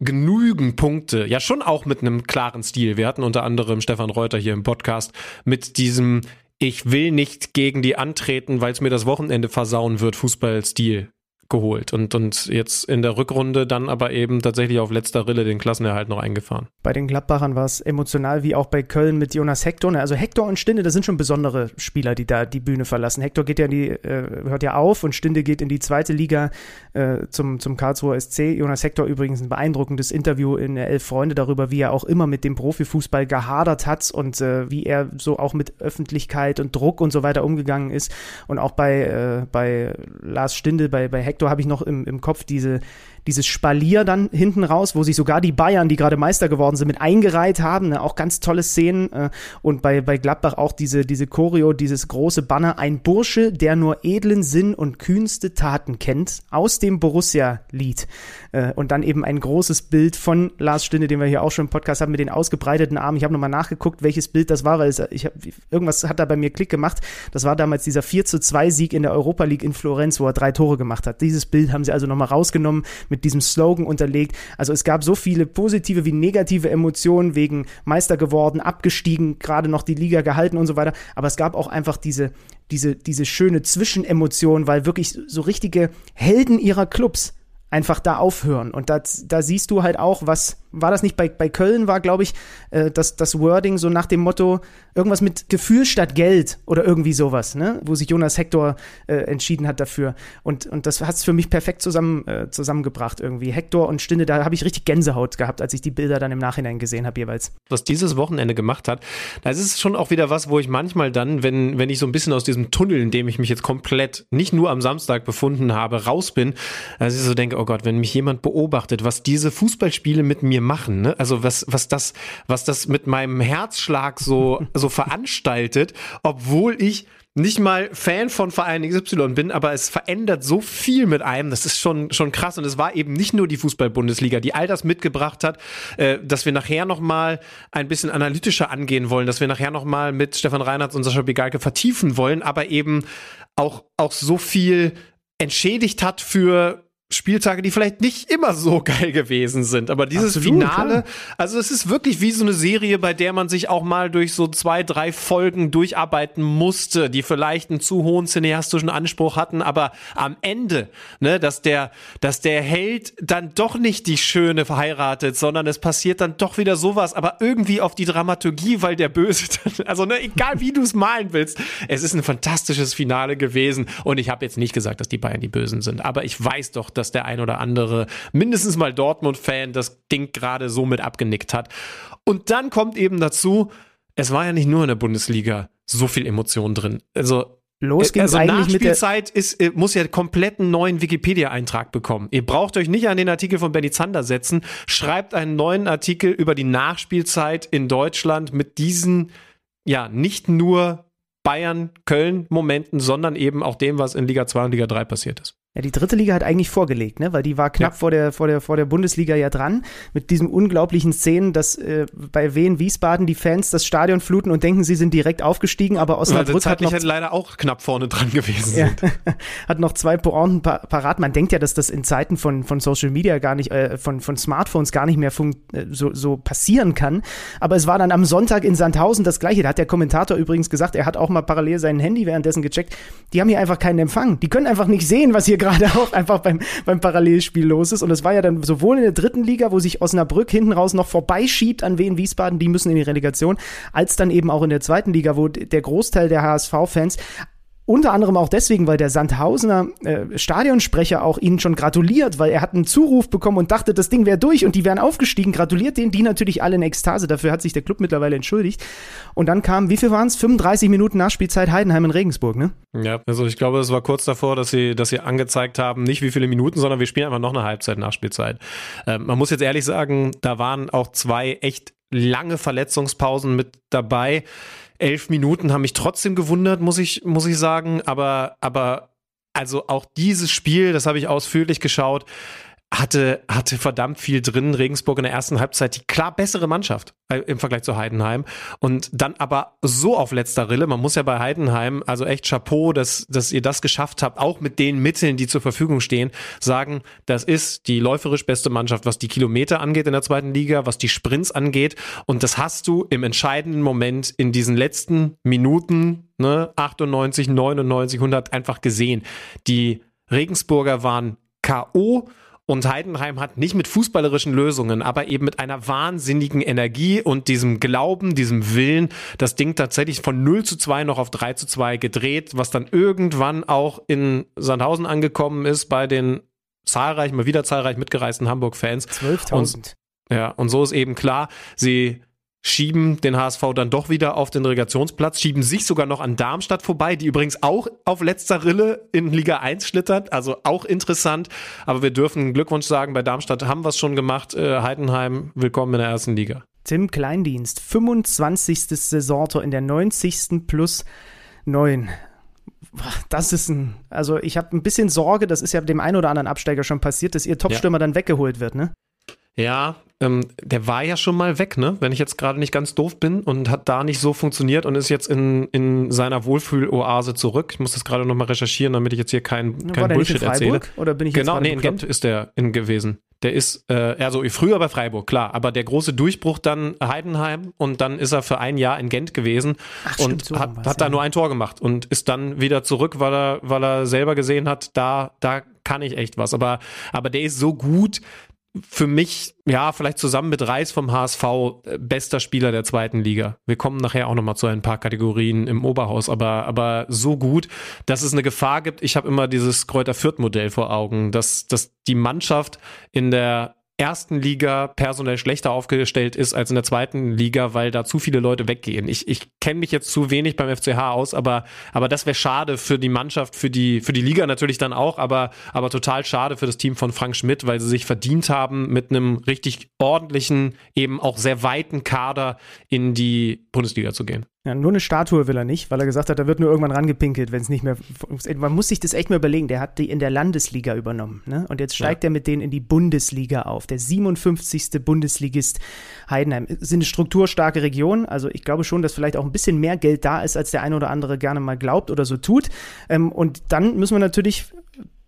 [0.00, 2.96] genügend Punkte, ja schon auch mit einem klaren Stil.
[2.96, 5.12] Wir hatten unter anderem Stefan Reuter hier im Podcast
[5.44, 6.22] mit diesem
[6.58, 11.10] ich will nicht gegen die antreten, weil es mir das Wochenende versauen wird, Fußballstil
[11.48, 15.58] geholt und, und jetzt in der Rückrunde dann aber eben tatsächlich auf letzter Rille den
[15.58, 16.68] Klassenerhalt noch eingefahren.
[16.82, 19.94] Bei den Gladbachern war es emotional wie auch bei Köln mit Jonas Hector.
[19.94, 23.22] Also Hector und Stinde, das sind schon besondere Spieler, die da die Bühne verlassen.
[23.22, 26.50] Hector geht ja die, äh, hört ja auf und Stinde geht in die zweite Liga
[26.92, 28.56] äh, zum, zum Karlsruher SC.
[28.56, 32.26] Jonas Hector übrigens ein beeindruckendes Interview in der Elf Freunde darüber, wie er auch immer
[32.26, 37.00] mit dem Profifußball gehadert hat und äh, wie er so auch mit Öffentlichkeit und Druck
[37.00, 38.12] und so weiter umgegangen ist.
[38.48, 42.04] Und auch bei, äh, bei Lars Stinde, bei, bei Hector Hector habe ich noch im,
[42.04, 42.80] im Kopf diese,
[43.26, 46.88] dieses Spalier dann hinten raus, wo sich sogar die Bayern, die gerade Meister geworden sind,
[46.88, 47.90] mit eingereiht haben.
[47.90, 48.00] Ne?
[48.00, 49.12] Auch ganz tolle Szenen.
[49.12, 49.30] Äh,
[49.62, 52.78] und bei, bei Gladbach auch diese, diese Choreo, dieses große Banner.
[52.78, 58.06] Ein Bursche, der nur edlen Sinn und kühnste Taten kennt, aus dem Borussia-Lied.
[58.52, 61.66] Äh, und dann eben ein großes Bild von Lars Stinde, den wir hier auch schon
[61.66, 63.16] im Podcast haben, mit den ausgebreiteten Armen.
[63.16, 65.32] Ich habe nochmal nachgeguckt, welches Bild das war, weil es, ich hab,
[65.70, 67.00] irgendwas hat da bei mir Klick gemacht.
[67.32, 70.26] Das war damals dieser 4 zu 2 Sieg in der Europa League in Florenz, wo
[70.26, 71.20] er drei Tore gemacht hat.
[71.20, 74.36] Dieses Bild haben sie also nochmal rausgenommen, mit diesem Slogan unterlegt.
[74.58, 79.82] Also es gab so viele positive wie negative Emotionen wegen Meister geworden, abgestiegen, gerade noch
[79.82, 80.92] die Liga gehalten und so weiter.
[81.14, 82.32] Aber es gab auch einfach diese,
[82.70, 87.34] diese, diese schöne Zwischenemotion, weil wirklich so richtige Helden ihrer Clubs
[87.70, 88.70] einfach da aufhören.
[88.70, 92.00] Und da, da siehst du halt auch, was, war das nicht bei, bei Köln, war,
[92.00, 92.34] glaube ich,
[92.70, 94.60] äh, das, das Wording so nach dem Motto,
[94.94, 97.80] irgendwas mit Gefühl statt Geld oder irgendwie sowas, ne?
[97.84, 98.76] Wo sich Jonas Hector
[99.06, 100.14] äh, entschieden hat dafür.
[100.42, 103.50] Und, und das hat es für mich perfekt zusammen, äh, zusammengebracht irgendwie.
[103.50, 106.38] Hector und Stinde, da habe ich richtig Gänsehaut gehabt, als ich die Bilder dann im
[106.38, 107.52] Nachhinein gesehen habe jeweils.
[107.68, 109.00] Was dieses Wochenende gemacht hat,
[109.42, 112.12] das ist schon auch wieder was, wo ich manchmal dann, wenn, wenn ich so ein
[112.12, 115.72] bisschen aus diesem Tunnel, in dem ich mich jetzt komplett nicht nur am Samstag befunden
[115.72, 116.54] habe, raus bin,
[116.98, 120.60] dass ich so denke, oh Gott, wenn mich jemand beobachtet, was diese Fußballspiele mit mir
[120.66, 121.14] machen, ne?
[121.18, 122.12] Also was, was das,
[122.46, 127.06] was das mit meinem Herzschlag so, so veranstaltet, obwohl ich
[127.38, 131.50] nicht mal Fan von Verein XY bin, aber es verändert so viel mit einem.
[131.50, 132.56] Das ist schon, schon krass.
[132.56, 135.58] Und es war eben nicht nur die Fußball-Bundesliga, die all das mitgebracht hat,
[135.98, 137.40] äh, dass wir nachher nochmal
[137.72, 141.58] ein bisschen analytischer angehen wollen, dass wir nachher nochmal mit Stefan Reinhardt und Sascha Begalke
[141.58, 143.04] vertiefen wollen, aber eben
[143.54, 144.92] auch, auch so viel
[145.36, 149.90] entschädigt hat für Spieltage, die vielleicht nicht immer so geil gewesen sind.
[149.90, 151.04] Aber dieses Absolut, Finale, klar.
[151.38, 154.34] also es ist wirklich wie so eine Serie, bei der man sich auch mal durch
[154.34, 159.92] so zwei, drei Folgen durcharbeiten musste, die vielleicht einen zu hohen cineastischen Anspruch hatten, aber
[160.16, 160.88] am Ende,
[161.20, 166.20] ne, dass der, dass der Held dann doch nicht die Schöne verheiratet, sondern es passiert
[166.20, 170.20] dann doch wieder sowas, aber irgendwie auf die Dramaturgie, weil der Böse, dann, also ne,
[170.20, 174.44] egal wie du es malen willst, es ist ein fantastisches Finale gewesen und ich habe
[174.44, 177.24] jetzt nicht gesagt, dass die Bayern die Bösen sind, aber ich weiß doch, dass der
[177.24, 181.68] ein oder andere, mindestens mal Dortmund-Fan, das Ding gerade so mit abgenickt hat.
[182.24, 183.70] Und dann kommt eben dazu,
[184.14, 187.02] es war ja nicht nur in der Bundesliga so viel Emotion drin.
[187.14, 192.28] Also Los geht's also eigentlich Nachspielzeit ist, äh, muss ja komplett einen neuen Wikipedia-Eintrag bekommen.
[192.30, 194.62] Ihr braucht euch nicht an den Artikel von Benny Zander setzen.
[194.88, 199.30] Schreibt einen neuen Artikel über die Nachspielzeit in Deutschland mit diesen,
[199.84, 201.04] ja, nicht nur
[201.44, 205.58] Bayern-Köln-Momenten, sondern eben auch dem, was in Liga 2 und Liga 3 passiert ist.
[205.76, 207.34] Ja, die dritte Liga hat eigentlich vorgelegt, ne?
[207.34, 207.98] weil die war knapp ja.
[207.98, 209.84] vor, der, vor, der, vor der Bundesliga ja dran,
[210.14, 214.62] mit diesen unglaublichen Szenen, dass äh, bei Wien Wiesbaden die Fans das Stadion fluten und
[214.62, 216.92] denken, sie sind direkt aufgestiegen, aber Osnabrück hat noch...
[216.92, 218.88] Halt leider auch knapp vorne dran gewesen ja,
[219.68, 221.18] hat noch zwei Pointen parat.
[221.18, 224.20] Man denkt ja, dass das in Zeiten von, von Social Media gar nicht, äh, von,
[224.20, 225.30] von Smartphones gar nicht mehr
[225.74, 227.20] äh, so, so passieren kann.
[227.60, 229.62] Aber es war dann am Sonntag in Sandhausen das Gleiche.
[229.62, 232.96] Da hat der Kommentator übrigens gesagt, er hat auch mal parallel sein Handy währenddessen gecheckt.
[233.34, 234.40] Die haben hier einfach keinen Empfang.
[234.40, 238.02] Die können einfach nicht sehen, was hier gerade auch einfach beim, beim Parallelspiel los ist.
[238.02, 240.94] Und es war ja dann sowohl in der dritten Liga, wo sich Osnabrück hinten raus
[240.94, 243.58] noch vorbeischiebt an Wien Wiesbaden, die müssen in die Relegation,
[243.92, 247.16] als dann eben auch in der zweiten Liga, wo der Großteil der HSV-Fans
[247.86, 252.60] unter anderem auch deswegen, weil der Sandhausener äh, Stadionsprecher auch ihnen schon gratuliert, weil er
[252.60, 255.52] hat einen Zuruf bekommen und dachte, das Ding wäre durch und die wären aufgestiegen.
[255.52, 257.28] Gratuliert denen, die natürlich alle in Ekstase.
[257.28, 258.84] Dafür hat sich der Club mittlerweile entschuldigt.
[259.34, 260.34] Und dann kam, wie viel waren es?
[260.34, 262.72] 35 Minuten Nachspielzeit Heidenheim in Regensburg, ne?
[262.92, 266.22] Ja, also ich glaube, es war kurz davor, dass sie, dass sie angezeigt haben, nicht
[266.22, 268.58] wie viele Minuten, sondern wir spielen einfach noch eine Halbzeit Nachspielzeit.
[269.06, 274.44] Ähm, man muss jetzt ehrlich sagen, da waren auch zwei echt lange Verletzungspausen mit dabei
[274.98, 278.02] elf Minuten haben mich trotzdem gewundert, muss ich, muss ich sagen.
[278.02, 279.10] Aber, aber
[279.52, 282.26] also auch dieses Spiel, das habe ich ausführlich geschaut,
[282.94, 284.74] hatte, hatte verdammt viel drin.
[284.74, 288.44] Regensburg in der ersten Halbzeit die klar bessere Mannschaft äh, im Vergleich zu Heidenheim.
[288.78, 290.86] Und dann aber so auf letzter Rille.
[290.86, 294.60] Man muss ja bei Heidenheim, also echt Chapeau, dass, dass ihr das geschafft habt, auch
[294.60, 296.30] mit den Mitteln, die zur Verfügung stehen,
[296.60, 300.86] sagen, das ist die läuferisch beste Mannschaft, was die Kilometer angeht in der zweiten Liga,
[300.86, 301.96] was die Sprints angeht.
[302.26, 308.52] Und das hast du im entscheidenden Moment in diesen letzten Minuten, ne, 98, 99, 100
[308.52, 309.22] einfach gesehen.
[309.66, 312.28] Die Regensburger waren K.O.,
[312.66, 317.78] und Heidenheim hat nicht mit fußballerischen Lösungen, aber eben mit einer wahnsinnigen Energie und diesem
[317.80, 321.96] Glauben, diesem Willen, das Ding tatsächlich von 0 zu 2 noch auf 3 zu 2
[321.96, 326.40] gedreht, was dann irgendwann auch in Sandhausen angekommen ist bei den
[326.84, 329.08] zahlreich, mal wieder zahlreich mitgereisten Hamburg-Fans.
[329.08, 329.94] 12.000.
[330.30, 332.20] Ja, und so ist eben klar, sie
[332.66, 336.82] schieben den HSV dann doch wieder auf den Relegationsplatz, schieben sich sogar noch an Darmstadt
[336.82, 341.48] vorbei, die übrigens auch auf letzter Rille in Liga 1 schlittert, also auch interessant.
[341.86, 344.54] Aber wir dürfen Glückwunsch sagen, bei Darmstadt haben wir es schon gemacht.
[344.54, 346.64] Äh, Heidenheim, willkommen in der ersten Liga.
[346.82, 348.80] Tim Kleindienst, 25.
[348.88, 350.66] Saisontor in der 90.
[350.66, 351.04] plus
[351.66, 352.08] 9.
[353.28, 356.30] Das ist ein, also ich habe ein bisschen Sorge, das ist ja dem einen oder
[356.30, 358.00] anderen Absteiger schon passiert, dass ihr Topstürmer ja.
[358.00, 358.92] dann weggeholt wird, ne?
[359.54, 361.96] Ja, ähm, der war ja schon mal weg, ne?
[362.00, 364.94] Wenn ich jetzt gerade nicht ganz doof bin und hat da nicht so funktioniert und
[364.94, 367.72] ist jetzt in, in seiner Wohlfühloase zurück.
[367.74, 370.80] Ich muss das gerade nochmal recherchieren, damit ich jetzt hier kein, kein Bullshit erzähle.
[370.96, 373.18] Oder bin ich genau, jetzt nee, in Gent ist der in gewesen.
[373.42, 378.00] Der ist, äh, also früher bei Freiburg, klar, aber der große Durchbruch dann Heidenheim und
[378.00, 379.76] dann ist er für ein Jahr in Gent gewesen
[380.06, 381.06] Ach, und stimmt, so hat, was, hat ja.
[381.06, 384.34] da nur ein Tor gemacht und ist dann wieder zurück, weil er, weil er selber
[384.34, 386.52] gesehen hat, da, da kann ich echt was.
[386.52, 386.80] Aber,
[387.12, 388.20] aber der ist so gut,
[388.88, 391.42] für mich, ja, vielleicht zusammen mit Reis vom HSV,
[391.84, 393.58] äh, bester Spieler der zweiten Liga.
[393.66, 397.68] Wir kommen nachher auch nochmal zu ein paar Kategorien im Oberhaus, aber, aber so gut,
[398.06, 399.02] dass es eine Gefahr gibt.
[399.02, 402.78] Ich habe immer dieses Kräuter Fürth-Modell vor Augen, dass, dass die Mannschaft
[403.12, 408.04] in der ersten Liga personell schlechter aufgestellt ist als in der zweiten Liga, weil da
[408.04, 409.08] zu viele Leute weggehen.
[409.08, 412.76] Ich, ich kenne mich jetzt zu wenig beim FCH aus, aber, aber das wäre schade
[412.76, 416.56] für die Mannschaft, für die, für die Liga natürlich dann auch, aber, aber total schade
[416.56, 420.74] für das Team von Frank Schmidt, weil sie sich verdient haben, mit einem richtig ordentlichen,
[420.94, 422.58] eben auch sehr weiten Kader
[422.88, 424.46] in die Bundesliga zu gehen.
[424.66, 426.90] Ja, nur eine Statue will er nicht, weil er gesagt hat, da wird nur irgendwann
[426.90, 427.96] rangepinkelt, wenn es nicht mehr.
[428.56, 429.68] Man muss sich das echt mal überlegen.
[429.68, 431.40] Der hat die in der Landesliga übernommen.
[431.46, 431.66] Ne?
[431.68, 432.28] Und jetzt steigt ja.
[432.28, 433.86] er mit denen in die Bundesliga auf.
[433.86, 435.04] Der 57.
[435.04, 435.78] Bundesligist
[436.28, 436.66] Heidenheim.
[436.80, 438.26] Sind eine strukturstarke Region.
[438.26, 440.82] Also ich glaube schon, dass vielleicht auch ein bisschen mehr Geld da ist, als der
[440.82, 442.68] eine oder andere gerne mal glaubt oder so tut.
[443.08, 444.64] Ähm, und dann müssen wir natürlich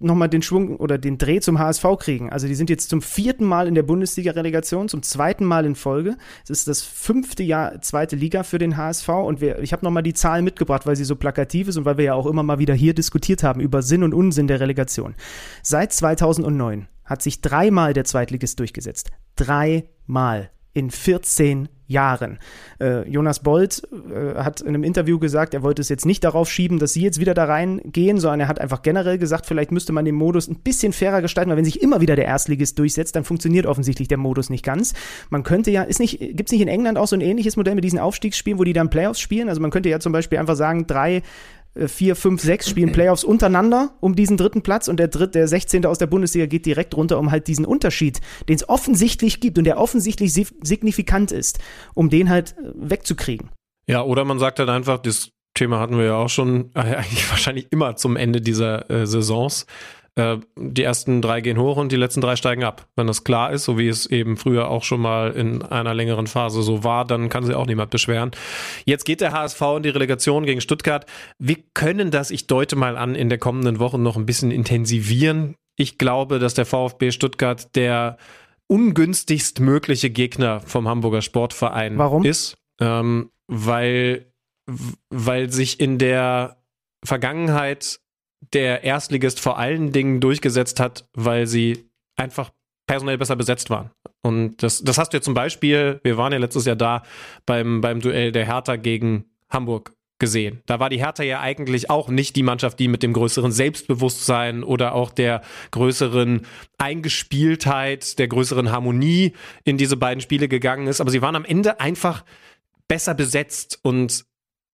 [0.01, 2.31] nochmal den Schwung oder den Dreh zum HSV kriegen.
[2.31, 6.17] Also die sind jetzt zum vierten Mal in der Bundesliga-Relegation, zum zweiten Mal in Folge.
[6.45, 10.03] Es ist das fünfte Jahr zweite Liga für den HSV und wir, ich habe nochmal
[10.03, 12.59] die Zahlen mitgebracht, weil sie so plakativ ist und weil wir ja auch immer mal
[12.59, 15.15] wieder hier diskutiert haben über Sinn und Unsinn der Relegation.
[15.63, 19.11] Seit 2009 hat sich dreimal der Zweitligist durchgesetzt.
[19.37, 22.39] Dreimal in 14 Jahren.
[22.81, 26.51] Äh, Jonas Bolt äh, hat in einem Interview gesagt, er wollte es jetzt nicht darauf
[26.51, 29.93] schieben, dass sie jetzt wieder da reingehen, sondern er hat einfach generell gesagt, vielleicht müsste
[29.93, 33.17] man den Modus ein bisschen fairer gestalten, weil wenn sich immer wieder der Erstligist durchsetzt,
[33.17, 34.93] dann funktioniert offensichtlich der Modus nicht ganz.
[35.31, 37.75] Man könnte ja, ist nicht, gibt es nicht in England auch so ein ähnliches Modell
[37.75, 39.49] mit diesen Aufstiegsspielen, wo die dann Playoffs spielen?
[39.49, 41.23] Also man könnte ja zum Beispiel einfach sagen, drei
[41.87, 45.87] vier, fünf, sechs spielen Playoffs untereinander um diesen dritten Platz und der dritte, der 16.
[45.87, 49.65] aus der Bundesliga geht direkt runter, um halt diesen Unterschied, den es offensichtlich gibt und
[49.65, 51.59] der offensichtlich signifikant ist,
[51.95, 53.51] um den halt äh, wegzukriegen.
[53.87, 57.31] Ja, oder man sagt halt einfach, das Thema hatten wir ja auch schon äh, eigentlich
[57.31, 59.67] wahrscheinlich immer zum Ende dieser äh, Saisons.
[60.19, 62.89] Äh, die ersten drei gehen hoch und die letzten drei steigen ab.
[62.97, 66.27] Wenn das klar ist, so wie es eben früher auch schon mal in einer längeren
[66.27, 68.33] Phase so war, dann kann sich auch niemand beschweren.
[68.85, 71.07] Jetzt geht der HSV in die Relegation gegen Stuttgart.
[71.39, 75.55] Wir können das, ich deute mal an, in der kommenden Woche noch ein bisschen intensivieren.
[75.77, 78.19] Ich glaube, dass der VfB Stuttgart der
[78.67, 82.25] ungünstigst mögliche Gegner vom Hamburger Sportverein Warum?
[82.25, 82.57] ist.
[82.81, 84.33] Ähm, weil,
[85.11, 86.57] weil sich in der
[87.05, 88.01] Vergangenheit
[88.53, 92.51] der Erstligist vor allen Dingen durchgesetzt hat, weil sie einfach
[92.87, 93.91] personell besser besetzt waren.
[94.23, 97.03] Und das, das hast du ja zum Beispiel, wir waren ja letztes Jahr da
[97.47, 100.63] beim, beim Duell der Hertha gegen Hamburg gesehen.
[100.67, 104.65] Da war die Hertha ja eigentlich auch nicht die Mannschaft, die mit dem größeren Selbstbewusstsein
[104.65, 106.43] oder auch der größeren
[106.77, 109.35] Eingespieltheit, der größeren Harmonie
[109.65, 111.01] in diese beiden Spiele gegangen ist.
[111.01, 112.25] Aber sie waren am Ende einfach
[112.89, 114.25] besser besetzt und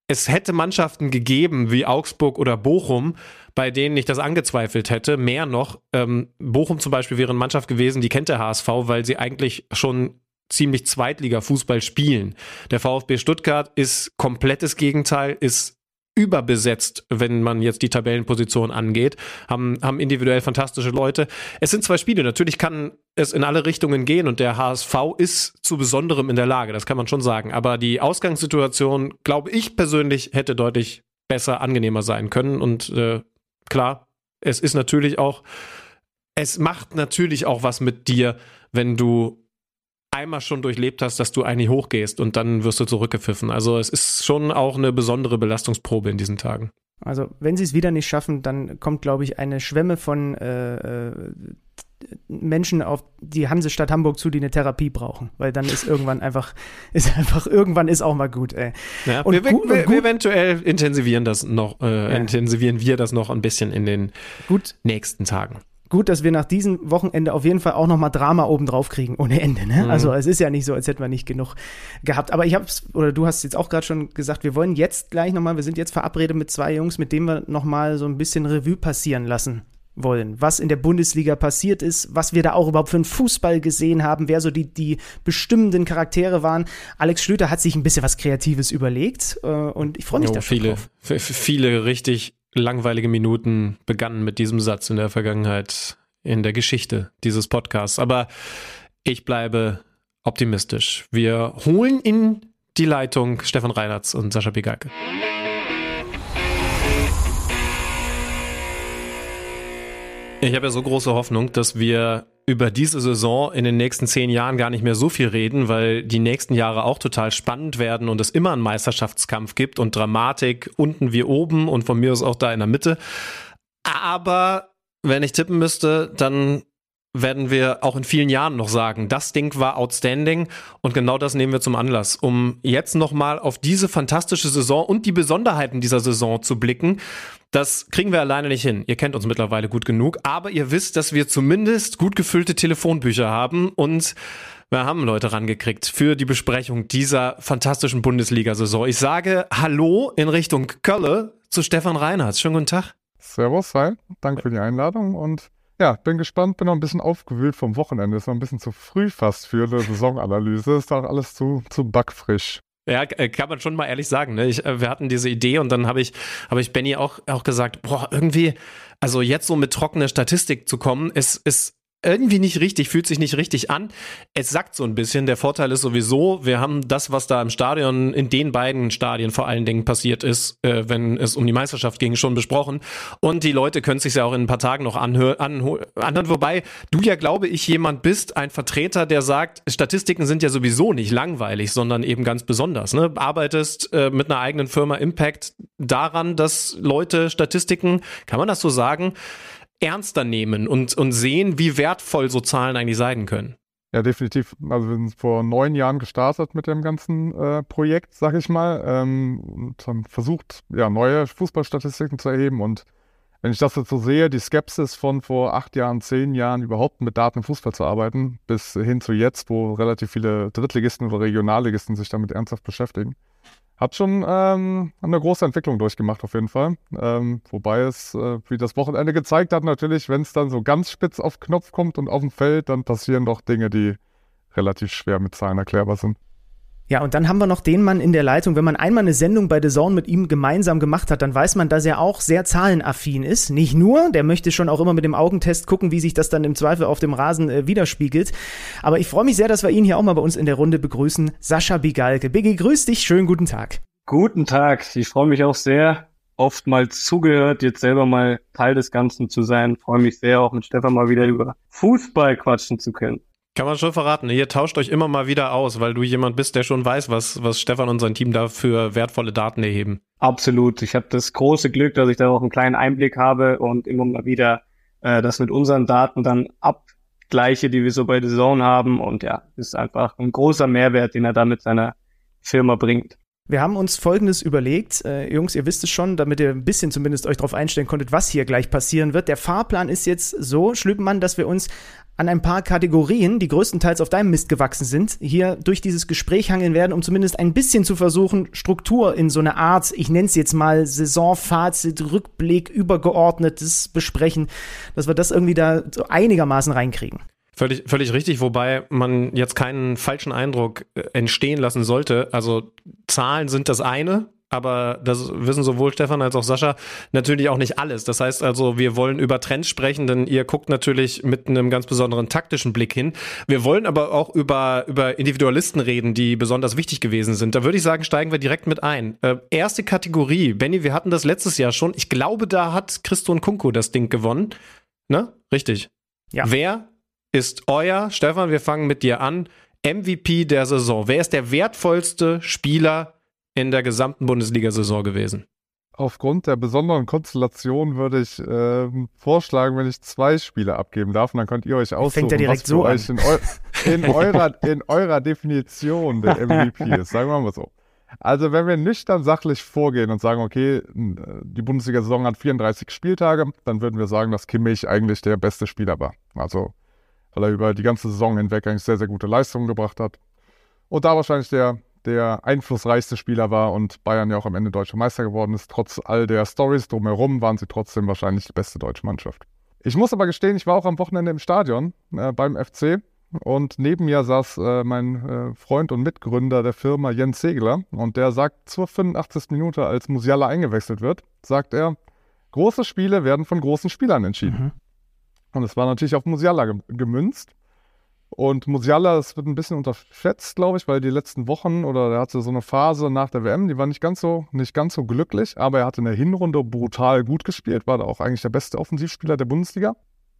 [0.06, 3.16] es hätte Mannschaften gegeben wie Augsburg oder Bochum,
[3.54, 5.16] bei denen ich das angezweifelt hätte.
[5.16, 9.04] Mehr noch, ähm, Bochum zum Beispiel wäre eine Mannschaft gewesen, die kennt der HSV, weil
[9.04, 10.20] sie eigentlich schon
[10.50, 12.34] ziemlich Zweitliga-Fußball spielen.
[12.70, 15.78] Der VfB Stuttgart ist komplettes Gegenteil, ist
[16.16, 19.16] überbesetzt, wenn man jetzt die Tabellenposition angeht,
[19.48, 21.26] haben, haben individuell fantastische Leute.
[21.60, 22.22] Es sind zwei Spiele.
[22.22, 26.46] Natürlich kann es in alle Richtungen gehen und der HSV ist zu Besonderem in der
[26.46, 27.52] Lage, das kann man schon sagen.
[27.52, 32.60] Aber die Ausgangssituation, glaube ich persönlich, hätte deutlich besser, angenehmer sein können.
[32.60, 33.20] Und äh,
[33.68, 34.06] klar,
[34.40, 35.42] es ist natürlich auch,
[36.36, 38.36] es macht natürlich auch was mit dir,
[38.72, 39.43] wenn du
[40.14, 43.50] einmal schon durchlebt hast, dass du eigentlich hochgehst und dann wirst du zurückgepfiffen.
[43.50, 46.70] Also es ist schon auch eine besondere Belastungsprobe in diesen Tagen.
[47.00, 51.08] Also wenn sie es wieder nicht schaffen, dann kommt, glaube ich, eine Schwemme von äh,
[51.10, 51.12] äh,
[52.28, 56.54] Menschen auf die Hansestadt Hamburg zu, die eine Therapie brauchen, weil dann ist irgendwann einfach,
[56.92, 58.72] ist einfach, irgendwann ist auch mal gut, ey.
[59.06, 62.16] Ja, und wir, gut, wir, wir eventuell intensivieren das noch, äh, ja.
[62.16, 64.12] intensivieren wir das noch ein bisschen in den
[64.48, 64.76] gut.
[64.84, 65.60] nächsten Tagen
[65.94, 69.40] gut, dass wir nach diesem Wochenende auf jeden Fall auch nochmal Drama obendrauf kriegen, ohne
[69.40, 69.64] Ende.
[69.64, 69.84] Ne?
[69.84, 69.90] Mhm.
[69.90, 71.54] Also es ist ja nicht so, als hätten wir nicht genug
[72.02, 72.32] gehabt.
[72.32, 75.32] Aber ich hab's, oder du hast jetzt auch gerade schon gesagt, wir wollen jetzt gleich
[75.32, 78.44] nochmal, wir sind jetzt verabredet mit zwei Jungs, mit denen wir nochmal so ein bisschen
[78.44, 79.62] Revue passieren lassen
[79.94, 83.60] wollen, was in der Bundesliga passiert ist, was wir da auch überhaupt für einen Fußball
[83.60, 86.64] gesehen haben, wer so die, die bestimmenden Charaktere waren.
[86.98, 90.34] Alex Schlüter hat sich ein bisschen was Kreatives überlegt äh, und ich freue mich jo,
[90.34, 90.76] da schon viele.
[91.20, 97.48] Viele richtig langweilige Minuten begannen mit diesem Satz in der Vergangenheit, in der Geschichte dieses
[97.48, 97.98] Podcasts.
[97.98, 98.28] Aber
[99.02, 99.80] ich bleibe
[100.22, 101.06] optimistisch.
[101.10, 104.90] Wir holen in die Leitung Stefan Reinhardt und Sascha Bigalke.
[110.40, 114.28] Ich habe ja so große Hoffnung, dass wir über diese Saison in den nächsten zehn
[114.28, 118.08] Jahren gar nicht mehr so viel reden, weil die nächsten Jahre auch total spannend werden
[118.08, 122.22] und es immer einen Meisterschaftskampf gibt und Dramatik unten wie oben und von mir aus
[122.22, 122.98] auch da in der Mitte.
[123.82, 126.62] Aber wenn ich tippen müsste, dann
[127.16, 130.48] werden wir auch in vielen Jahren noch sagen, das Ding war outstanding
[130.80, 135.06] und genau das nehmen wir zum Anlass, um jetzt nochmal auf diese fantastische Saison und
[135.06, 137.00] die Besonderheiten dieser Saison zu blicken.
[137.54, 138.82] Das kriegen wir alleine nicht hin.
[138.88, 143.30] Ihr kennt uns mittlerweile gut genug, aber ihr wisst, dass wir zumindest gut gefüllte Telefonbücher
[143.30, 144.16] haben und
[144.70, 148.88] wir haben Leute rangekriegt für die Besprechung dieser fantastischen Bundesliga-Saison.
[148.88, 152.36] Ich sage Hallo in Richtung Kölle zu Stefan Reinhardt.
[152.36, 152.96] Schönen guten Tag.
[153.20, 153.92] Servus, hi.
[154.20, 158.16] Danke für die Einladung und ja, bin gespannt, bin noch ein bisschen aufgewühlt vom Wochenende.
[158.16, 160.74] Ist noch ein bisschen zu früh fast für eine Saisonanalyse.
[160.74, 162.58] Ist doch alles zu, zu backfrisch.
[162.86, 164.34] Ja, äh, kann man schon mal ehrlich sagen.
[164.34, 164.46] Ne?
[164.46, 166.12] Ich, äh, wir hatten diese Idee und dann habe ich,
[166.50, 168.54] hab ich Benny auch, auch gesagt, boah, irgendwie,
[169.00, 173.18] also jetzt so mit trockener Statistik zu kommen, ist, ist irgendwie nicht richtig, fühlt sich
[173.18, 173.88] nicht richtig an.
[174.34, 175.26] Es sagt so ein bisschen.
[175.26, 179.30] Der Vorteil ist sowieso, wir haben das, was da im Stadion, in den beiden Stadien
[179.30, 182.80] vor allen Dingen passiert ist, äh, wenn es um die Meisterschaft ging, schon besprochen.
[183.20, 186.28] Und die Leute können sich ja auch in ein paar Tagen noch anhören, anhören.
[186.28, 190.92] Wobei du ja, glaube ich, jemand bist, ein Vertreter, der sagt, Statistiken sind ja sowieso
[190.92, 192.94] nicht langweilig, sondern eben ganz besonders.
[192.94, 193.12] Ne?
[193.16, 198.68] Arbeitest äh, mit einer eigenen Firma Impact daran, dass Leute Statistiken, kann man das so
[198.68, 199.14] sagen,
[199.80, 203.56] ernster nehmen und, und sehen, wie wertvoll so Zahlen eigentlich sein können.
[203.94, 204.56] Ja, definitiv.
[204.70, 208.82] Also wir sind vor neun Jahren gestartet mit dem ganzen äh, Projekt, sag ich mal,
[208.84, 212.60] ähm, und haben versucht, ja, neue Fußballstatistiken zu erheben.
[212.60, 212.84] Und
[213.40, 217.02] wenn ich das jetzt so sehe, die Skepsis von vor acht Jahren, zehn Jahren überhaupt
[217.02, 221.20] mit Daten im Fußball zu arbeiten, bis hin zu jetzt, wo relativ viele Drittligisten oder
[221.20, 223.14] Regionalligisten sich damit ernsthaft beschäftigen,
[223.76, 226.76] hat schon ähm, eine große Entwicklung durchgemacht, auf jeden Fall.
[226.96, 230.90] Ähm, wobei es, äh, wie das Wochenende gezeigt hat, natürlich, wenn es dann so ganz
[230.90, 233.94] spitz auf Knopf kommt und auf dem Feld, dann passieren doch Dinge, die
[234.56, 236.16] relativ schwer mit Zahlen erklärbar sind.
[236.86, 238.56] Ja, und dann haben wir noch den Mann in der Leitung.
[238.56, 241.54] Wenn man einmal eine Sendung bei The Zone mit ihm gemeinsam gemacht hat, dann weiß
[241.54, 243.48] man, dass er auch sehr zahlenaffin ist.
[243.48, 246.44] Nicht nur, der möchte schon auch immer mit dem Augentest gucken, wie sich das dann
[246.44, 248.32] im Zweifel auf dem Rasen äh, widerspiegelt.
[248.82, 250.56] Aber ich freue mich sehr, dass wir ihn hier auch mal bei uns in der
[250.56, 251.30] Runde begrüßen.
[251.40, 252.28] Sascha Bigalke.
[252.28, 253.00] Biggie, grüß dich.
[253.00, 253.80] Schönen guten Tag.
[254.04, 254.84] Guten Tag.
[254.94, 259.42] Ich freue mich auch sehr, oft mal zugehört, jetzt selber mal Teil des Ganzen zu
[259.42, 259.76] sein.
[259.76, 263.20] Freue mich sehr, auch mit Stefan mal wieder über Fußball quatschen zu können.
[263.56, 264.30] Kann man schon verraten.
[264.30, 267.40] Ihr tauscht euch immer mal wieder aus, weil du jemand bist, der schon weiß, was,
[267.40, 270.00] was Stefan und sein Team da für wertvolle Daten erheben.
[270.18, 270.82] Absolut.
[270.82, 274.04] Ich habe das große Glück, dass ich da auch einen kleinen Einblick habe und immer
[274.04, 274.62] mal wieder
[275.02, 279.00] äh, das mit unseren Daten dann abgleiche, die wir so bei The Zone haben.
[279.00, 281.94] Und ja, ist einfach ein großer Mehrwert, den er da mit seiner
[282.40, 283.18] Firma bringt.
[283.46, 285.04] Wir haben uns Folgendes überlegt.
[285.04, 288.10] Äh, Jungs, ihr wisst es schon, damit ihr ein bisschen zumindest euch darauf einstellen konntet,
[288.10, 289.28] was hier gleich passieren wird.
[289.28, 291.68] Der Fahrplan ist jetzt so, Schlüppenmann, dass wir uns
[292.16, 296.50] an ein paar Kategorien, die größtenteils auf deinem Mist gewachsen sind, hier durch dieses Gespräch
[296.50, 300.26] hangeln werden, um zumindest ein bisschen zu versuchen, Struktur in so eine Art, ich nenne
[300.26, 304.48] es jetzt mal Saisonfazit, Rückblick, übergeordnetes besprechen,
[304.94, 307.20] dass wir das irgendwie da so einigermaßen reinkriegen.
[307.56, 312.28] Völlig, völlig richtig, wobei man jetzt keinen falschen Eindruck äh, entstehen lassen sollte.
[312.32, 312.72] Also
[313.06, 316.76] Zahlen sind das eine, aber das wissen sowohl Stefan als auch Sascha
[317.12, 318.04] natürlich auch nicht alles.
[318.04, 321.86] Das heißt also, wir wollen über Trends sprechen, denn ihr guckt natürlich mit einem ganz
[321.86, 323.12] besonderen taktischen Blick hin.
[323.46, 327.54] Wir wollen aber auch über, über Individualisten reden, die besonders wichtig gewesen sind.
[327.54, 329.18] Da würde ich sagen, steigen wir direkt mit ein.
[329.22, 330.54] Äh, erste Kategorie.
[330.54, 331.92] Benny, wir hatten das letztes Jahr schon.
[331.96, 334.50] Ich glaube, da hat Christo Kunko das Ding gewonnen.
[335.08, 335.32] Ne?
[335.52, 335.88] Richtig.
[336.32, 336.44] Ja.
[336.46, 336.88] Wer
[337.32, 339.48] ist euer, Stefan, wir fangen mit dir an,
[339.84, 341.08] MVP der Saison?
[341.08, 343.20] Wer ist der wertvollste Spieler
[343.54, 345.46] in der gesamten Bundesliga-Saison gewesen?
[345.96, 351.38] Aufgrund der besonderen Konstellation würde ich äh, vorschlagen, wenn ich zwei Spiele abgeben darf, und
[351.38, 353.38] dann könnt ihr euch aussuchen, Fängt er direkt was für so euch in, eu
[353.92, 357.10] in, eurer, in eurer Definition der MVP ist.
[357.10, 357.70] Sagen wir mal so.
[358.20, 363.80] Also, wenn wir nüchtern sachlich vorgehen und sagen, okay, die Bundesliga-Saison hat 34 Spieltage, dann
[363.80, 366.14] würden wir sagen, dass Kimmich eigentlich der beste Spieler war.
[366.34, 366.74] Also,
[367.34, 370.18] weil er über die ganze Saison hinweg eigentlich sehr, sehr gute Leistungen gebracht hat.
[370.88, 374.96] Und da wahrscheinlich der, der einflussreichste Spieler war und Bayern ja auch am Ende deutscher
[374.96, 375.70] Meister geworden ist.
[375.70, 379.46] Trotz all der Stories drumherum waren sie trotzdem wahrscheinlich die beste deutsche Mannschaft.
[379.80, 383.02] Ich muss aber gestehen, ich war auch am Wochenende im Stadion äh, beim FC
[383.42, 388.16] und neben mir saß äh, mein äh, Freund und Mitgründer der Firma Jens Segler und
[388.16, 389.50] der sagt zur 85.
[389.50, 391.96] Minute, als Musiala eingewechselt wird, sagt er,
[392.52, 394.64] große Spiele werden von großen Spielern entschieden.
[394.64, 394.72] Mhm.
[395.52, 397.50] Und es war natürlich auf Musiala gemünzt.
[398.36, 402.20] Und Musiala, das wird ein bisschen unterschätzt, glaube ich, weil die letzten Wochen oder er
[402.20, 405.04] hatte so eine Phase nach der WM, die war nicht ganz so, nicht ganz so
[405.04, 408.48] glücklich, aber er hatte in der Hinrunde brutal gut gespielt, war da auch eigentlich der
[408.48, 409.94] beste Offensivspieler der Bundesliga.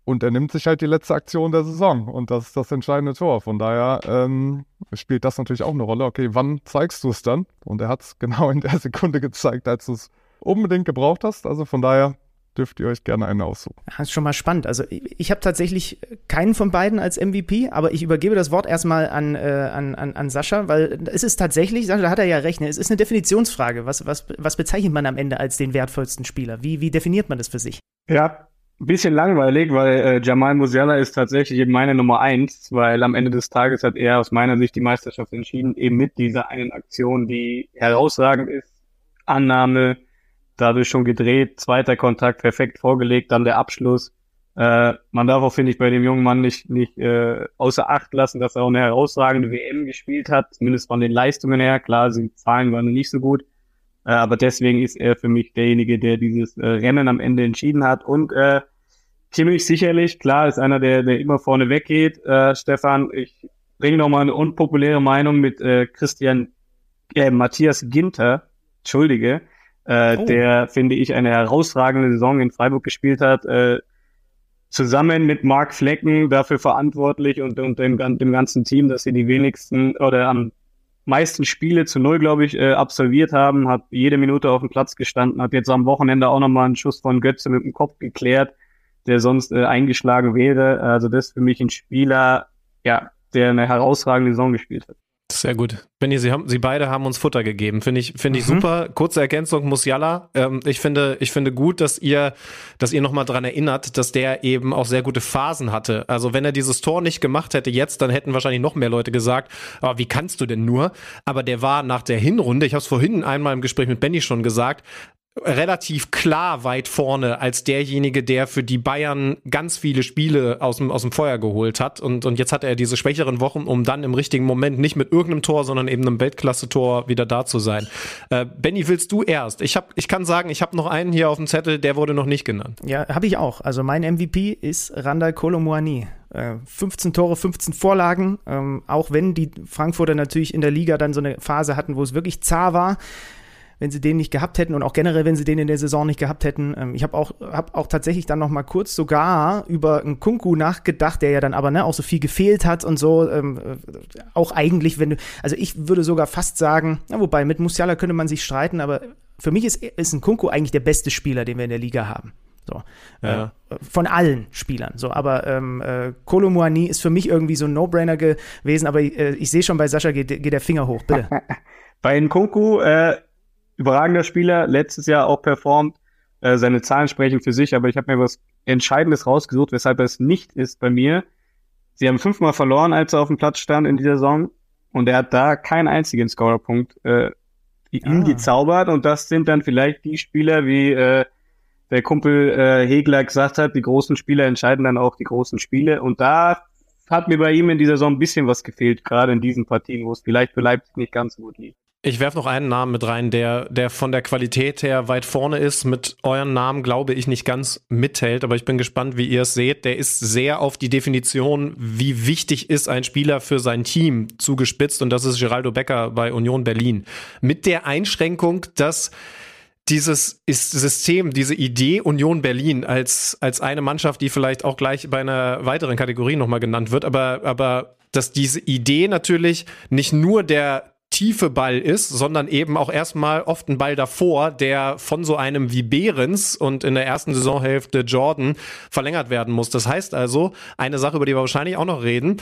[0.05, 3.15] Und er nimmt sich halt die letzte Aktion der Saison und das ist das entscheidende
[3.15, 3.41] Tor.
[3.41, 6.05] Von daher ähm, spielt das natürlich auch eine Rolle.
[6.05, 7.47] Okay, wann zeigst du es dann?
[7.65, 10.11] Und er hat es genau in der Sekunde gezeigt, als du es
[10.41, 11.47] unbedingt gebraucht hast.
[11.47, 12.17] Also von daher
[12.57, 13.83] dürft ihr euch gerne einen aussuchen.
[13.87, 14.67] Das ist schon mal spannend.
[14.67, 15.99] Also ich, ich habe tatsächlich
[16.29, 20.15] keinen von beiden als MVP, aber ich übergebe das Wort erstmal an, äh, an, an,
[20.15, 22.69] an Sascha, weil es ist tatsächlich, Sascha, da hat er ja recht, ne?
[22.69, 23.87] es ist eine Definitionsfrage.
[23.87, 26.63] Was, was, was bezeichnet man am Ende als den wertvollsten Spieler?
[26.63, 27.81] Wie, wie definiert man das für sich?
[28.09, 28.49] Ja,
[28.81, 33.31] ein bisschen langweilig, weil äh, Jamal Musiala ist tatsächlich meine Nummer eins, weil am Ende
[33.31, 37.29] des Tages hat er aus meiner Sicht die Meisterschaft entschieden, eben mit dieser einen Aktion,
[37.29, 38.73] die herausragend ist.
[39.27, 39.97] Annahme,
[40.57, 44.13] dadurch schon gedreht, zweiter Kontakt perfekt vorgelegt, dann der Abschluss.
[44.57, 48.15] Äh, man darf auch, finde ich, bei dem jungen Mann nicht, nicht äh, außer Acht
[48.15, 51.81] lassen, dass er auch eine herausragende WM gespielt hat, zumindest von den Leistungen her.
[51.81, 53.43] Klar, die Zahlen waren nicht so gut,
[54.07, 57.83] äh, aber deswegen ist er für mich derjenige, der dieses äh, Rennen am Ende entschieden
[57.83, 58.05] hat.
[58.05, 58.61] Und äh,
[59.33, 62.25] Kimmich sicherlich, klar, ist einer, der, der immer vorne weggeht.
[62.25, 63.49] Äh, Stefan, ich
[63.79, 66.53] bringe noch mal eine unpopuläre Meinung mit äh, Christian
[67.17, 68.49] äh, Matthias Ginter,
[68.83, 69.41] Entschuldige,
[69.85, 70.25] äh, oh.
[70.25, 73.45] der, finde ich, eine herausragende Saison in Freiburg gespielt hat.
[73.45, 73.79] Äh,
[74.69, 79.29] zusammen mit Mark Flecken dafür verantwortlich und, und dem, dem ganzen Team, dass sie die
[79.29, 80.51] wenigsten oder am
[81.05, 84.97] meisten Spiele zu null, glaube ich, äh, absolviert haben, hat jede Minute auf dem Platz
[84.97, 88.55] gestanden, hat jetzt am Wochenende auch nochmal einen Schuss von Götze mit dem Kopf geklärt,
[89.07, 90.81] der sonst äh, eingeschlagen wäre.
[90.81, 92.49] Also das ist für mich ein Spieler,
[92.85, 94.97] ja, der eine herausragende Saison gespielt hat.
[95.35, 95.89] Sehr gut.
[95.99, 97.83] Benny, Sie, haben, Sie beide haben uns Futter gegeben.
[97.83, 98.55] Finde ich, finde ich mhm.
[98.55, 98.89] super.
[98.89, 100.31] Kurze Ergänzung, Musiala.
[100.33, 102.35] Ähm, ich, finde, ich finde gut, dass ihr,
[102.79, 106.09] dass ihr nochmal dran erinnert, dass der eben auch sehr gute Phasen hatte.
[106.09, 109.11] Also wenn er dieses Tor nicht gemacht hätte jetzt, dann hätten wahrscheinlich noch mehr Leute
[109.11, 109.51] gesagt,
[109.81, 110.93] aber wie kannst du denn nur?
[111.25, 114.21] Aber der war nach der Hinrunde, ich habe es vorhin einmal im Gespräch mit Benny
[114.21, 114.85] schon gesagt,
[115.43, 120.93] relativ klar weit vorne als derjenige, der für die Bayern ganz viele Spiele aus dem,
[120.93, 122.01] aus dem Feuer geholt hat.
[122.01, 125.11] Und, und jetzt hat er diese schwächeren Wochen, um dann im richtigen Moment nicht mit
[125.11, 127.89] irgendeinem Tor, sondern eben einem Weltklasse-Tor wieder da zu sein.
[128.31, 129.61] Äh, Benny, willst du erst?
[129.61, 132.15] Ich, hab, ich kann sagen, ich habe noch einen hier auf dem Zettel, der wurde
[132.15, 132.79] noch nicht genannt.
[132.85, 133.61] Ja, habe ich auch.
[133.61, 136.07] Also mein MVP ist Randall Kolomoani.
[136.65, 141.13] 15 äh, Tore, 15 Vorlagen, ähm, auch wenn die Frankfurter natürlich in der Liga dann
[141.13, 142.99] so eine Phase hatten, wo es wirklich zar war
[143.79, 146.07] wenn sie den nicht gehabt hätten und auch generell, wenn sie den in der Saison
[146.07, 146.75] nicht gehabt hätten.
[146.77, 150.57] Ähm, ich habe auch, hab auch tatsächlich dann noch mal kurz sogar über einen Kunku
[150.57, 153.29] nachgedacht, der ja dann aber ne, auch so viel gefehlt hat und so.
[153.31, 153.77] Ähm, äh,
[154.35, 158.15] auch eigentlich, wenn du, also ich würde sogar fast sagen, na, wobei mit Musiala könnte
[158.15, 159.01] man sich streiten, aber
[159.39, 162.07] für mich ist, ist ein Kunku eigentlich der beste Spieler, den wir in der Liga
[162.07, 162.33] haben.
[162.67, 162.83] So.
[163.23, 163.53] Ja.
[163.71, 164.93] Äh, von allen Spielern.
[164.97, 169.35] So, aber ähm, äh, Kolomuani ist für mich irgendwie so ein No-Brainer gewesen, aber äh,
[169.35, 171.29] ich sehe schon bei Sascha geht, geht der Finger hoch, bitte.
[172.03, 173.17] bei Nkunku, äh,
[173.77, 175.97] überragender Spieler, letztes Jahr auch performt.
[176.41, 180.05] Äh, seine Zahlen sprechen für sich, aber ich habe mir was Entscheidendes rausgesucht, weshalb er
[180.05, 181.25] es nicht ist bei mir.
[181.95, 184.51] Sie haben fünfmal verloren, als er auf dem Platz stand in dieser Saison.
[184.93, 187.31] Und er hat da keinen einzigen Scorerpunkt äh,
[187.91, 188.25] ihm ah.
[188.25, 188.89] gezaubert.
[188.89, 191.25] Und das sind dann vielleicht die Spieler, wie äh,
[191.91, 196.03] der Kumpel äh, Hegler gesagt hat, die großen Spieler entscheiden dann auch die großen Spiele.
[196.03, 196.65] Und da
[197.09, 200.07] hat mir bei ihm in dieser Saison ein bisschen was gefehlt, gerade in diesen Partien,
[200.07, 201.75] wo es vielleicht für Leipzig nicht ganz so gut lief.
[202.07, 205.57] Ich werfe noch einen Namen mit rein, der, der von der Qualität her weit vorne
[205.57, 205.87] ist.
[205.87, 209.55] Mit euren Namen glaube ich nicht ganz mithält, aber ich bin gespannt, wie ihr es
[209.55, 209.87] seht.
[209.87, 215.01] Der ist sehr auf die Definition, wie wichtig ist ein Spieler für sein Team zugespitzt
[215.01, 217.07] und das ist Geraldo Becker bei Union Berlin.
[217.41, 219.11] Mit der Einschränkung, dass
[219.89, 225.21] dieses System, diese Idee Union Berlin als, als eine Mannschaft, die vielleicht auch gleich bei
[225.21, 230.94] einer weiteren Kategorie nochmal genannt wird, aber, aber dass diese Idee natürlich nicht nur der
[231.15, 235.71] tiefe Ball ist, sondern eben auch erstmal oft ein Ball davor, der von so einem
[235.71, 238.57] wie Behrens und in der ersten Saisonhälfte Jordan
[238.91, 239.71] verlängert werden muss.
[239.71, 242.39] Das heißt also, eine Sache, über die wir wahrscheinlich auch noch reden,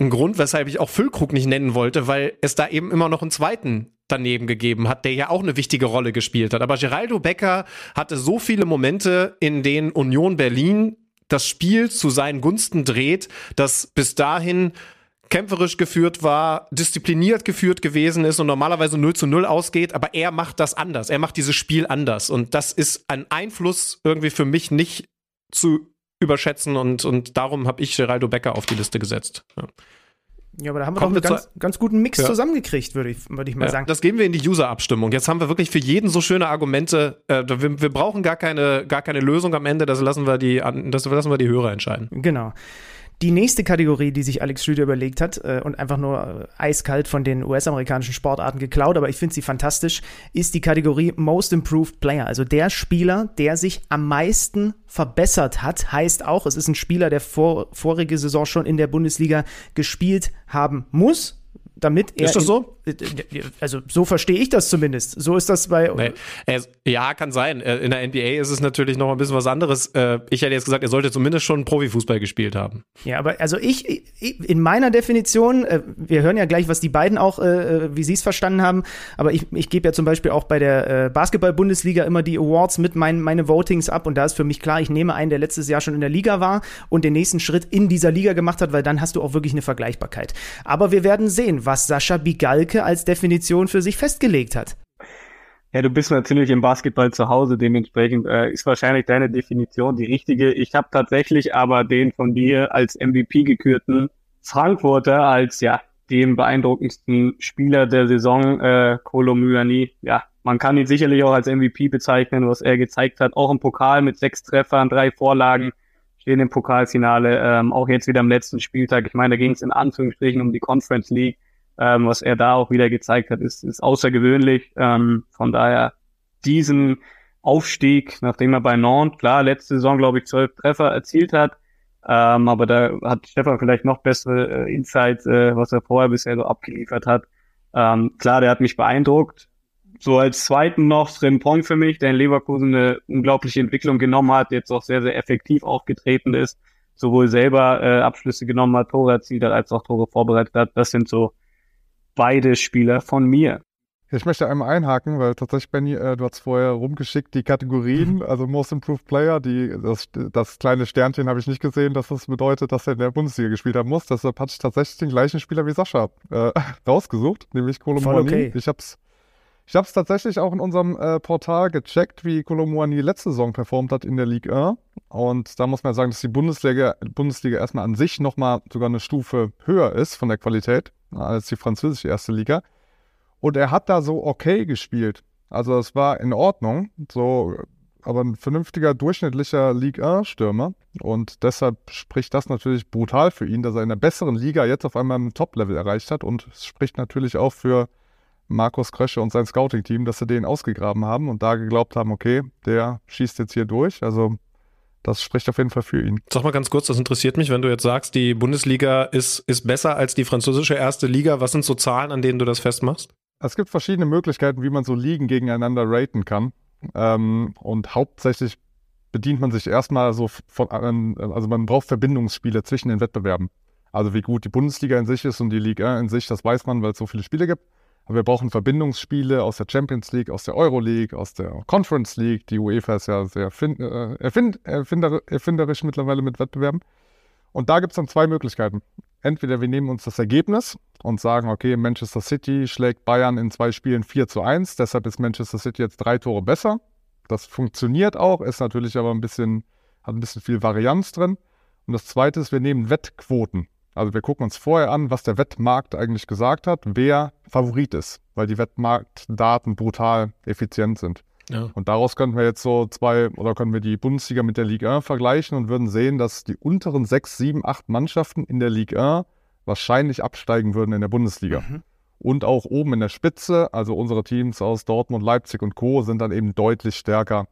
[0.00, 3.22] ein Grund, weshalb ich auch Füllkrug nicht nennen wollte, weil es da eben immer noch
[3.22, 6.62] einen zweiten daneben gegeben hat, der ja auch eine wichtige Rolle gespielt hat.
[6.62, 10.96] Aber Geraldo Becker hatte so viele Momente, in denen Union Berlin
[11.28, 14.72] das Spiel zu seinen Gunsten dreht, dass bis dahin
[15.30, 20.30] kämpferisch geführt war, diszipliniert geführt gewesen ist und normalerweise 0 zu 0 ausgeht, aber er
[20.30, 21.10] macht das anders.
[21.10, 22.30] Er macht dieses Spiel anders.
[22.30, 25.08] Und das ist ein Einfluss irgendwie für mich nicht
[25.52, 29.44] zu überschätzen und, und darum habe ich Geraldo Becker auf die Liste gesetzt.
[29.56, 29.66] Ja.
[30.60, 32.24] Ja, aber da haben wir Kommen doch einen ganz, ganz, guten Mix ja.
[32.24, 33.86] zusammengekriegt, würde ich, würd ich mal ja, sagen.
[33.86, 35.12] Das geben wir in die User-Abstimmung.
[35.12, 37.22] Jetzt haben wir wirklich für jeden so schöne Argumente.
[37.28, 39.86] Äh, wir, wir, brauchen gar keine, gar keine Lösung am Ende.
[39.86, 42.08] Das lassen wir die, das lassen wir die Hörer entscheiden.
[42.10, 42.52] Genau.
[43.20, 47.08] Die nächste Kategorie, die sich Alex Schlüter überlegt hat äh, und einfach nur äh, eiskalt
[47.08, 51.98] von den US-amerikanischen Sportarten geklaut, aber ich finde sie fantastisch, ist die Kategorie Most Improved
[51.98, 52.26] Player.
[52.26, 57.10] Also der Spieler, der sich am meisten verbessert hat, heißt auch, es ist ein Spieler,
[57.10, 61.37] der vor, vorige Saison schon in der Bundesliga gespielt haben muss,
[61.80, 62.26] damit er.
[62.26, 62.78] Ist das so?
[63.60, 65.20] also so verstehe ich das zumindest.
[65.20, 65.90] So ist das bei.
[65.96, 66.12] Nee.
[66.86, 67.60] Ja, kann sein.
[67.60, 69.86] Äh, in der NBA ist es natürlich noch ein bisschen was anderes.
[69.88, 72.82] Äh, ich hätte jetzt gesagt, er sollte zumindest schon Profifußball gespielt haben.
[73.04, 77.18] Ja, aber also ich, in meiner Definition, äh, wir hören ja gleich, was die beiden
[77.18, 78.82] auch, wie sie es verstanden haben,
[79.16, 82.96] aber ich, ich gebe ja zum Beispiel auch bei der Basketball-Bundesliga immer die Awards mit
[82.96, 85.68] mein, meine Votings ab und da ist für mich klar, ich nehme einen, der letztes
[85.68, 88.72] Jahr schon in der Liga war und den nächsten Schritt in dieser Liga gemacht hat,
[88.72, 90.34] weil dann hast du auch wirklich eine Vergleichbarkeit.
[90.64, 94.78] Aber wir werden sehen, was Sascha Bigalke als Definition für sich festgelegt hat.
[95.74, 100.06] Ja, du bist natürlich im Basketball zu Hause, dementsprechend äh, ist wahrscheinlich deine Definition die
[100.06, 100.50] richtige.
[100.50, 104.08] Ich habe tatsächlich aber den von dir als MVP gekürten
[104.40, 109.92] Frankfurter als ja den beeindruckendsten Spieler der Saison, äh, Kolo Myani.
[110.00, 113.36] Ja, man kann ihn sicherlich auch als MVP bezeichnen, was er gezeigt hat.
[113.36, 115.72] Auch im Pokal mit sechs Treffern, drei Vorlagen,
[116.16, 119.06] stehen im Pokalfinale, ähm, auch jetzt wieder am letzten Spieltag.
[119.06, 121.36] Ich meine, da ging es in Anführungsstrichen um die Conference League
[121.78, 124.72] ähm, was er da auch wieder gezeigt hat, ist, ist außergewöhnlich.
[124.76, 125.94] Ähm, von daher
[126.44, 126.98] diesen
[127.42, 131.56] Aufstieg, nachdem er bei Nantes, klar, letzte Saison, glaube ich, zwölf Treffer erzielt hat,
[132.06, 136.36] ähm, aber da hat Stefan vielleicht noch bessere äh, Insights, äh, was er vorher bisher
[136.36, 137.24] so abgeliefert hat.
[137.74, 139.48] Ähm, klar, der hat mich beeindruckt.
[140.00, 144.52] So als zweiten noch Frimpong für mich, der in Leverkusen eine unglaubliche Entwicklung genommen hat,
[144.52, 146.58] jetzt auch sehr, sehr effektiv aufgetreten ist,
[146.94, 150.70] sowohl selber äh, Abschlüsse genommen hat, Tore erzielt hat, als auch Tore vorbereitet hat.
[150.74, 151.32] Das sind so
[152.18, 153.62] beide Spieler von mir.
[154.10, 158.46] Ich möchte einmal einhaken, weil tatsächlich, Benny, äh, du hast vorher rumgeschickt die Kategorien, also
[158.46, 162.72] Most Improved Player, die, das, das kleine Sternchen habe ich nicht gesehen, dass das bedeutet,
[162.72, 164.06] dass er in der Bundesliga gespielt haben muss.
[164.06, 166.50] Deshalb hatte ich tatsächlich den gleichen Spieler wie Sascha äh,
[166.86, 168.28] rausgesucht, nämlich Kolomouani.
[168.28, 168.52] Okay.
[168.54, 168.98] Ich habe es
[169.66, 174.06] ich hab's tatsächlich auch in unserem äh, Portal gecheckt, wie Kolomouani letzte Saison performt hat
[174.06, 174.78] in der Ligue 1.
[175.08, 178.98] Und da muss man sagen, dass die Bundesliga, Bundesliga erstmal an sich nochmal sogar eine
[178.98, 182.62] Stufe höher ist von der Qualität als die französische erste Liga.
[183.40, 185.22] Und er hat da so okay gespielt.
[185.50, 187.54] Also es war in Ordnung, so,
[188.02, 190.74] aber ein vernünftiger, durchschnittlicher Ligue 1-Stürmer.
[191.00, 194.84] Und deshalb spricht das natürlich brutal für ihn, dass er in der besseren Liga jetzt
[194.84, 196.24] auf einmal ein Top-Level erreicht hat.
[196.24, 197.88] Und es spricht natürlich auch für
[198.48, 202.42] Markus Krösche und sein Scouting-Team, dass sie den ausgegraben haben und da geglaubt haben, okay,
[202.66, 204.02] der schießt jetzt hier durch.
[204.02, 204.36] Also
[205.02, 206.20] das spricht auf jeden Fall für ihn.
[206.32, 209.66] Sag mal ganz kurz, das interessiert mich, wenn du jetzt sagst, die Bundesliga ist, ist
[209.66, 211.40] besser als die französische erste Liga.
[211.40, 213.14] Was sind so Zahlen, an denen du das festmachst?
[213.40, 216.52] Es gibt verschiedene Möglichkeiten, wie man so Ligen gegeneinander raten kann.
[216.94, 218.58] Ähm, und hauptsächlich
[219.12, 220.68] bedient man sich erstmal so von,
[221.18, 223.50] also man braucht Verbindungsspiele zwischen den Wettbewerben.
[223.92, 226.66] Also wie gut die Bundesliga in sich ist und die Liga in sich, das weiß
[226.66, 227.62] man, weil es so viele Spiele gibt.
[228.08, 232.16] Aber wir brauchen Verbindungsspiele aus der Champions League, aus der Euro League, aus der Conference
[232.16, 232.46] League.
[232.46, 236.80] Die UEFA ist ja sehr äh, erfind erfinder erfinderisch mittlerweile mit Wettbewerben.
[237.52, 238.80] Und da gibt es dann zwei Möglichkeiten.
[239.20, 243.72] Entweder wir nehmen uns das Ergebnis und sagen, okay, Manchester City schlägt Bayern in zwei
[243.72, 246.80] Spielen 4 zu 1, deshalb ist Manchester City jetzt drei Tore besser.
[247.28, 249.64] Das funktioniert auch, ist natürlich aber ein bisschen,
[250.02, 251.36] hat ein bisschen viel Varianz drin.
[251.86, 253.68] Und das zweite ist, wir nehmen Wettquoten.
[253.98, 258.20] Also wir gucken uns vorher an, was der Wettmarkt eigentlich gesagt hat, wer Favorit ist,
[258.34, 261.24] weil die Wettmarktdaten brutal effizient sind.
[261.50, 261.70] Ja.
[261.74, 264.90] Und daraus könnten wir jetzt so zwei, oder können wir die Bundesliga mit der Ligue
[264.90, 269.00] 1 vergleichen und würden sehen, dass die unteren sechs, sieben, acht Mannschaften in der Ligue
[269.00, 269.26] 1
[269.64, 271.60] wahrscheinlich absteigen würden in der Bundesliga.
[271.60, 271.82] Mhm.
[272.18, 276.02] Und auch oben in der Spitze, also unsere Teams aus Dortmund, Leipzig und Co.
[276.02, 277.46] sind dann eben deutlich stärker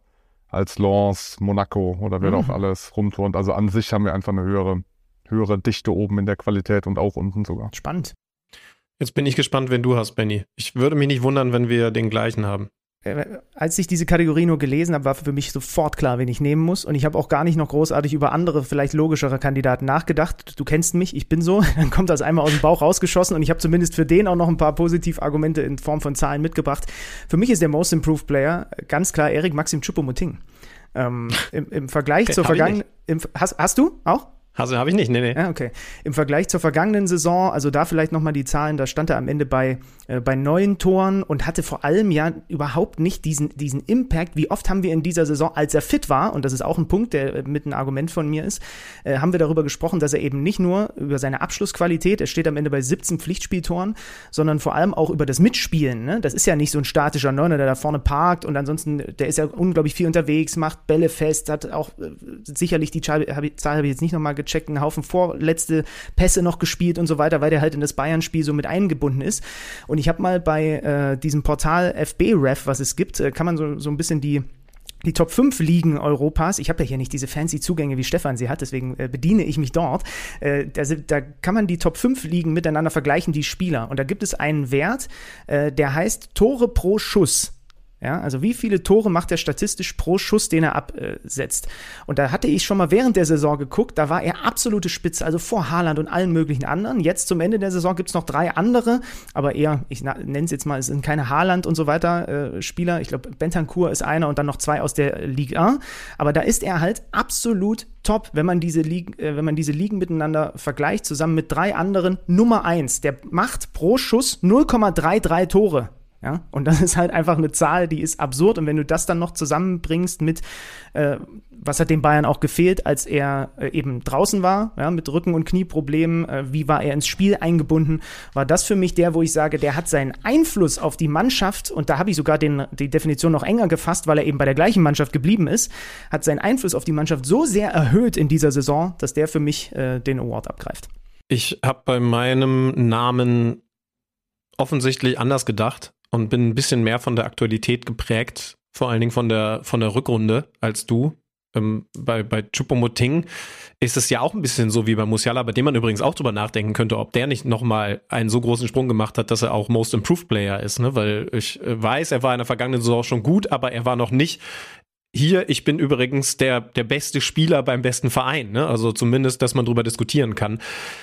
[0.49, 2.37] als Lens, Monaco oder wer mhm.
[2.37, 3.37] auch alles rumturnt.
[3.37, 4.83] Also an sich haben wir einfach eine höhere
[5.31, 7.71] höhere Dichte oben in der Qualität und auch unten sogar.
[7.75, 8.15] Spannend.
[8.99, 10.45] Jetzt bin ich gespannt, wenn du hast, Benny.
[10.57, 12.71] Ich würde mich nicht wundern, wenn wir den gleichen haben.
[13.05, 16.41] äh, als ich diese Kategorie nur gelesen habe, war für mich sofort klar, wen ich
[16.41, 16.87] nehmen muss.
[16.87, 20.59] Und ich habe auch gar nicht noch großartig über andere, vielleicht logischere Kandidaten nachgedacht.
[20.59, 21.63] Du kennst mich, ich bin so.
[21.77, 24.37] Dann kommt das einmal aus dem Bauch rausgeschossen und ich habe zumindest für den auch
[24.37, 26.91] noch ein paar Positivargumente in Form von Zahlen mitgebracht.
[27.29, 30.39] Für mich ist der Most Improved Player ganz klar Erik Maxim Choupo-Moting.
[30.95, 32.85] Ähm, im, Im Vergleich okay, zur vergangenen.
[33.35, 34.29] Hast, hast du auch?
[34.57, 35.35] Also habe ich nicht, nee, nee.
[35.35, 35.71] Ja, okay.
[36.03, 39.29] Im Vergleich zur vergangenen Saison, also da vielleicht nochmal die Zahlen, da stand er am
[39.29, 39.79] Ende bei,
[40.09, 44.35] äh, bei neun Toren und hatte vor allem ja überhaupt nicht diesen, diesen Impact.
[44.35, 46.79] Wie oft haben wir in dieser Saison, als er fit war, und das ist auch
[46.79, 48.63] ein Punkt, der äh, mit ein Argument von mir ist,
[49.05, 52.49] äh, haben wir darüber gesprochen, dass er eben nicht nur über seine Abschlussqualität, er steht
[52.49, 53.95] am Ende bei 17 Pflichtspieltoren,
[54.31, 56.07] sondern vor allem auch über das Mitspielen.
[56.07, 56.21] Ne?
[56.23, 59.27] Das ist ja nicht so ein statischer Neuner, der da vorne parkt und ansonsten, der
[59.27, 62.11] ist ja unglaublich viel unterwegs, macht Bälle fest, hat auch äh,
[62.45, 63.53] sicherlich die Zahl, habe ich,
[63.91, 65.85] jetzt nicht nochmal gecheckt, einen Haufen vorletzte
[66.17, 69.21] Pässe noch gespielt und so weiter, weil der halt in das Bayern-Spiel so mit eingebunden
[69.21, 69.45] ist.
[69.87, 73.57] Und ich habe mal bei äh, diesem Portal FB-Ref, was es gibt, äh, kann man
[73.57, 74.43] so, so ein bisschen die
[75.05, 78.37] die Top 5 Ligen Europas, ich habe ja hier nicht diese fancy Zugänge wie Stefan
[78.37, 80.03] sie hat, deswegen äh, bediene ich mich dort.
[80.41, 83.91] Äh, da, da, kann man die Top 5 Ligen miteinander vergleichen, die Spieler.
[83.91, 85.09] Und da gibt es einen Wert,
[85.47, 87.56] äh, der heißt Tore pro Schuss.
[87.99, 91.67] Ja, also wie viele Tore macht er statistisch pro Schuss, den er absetzt?
[92.05, 95.25] Und da hatte ich schon mal während der Saison geguckt, da war er absolute Spitze,
[95.25, 97.01] also vor Haaland und allen möglichen anderen.
[97.01, 99.01] Jetzt zum Ende der Saison gibt's noch drei andere,
[99.33, 102.63] aber eher, ich nenne es jetzt mal, es sind keine Haaland und so weiter äh,
[102.63, 103.01] Spieler.
[103.01, 105.79] Ich glaube, Bentancur ist einer und dann noch zwei aus der Ligue 1.
[106.19, 109.73] Aber da ist er halt absolut top, wenn man diese Ligen, äh, wenn man diese
[109.73, 112.19] Ligen miteinander vergleicht, zusammen mit drei anderen.
[112.27, 115.96] Nummer eins, der macht pro Schuss 0,33 Tore.
[116.23, 118.59] Ja, und das ist halt einfach eine Zahl, die ist absurd.
[118.59, 120.41] Und wenn du das dann noch zusammenbringst mit,
[120.95, 121.19] äh,
[121.51, 125.35] was hat dem Bayern auch gefehlt, als er äh, eben draußen war, ja, mit Rücken-
[125.35, 128.01] und Knieproblemen, äh, wie war er ins Spiel eingebunden,
[128.33, 131.71] war das für mich der, wo ich sage, der hat seinen Einfluss auf die Mannschaft,
[131.71, 134.47] und da habe ich sogar den, die Definition noch enger gefasst, weil er eben bei
[134.47, 135.71] der gleichen Mannschaft geblieben ist,
[136.11, 139.41] hat seinen Einfluss auf die Mannschaft so sehr erhöht in dieser Saison, dass der für
[139.41, 140.89] mich äh, den Award abgreift.
[141.29, 143.63] Ich habe bei meinem Namen
[144.57, 149.13] offensichtlich anders gedacht und bin ein bisschen mehr von der Aktualität geprägt, vor allen Dingen
[149.13, 151.17] von der, von der Rückrunde als du.
[151.55, 153.25] Ähm, bei, bei Chupomoting
[153.81, 156.15] ist es ja auch ein bisschen so wie bei Musiala, bei dem man übrigens auch
[156.15, 159.55] drüber nachdenken könnte, ob der nicht nochmal einen so großen Sprung gemacht hat, dass er
[159.55, 160.95] auch Most Improved Player ist, ne?
[160.95, 163.97] Weil ich äh, weiß, er war in der vergangenen Saison schon gut, aber er war
[163.97, 164.41] noch nicht
[165.17, 168.67] hier, ich bin übrigens der, der beste Spieler beim besten Verein, ne?
[168.67, 170.61] Also zumindest, dass man drüber diskutieren kann.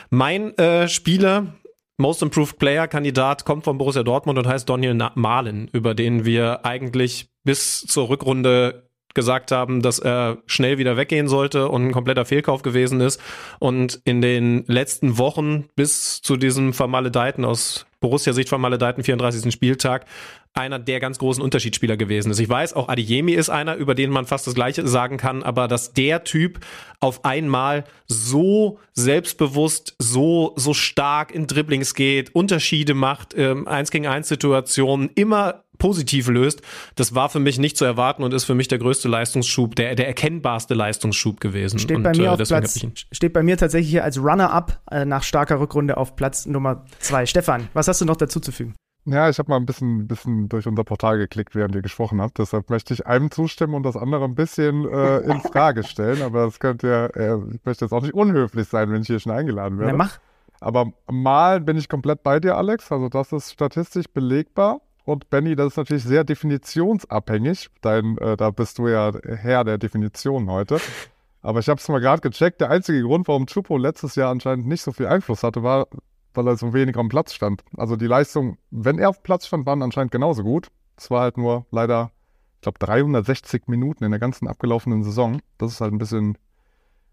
[0.10, 1.56] Mein äh, Spieler,
[1.98, 6.66] Most Improved Player Kandidat kommt von Borussia Dortmund und heißt Daniel Mahlen, über den wir
[6.66, 12.26] eigentlich bis zur Rückrunde gesagt haben, dass er schnell wieder weggehen sollte und ein kompletter
[12.26, 13.22] Fehlkauf gewesen ist.
[13.60, 19.54] Und in den letzten Wochen bis zu diesem vermaledeiten aus Borussia-Sicht vermaledeiten 34.
[19.54, 20.06] Spieltag
[20.54, 22.40] einer der ganz großen Unterschiedsspieler gewesen ist.
[22.40, 25.68] Ich weiß, auch Adeyemi ist einer, über den man fast das Gleiche sagen kann, aber
[25.68, 26.60] dass der Typ
[27.00, 34.06] auf einmal so selbstbewusst, so, so stark in Dribblings geht, Unterschiede macht, ähm, eins gegen
[34.06, 36.62] eins Situationen immer positiv löst,
[36.96, 39.96] das war für mich nicht zu erwarten und ist für mich der größte Leistungsschub, der,
[39.96, 41.80] der erkennbarste Leistungsschub gewesen.
[41.80, 42.80] Steht und, bei mir äh, auf Platz,
[43.12, 47.26] steht bei mir tatsächlich hier als Runner-up äh, nach starker Rückrunde auf Platz Nummer zwei.
[47.26, 48.76] Stefan, was hast du noch dazu zu fügen?
[49.06, 52.40] Ja, ich habe mal ein bisschen, bisschen durch unser Portal geklickt, während ihr gesprochen habt.
[52.40, 56.22] Deshalb möchte ich einem zustimmen und das andere ein bisschen äh, in Frage stellen.
[56.22, 59.20] Aber das könnte ja, äh, ich möchte jetzt auch nicht unhöflich sein, wenn ich hier
[59.20, 59.92] schon eingeladen werde.
[59.92, 60.20] Ja, mach.
[60.62, 62.90] Aber mal bin ich komplett bei dir, Alex.
[62.92, 64.80] Also das ist statistisch belegbar.
[65.04, 67.70] Und Benny, das ist natürlich sehr definitionsabhängig.
[67.82, 70.80] Dein, äh, da bist du ja Herr der Definition heute.
[71.42, 72.62] Aber ich habe es mal gerade gecheckt.
[72.62, 75.88] Der einzige Grund, warum Chupo letztes Jahr anscheinend nicht so viel Einfluss hatte, war,
[76.34, 77.64] weil er so wenig am Platz stand.
[77.78, 80.68] Also die Leistung, wenn er auf Platz stand, waren anscheinend genauso gut.
[80.98, 82.12] Es war halt nur leider,
[82.56, 85.42] ich glaube, 360 Minuten in der ganzen abgelaufenen Saison.
[85.58, 86.38] Das ist halt ein bisschen,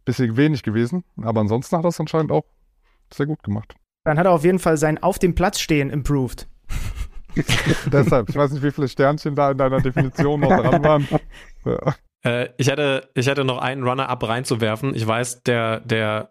[0.05, 1.05] bisschen wenig gewesen.
[1.23, 2.45] Aber ansonsten hat er es anscheinend auch
[3.13, 3.75] sehr gut gemacht.
[4.05, 6.49] Dann hat er auf jeden Fall sein Auf dem Platz stehen improved.
[7.87, 11.09] Deshalb, ich weiß nicht, wie viele Sternchen da in deiner Definition noch dran waren.
[11.63, 11.95] Ja.
[12.25, 14.95] Äh, ich hätte, ich hätte noch einen Runner-up reinzuwerfen.
[14.95, 16.31] Ich weiß, der, der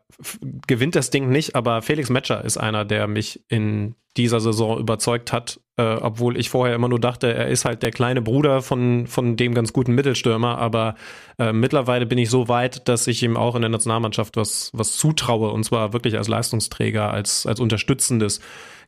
[0.67, 5.31] gewinnt das Ding nicht, aber Felix Metscher ist einer, der mich in dieser Saison überzeugt
[5.31, 9.07] hat, äh, obwohl ich vorher immer nur dachte, er ist halt der kleine Bruder von,
[9.07, 10.95] von dem ganz guten Mittelstürmer, aber
[11.37, 14.97] äh, mittlerweile bin ich so weit, dass ich ihm auch in der Nationalmannschaft was, was
[14.97, 18.41] zutraue und zwar wirklich als Leistungsträger, als, als unterstützendes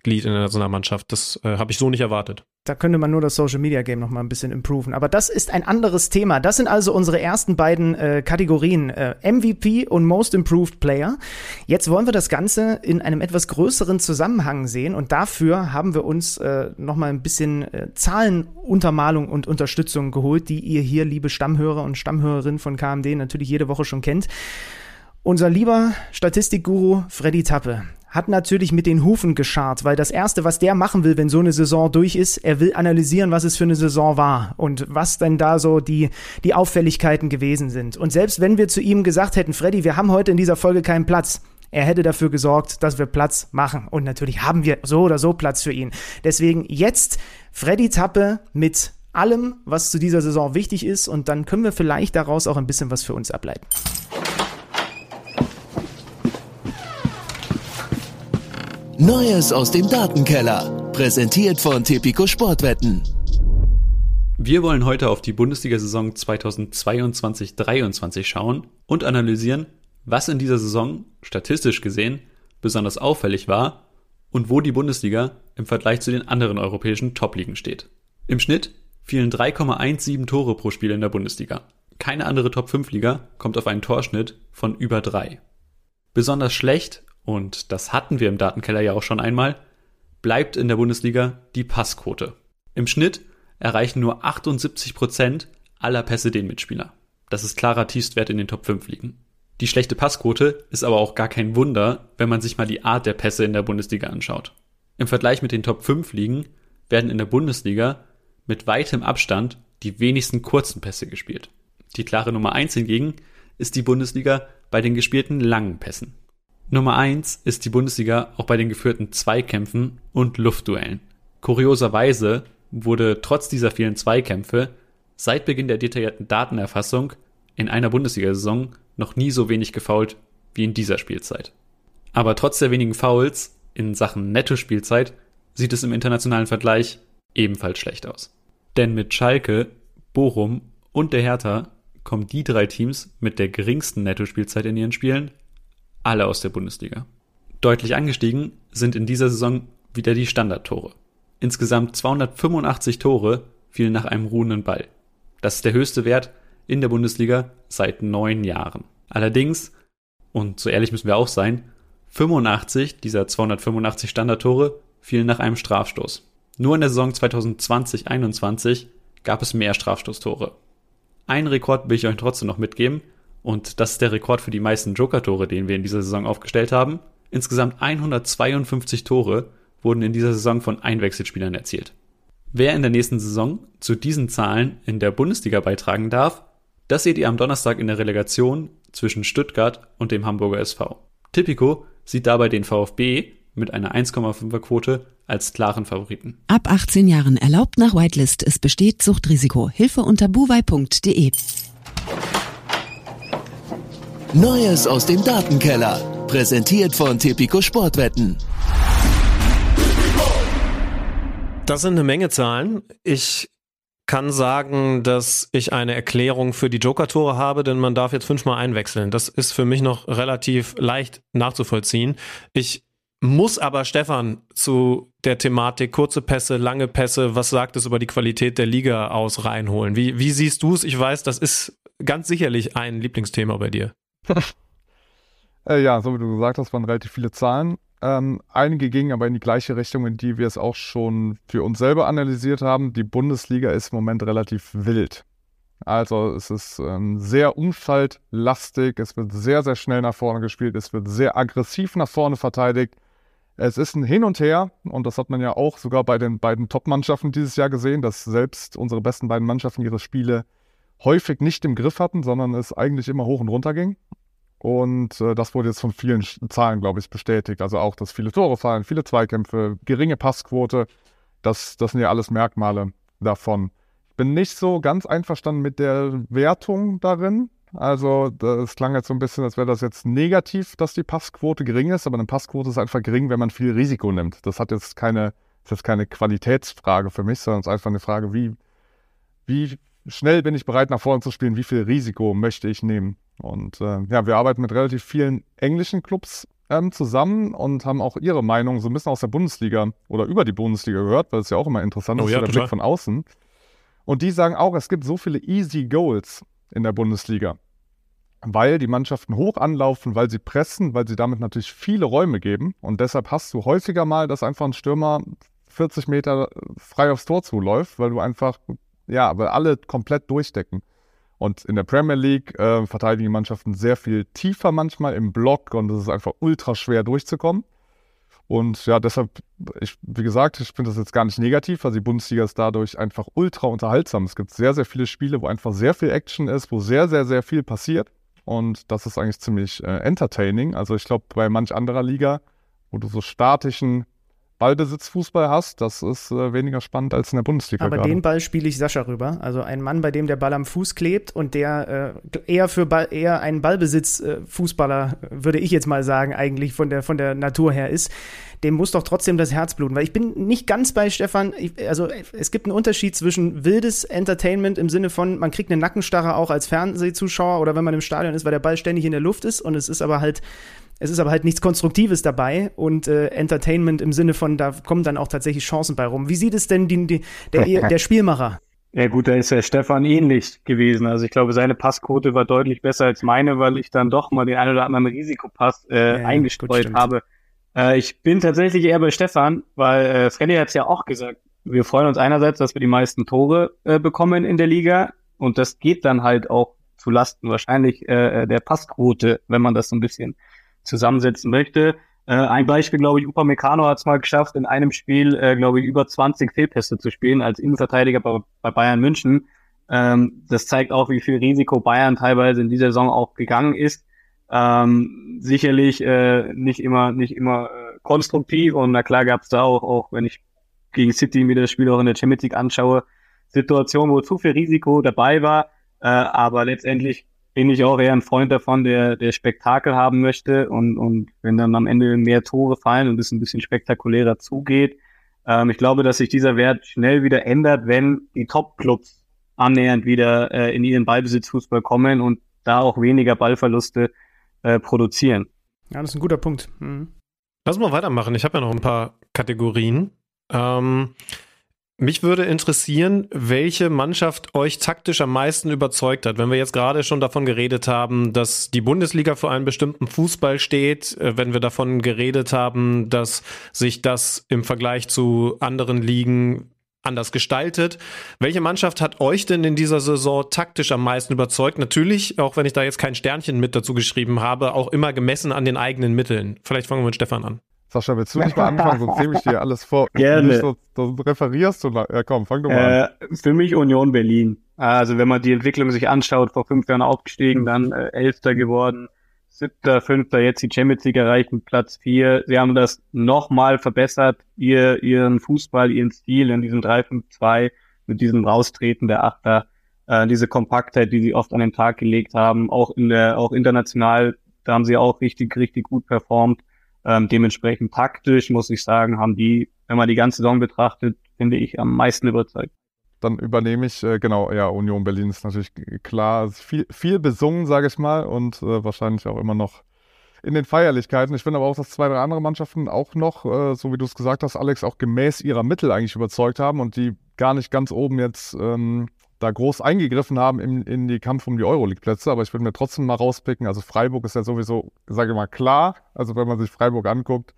[0.04, 1.12] Glied in der Nationalmannschaft.
[1.12, 2.44] Das äh, habe ich so nicht erwartet.
[2.64, 4.94] Da könnte man nur das Social Media Game noch mal ein bisschen improven.
[4.94, 6.40] Aber das ist ein anderes Thema.
[6.40, 11.18] Das sind also unsere ersten beiden äh, Kategorien äh, MVP und Most Improved Player.
[11.66, 16.06] Jetzt wollen wir das Ganze in einem etwas größeren Zusammenhang sehen und dafür haben wir
[16.06, 21.30] uns äh, noch mal ein bisschen äh, Zahlenuntermalung und Unterstützung geholt, die ihr hier, liebe
[21.30, 24.28] Stammhörer und Stammhörerinnen von KMD, natürlich jede Woche schon kennt.
[25.24, 30.60] Unser lieber Statistikguru Freddy Tappe hat natürlich mit den Hufen geschart, weil das Erste, was
[30.60, 33.64] der machen will, wenn so eine Saison durch ist, er will analysieren, was es für
[33.64, 36.10] eine Saison war und was denn da so die,
[36.44, 37.96] die Auffälligkeiten gewesen sind.
[37.96, 40.82] Und selbst wenn wir zu ihm gesagt hätten, Freddy, wir haben heute in dieser Folge
[40.82, 43.88] keinen Platz, er hätte dafür gesorgt, dass wir Platz machen.
[43.90, 45.92] Und natürlich haben wir so oder so Platz für ihn.
[46.26, 47.18] Deswegen jetzt
[47.54, 51.08] Freddy Tappe mit allem, was zu dieser Saison wichtig ist.
[51.08, 53.66] Und dann können wir vielleicht daraus auch ein bisschen was für uns ableiten.
[59.02, 60.92] Neues aus dem Datenkeller.
[60.94, 63.02] Präsentiert von Tipico Sportwetten.
[64.38, 69.66] Wir wollen heute auf die Bundesliga-Saison 2022-23 schauen und analysieren,
[70.06, 72.20] was in dieser Saison statistisch gesehen
[72.62, 73.88] besonders auffällig war
[74.30, 77.90] und wo die Bundesliga im Vergleich zu den anderen europäischen Top-Ligen steht.
[78.28, 81.64] Im Schnitt fielen 3,17 Tore pro Spiel in der Bundesliga.
[81.98, 85.42] Keine andere Top-5-Liga kommt auf einen Torschnitt von über drei.
[86.14, 89.58] Besonders schlecht und das hatten wir im Datenkeller ja auch schon einmal,
[90.22, 92.34] bleibt in der Bundesliga die Passquote.
[92.76, 93.22] Im Schnitt
[93.60, 95.48] erreichen nur 78 Prozent
[95.80, 96.94] aller Pässe den Mitspieler.
[97.30, 99.18] Das ist klarer Tiefstwert in den Top 5 Ligen.
[99.62, 103.06] Die schlechte Passquote ist aber auch gar kein Wunder, wenn man sich mal die Art
[103.06, 104.54] der Pässe in der Bundesliga anschaut.
[104.98, 106.46] Im Vergleich mit den Top 5 Ligen
[106.90, 108.04] werden in der Bundesliga
[108.48, 111.50] mit weitem Abstand die wenigsten kurzen Pässe gespielt.
[111.96, 113.16] Die klare Nummer 1 hingegen
[113.58, 116.14] ist die Bundesliga bei den gespielten langen Pässen.
[116.74, 121.02] Nummer eins ist die Bundesliga auch bei den geführten Zweikämpfen und Luftduellen.
[121.42, 124.70] Kurioserweise wurde trotz dieser vielen Zweikämpfe
[125.18, 127.12] seit Beginn der detaillierten Datenerfassung
[127.58, 130.16] in einer Bundesliga-Saison noch nie so wenig gefoult
[130.54, 131.52] wie in dieser Spielzeit.
[132.14, 135.12] Aber trotz der wenigen Fouls in Sachen Netto-Spielzeit
[135.54, 137.00] sieht es im internationalen Vergleich
[137.36, 138.34] ebenfalls schlecht aus.
[138.78, 139.68] Denn mit Schalke,
[140.14, 140.62] Bochum
[140.94, 141.68] und der Hertha
[142.06, 145.32] kommen die drei Teams mit der geringsten Netto-Spielzeit in ihren Spielen
[146.04, 147.06] alle aus der Bundesliga.
[147.62, 150.94] Deutlich angestiegen sind in dieser Saison wieder die Standardtore.
[151.40, 154.88] Insgesamt 285 Tore fielen nach einem ruhenden Ball.
[155.42, 156.32] Das ist der höchste Wert
[156.68, 158.84] in der Bundesliga seit neun Jahren.
[159.10, 159.72] Allerdings,
[160.32, 161.64] und so ehrlich müssen wir auch sein,
[162.10, 166.28] 85 dieser 285 Standardtore fielen nach einem Strafstoß.
[166.58, 168.88] Nur in der Saison 2020-21
[169.24, 170.54] gab es mehr Strafstoßtore.
[171.28, 173.02] Einen Rekord will ich euch trotzdem noch mitgeben,
[173.44, 176.72] und das ist der Rekord für die meisten Joker-Tore, den wir in dieser Saison aufgestellt
[176.72, 177.00] haben.
[177.32, 179.50] Insgesamt 152 Tore
[179.82, 181.94] wurden in dieser Saison von Einwechselspielern erzielt.
[182.54, 186.44] Wer in der nächsten Saison zu diesen Zahlen in der Bundesliga beitragen darf,
[186.88, 191.00] das seht ihr am Donnerstag in der Relegation zwischen Stuttgart und dem Hamburger SV.
[191.32, 196.38] Tipico sieht dabei den VfB mit einer 1,5er Quote als klaren Favoriten.
[196.48, 198.44] Ab 18 Jahren erlaubt nach Whitelist.
[198.46, 199.70] Es besteht Suchtrisiko.
[199.70, 201.32] Hilfe unter buwei.de.
[204.34, 206.00] Neues aus dem Datenkeller.
[206.28, 208.38] Präsentiert von Tipico Sportwetten.
[211.66, 212.82] Das sind eine Menge Zahlen.
[213.04, 213.50] Ich
[214.06, 218.58] kann sagen, dass ich eine Erklärung für die Joker-Tore habe, denn man darf jetzt fünfmal
[218.58, 219.12] einwechseln.
[219.12, 222.16] Das ist für mich noch relativ leicht nachzuvollziehen.
[222.54, 222.86] Ich
[223.20, 228.08] muss aber Stefan zu der Thematik kurze Pässe, lange Pässe, was sagt es über die
[228.08, 229.98] Qualität der Liga aus reinholen?
[229.98, 230.86] Wie, wie siehst du es?
[230.86, 233.94] Ich weiß, das ist ganz sicherlich ein Lieblingsthema bei dir.
[235.70, 237.78] äh, ja, so wie du gesagt hast, waren relativ viele Zahlen.
[238.02, 241.64] Ähm, einige gingen aber in die gleiche Richtung, in die wir es auch schon für
[241.64, 242.94] uns selber analysiert haben.
[242.94, 245.24] Die Bundesliga ist im Moment relativ wild.
[245.86, 250.94] Also es ist ähm, sehr umschaltlastig, es wird sehr, sehr schnell nach vorne gespielt, es
[250.94, 252.96] wird sehr aggressiv nach vorne verteidigt.
[253.58, 256.40] Es ist ein Hin und Her und das hat man ja auch sogar bei den
[256.40, 260.46] beiden Top-Mannschaften dieses Jahr gesehen, dass selbst unsere besten beiden Mannschaften ihre Spiele
[261.04, 263.98] häufig nicht im Griff hatten, sondern es eigentlich immer hoch und runter ging.
[264.58, 267.62] Und äh, das wurde jetzt von vielen Zahlen, glaube ich, bestätigt.
[267.62, 270.86] Also auch, dass viele Tore fallen, viele Zweikämpfe, geringe Passquote.
[271.42, 273.72] Das, das sind ja alles Merkmale davon.
[274.12, 277.50] Ich bin nicht so ganz einverstanden mit der Wertung darin.
[277.74, 281.64] Also, das klang jetzt so ein bisschen, als wäre das jetzt negativ, dass die Passquote
[281.64, 284.46] gering ist, aber eine Passquote ist einfach gering, wenn man viel Risiko nimmt.
[284.46, 285.34] Das hat jetzt keine,
[285.64, 288.54] ist jetzt keine Qualitätsfrage für mich, sondern es ist einfach eine Frage, wie,
[289.46, 293.18] wie schnell bin ich bereit, nach vorne zu spielen, wie viel Risiko möchte ich nehmen.
[293.40, 298.18] Und äh, ja, wir arbeiten mit relativ vielen englischen Clubs ähm, zusammen und haben auch
[298.18, 301.50] ihre Meinung so ein bisschen aus der Bundesliga oder über die Bundesliga gehört, weil es
[301.50, 302.62] ja auch immer interessant Oh ist, ja, der total.
[302.62, 303.26] Blick von außen.
[304.06, 307.58] Und die sagen auch, es gibt so viele easy Goals in der Bundesliga,
[308.42, 312.74] weil die Mannschaften hoch anlaufen, weil sie pressen, weil sie damit natürlich viele Räume geben.
[312.82, 315.20] Und deshalb hast du häufiger mal, dass einfach ein Stürmer
[315.68, 318.60] 40 Meter frei aufs Tor zuläuft, weil du einfach,
[319.12, 320.82] ja, weil alle komplett durchdecken.
[321.38, 325.74] Und in der Premier League äh, verteidigen die Mannschaften sehr viel tiefer manchmal im Block
[325.74, 327.64] und es ist einfach ultra schwer durchzukommen.
[328.48, 329.30] Und ja, deshalb,
[329.80, 333.00] ich, wie gesagt, ich finde das jetzt gar nicht negativ, weil die Bundesliga ist dadurch
[333.00, 334.26] einfach ultra unterhaltsam.
[334.26, 337.26] Es gibt sehr, sehr viele Spiele, wo einfach sehr viel Action ist, wo sehr, sehr,
[337.26, 338.12] sehr viel passiert.
[338.46, 340.76] Und das ist eigentlich ziemlich äh, entertaining.
[340.76, 342.42] Also ich glaube, bei manch anderer Liga,
[342.92, 344.06] wo du so statischen
[344.62, 348.10] Ballbesitzfußball hast, das ist äh, weniger spannend als in der Bundesliga Aber gerade.
[348.10, 349.40] den Ball spiele ich Sascha rüber.
[349.42, 352.86] Also ein Mann, bei dem der Ball am Fuß klebt und der äh, eher für
[352.86, 357.72] Ball, eher ein Ballbesitz-Fußballer, würde ich jetzt mal sagen, eigentlich von der, von der Natur
[357.72, 358.12] her ist.
[358.64, 361.54] Dem muss doch trotzdem das Herz bluten, weil ich bin nicht ganz bei Stefan.
[361.58, 365.82] Ich, also es gibt einen Unterschied zwischen wildes Entertainment im Sinne von, man kriegt eine
[365.82, 369.12] Nackenstarre auch als Fernsehzuschauer oder wenn man im Stadion ist, weil der Ball ständig in
[369.12, 370.44] der Luft ist und es ist aber halt
[371.02, 375.04] es ist aber halt nichts Konstruktives dabei und äh, Entertainment im Sinne von, da kommen
[375.04, 376.30] dann auch tatsächlich Chancen bei rum.
[376.30, 377.22] Wie sieht es denn die, die,
[377.52, 378.60] der, der Spielmacher?
[378.94, 381.08] Ja gut, da ist ja Stefan ähnlich gewesen.
[381.08, 384.46] Also ich glaube, seine Passquote war deutlich besser als meine, weil ich dann doch mal
[384.46, 386.98] den einen oder anderen Risikopass äh, Ja, gut, eingestreut stimmt.
[386.98, 387.24] habe.
[387.76, 391.40] Äh, ich bin tatsächlich eher bei Stefan, weil äh, Freddy hat es ja auch gesagt.
[391.64, 395.58] Wir freuen uns einerseits, dass wir die meisten Tore äh, bekommen in der Liga und
[395.58, 399.96] das geht dann halt auch zu Lasten wahrscheinlich äh, der Passquote, wenn man das so
[399.96, 400.36] ein bisschen
[400.84, 401.96] zusammensetzen möchte.
[402.28, 405.80] Äh, ein Beispiel, glaube ich, Upamecano hat es mal geschafft, in einem Spiel, äh, glaube
[405.80, 409.48] ich, über 20 Fehlpässe zu spielen als Innenverteidiger bei, bei Bayern München.
[409.90, 414.06] Ähm, das zeigt auch, wie viel Risiko Bayern teilweise in dieser Saison auch gegangen ist.
[414.50, 419.62] Ähm, sicherlich äh, nicht immer, nicht immer äh, konstruktiv und na klar gab es da
[419.62, 420.42] auch, auch wenn ich
[420.92, 423.04] gegen City mir das Spiel auch in der Champions League anschaue,
[423.48, 425.68] Situationen, wo zu viel Risiko dabei war,
[426.02, 430.70] äh, aber letztendlich bin ich auch eher ein Freund davon, der, der Spektakel haben möchte
[430.70, 434.98] und, und wenn dann am Ende mehr Tore fallen und es ein bisschen spektakulärer zugeht.
[435.46, 439.26] Ähm, ich glaube, dass sich dieser Wert schnell wieder ändert, wenn die Top-Clubs
[439.58, 444.12] annähernd wieder äh, in ihren Ballbesitzfußball kommen und da auch weniger Ballverluste
[444.64, 445.48] äh, produzieren.
[445.90, 446.70] Ja, das ist ein guter Punkt.
[446.80, 447.10] Mhm.
[447.66, 448.34] Lass mal weitermachen.
[448.34, 450.12] Ich habe ja noch ein paar Kategorien.
[450.52, 451.16] Ähm,
[452.02, 456.40] mich würde interessieren, welche Mannschaft euch taktisch am meisten überzeugt hat.
[456.40, 460.58] Wenn wir jetzt gerade schon davon geredet haben, dass die Bundesliga für einen bestimmten Fußball
[460.58, 466.72] steht, äh, wenn wir davon geredet haben, dass sich das im Vergleich zu anderen Ligen
[467.04, 468.00] anders gestaltet.
[468.40, 471.78] Welche Mannschaft hat euch denn in dieser Saison taktisch am meisten überzeugt?
[471.78, 475.52] Natürlich, auch wenn ich da jetzt kein Sternchen mit dazu geschrieben habe, auch immer gemessen
[475.52, 476.60] an den eigenen Mitteln.
[476.64, 477.62] Vielleicht fangen wir mit Stefan an.
[477.92, 480.08] Sascha, willst du nicht mal anfangen, sonst nehme ich dir alles vor.
[480.14, 480.48] Gerne.
[480.48, 481.90] Nicht so, so referierst du.
[481.90, 482.06] lang.
[482.10, 483.30] Ja, komm, fang du mal an.
[483.30, 484.64] Äh, für mich Union Berlin.
[484.78, 489.10] Also wenn man die Entwicklung sich anschaut, vor fünf Jahren aufgestiegen, dann äh, Elfter geworden,
[489.50, 492.46] Siebter, Fünfter, jetzt die Champions League erreicht mit Platz vier.
[492.48, 497.72] Sie haben das nochmal verbessert, ihr, ihren Fußball, ihren Stil in diesem 3-5-2
[498.08, 499.66] mit diesem Raustreten der Achter,
[500.08, 503.52] äh, diese Kompaktheit, die sie oft an den Tag gelegt haben, auch in der, auch
[503.52, 506.62] international, da haben sie auch richtig, richtig gut performt.
[507.04, 511.58] Ähm, dementsprechend taktisch, muss ich sagen, haben die, wenn man die ganze Saison betrachtet, finde
[511.58, 512.72] ich, am meisten überzeugt.
[513.20, 515.72] Dann übernehme ich, äh, genau, ja, Union Berlin ist natürlich
[516.04, 519.84] klar, viel, viel besungen, sage ich mal, und äh, wahrscheinlich auch immer noch
[520.44, 521.36] in den Feierlichkeiten.
[521.36, 524.06] Ich finde aber auch, dass zwei, drei andere Mannschaften auch noch, äh, so wie du
[524.06, 527.72] es gesagt hast, Alex, auch gemäß ihrer Mittel eigentlich überzeugt haben und die gar nicht
[527.72, 529.08] ganz oben jetzt ähm,
[529.42, 532.32] da groß eingegriffen haben in, in die Kampf um die Euroleague-Plätze.
[532.32, 533.68] Aber ich würde mir trotzdem mal rauspicken.
[533.68, 535.96] Also Freiburg ist ja sowieso, sage ich mal, klar.
[536.14, 537.54] Also wenn man sich Freiburg anguckt,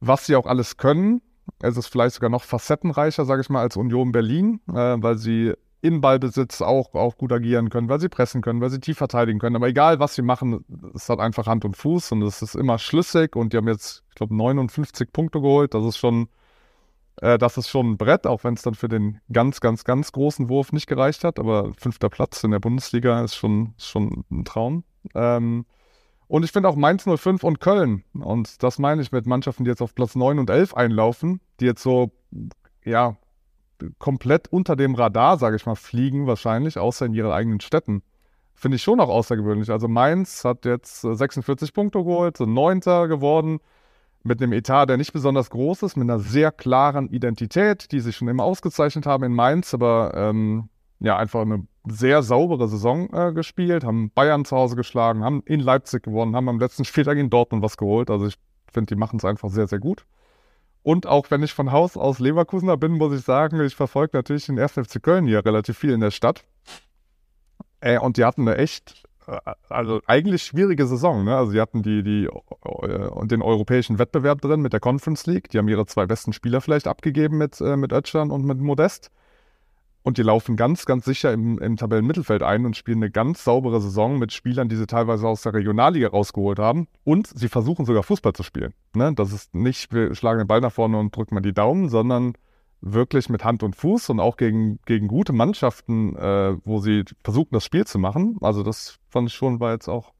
[0.00, 1.22] was sie auch alles können.
[1.60, 5.54] Es ist vielleicht sogar noch facettenreicher, sage ich mal, als Union Berlin, äh, weil sie
[5.80, 9.38] in Ballbesitz auch, auch gut agieren können, weil sie pressen können, weil sie tief verteidigen
[9.38, 9.56] können.
[9.56, 10.64] Aber egal, was sie machen,
[10.94, 13.36] es hat einfach Hand und Fuß und es ist immer schlüssig.
[13.36, 15.74] Und die haben jetzt, ich glaube, 59 Punkte geholt.
[15.74, 16.28] Das ist schon,
[17.20, 20.12] äh, das ist schon ein Brett, auch wenn es dann für den ganz, ganz, ganz
[20.12, 21.38] großen Wurf nicht gereicht hat.
[21.38, 24.84] Aber fünfter Platz in der Bundesliga ist schon, schon ein Traum.
[25.14, 25.64] Ähm,
[26.28, 29.70] und ich finde auch Mainz 05 und Köln, und das meine ich mit Mannschaften, die
[29.70, 32.10] jetzt auf Platz 9 und 11 einlaufen, die jetzt so,
[32.84, 33.16] ja,
[33.98, 38.02] komplett unter dem Radar, sage ich mal, fliegen wahrscheinlich, außer in ihren eigenen Städten.
[38.54, 39.70] Finde ich schon auch außergewöhnlich.
[39.70, 43.60] Also Mainz hat jetzt äh, 46 Punkte geholt, sind Neunter geworden,
[44.22, 48.16] mit einem Etat, der nicht besonders groß ist, mit einer sehr klaren Identität, die sich
[48.16, 50.68] schon immer ausgezeichnet haben in Mainz, aber ähm,
[51.00, 55.60] ja einfach eine sehr saubere Saison äh, gespielt, haben Bayern zu Hause geschlagen, haben in
[55.60, 58.10] Leipzig gewonnen, haben am letzten Spieltag in Dortmund was geholt.
[58.10, 58.34] Also ich
[58.72, 60.04] finde, die machen es einfach sehr, sehr gut.
[60.82, 64.46] Und auch wenn ich von Haus aus Leverkusener bin, muss ich sagen, ich verfolge natürlich
[64.46, 64.72] den 1.
[64.72, 66.44] FC Köln hier relativ viel in der Stadt.
[67.80, 69.04] Äh, und die hatten eine echt,
[69.68, 71.24] also eigentlich schwierige Saison.
[71.24, 71.36] Ne?
[71.36, 75.50] Also die hatten die, die, äh, den europäischen Wettbewerb drin mit der Conference League.
[75.50, 79.10] Die haben ihre zwei besten Spieler vielleicht abgegeben mit, äh, mit Özcan und mit Modest.
[80.02, 83.80] Und die laufen ganz, ganz sicher im, im Tabellenmittelfeld ein und spielen eine ganz saubere
[83.80, 86.86] Saison mit Spielern, die sie teilweise aus der Regionalliga rausgeholt haben.
[87.04, 88.72] Und sie versuchen sogar Fußball zu spielen.
[88.94, 89.12] Ne?
[89.14, 92.32] Das ist nicht, wir schlagen den Ball nach vorne und drücken mal die Daumen, sondern
[92.80, 97.50] wirklich mit Hand und Fuß und auch gegen, gegen gute Mannschaften, äh, wo sie versuchen,
[97.52, 98.36] das Spiel zu machen.
[98.40, 100.12] Also das fand ich schon, war jetzt auch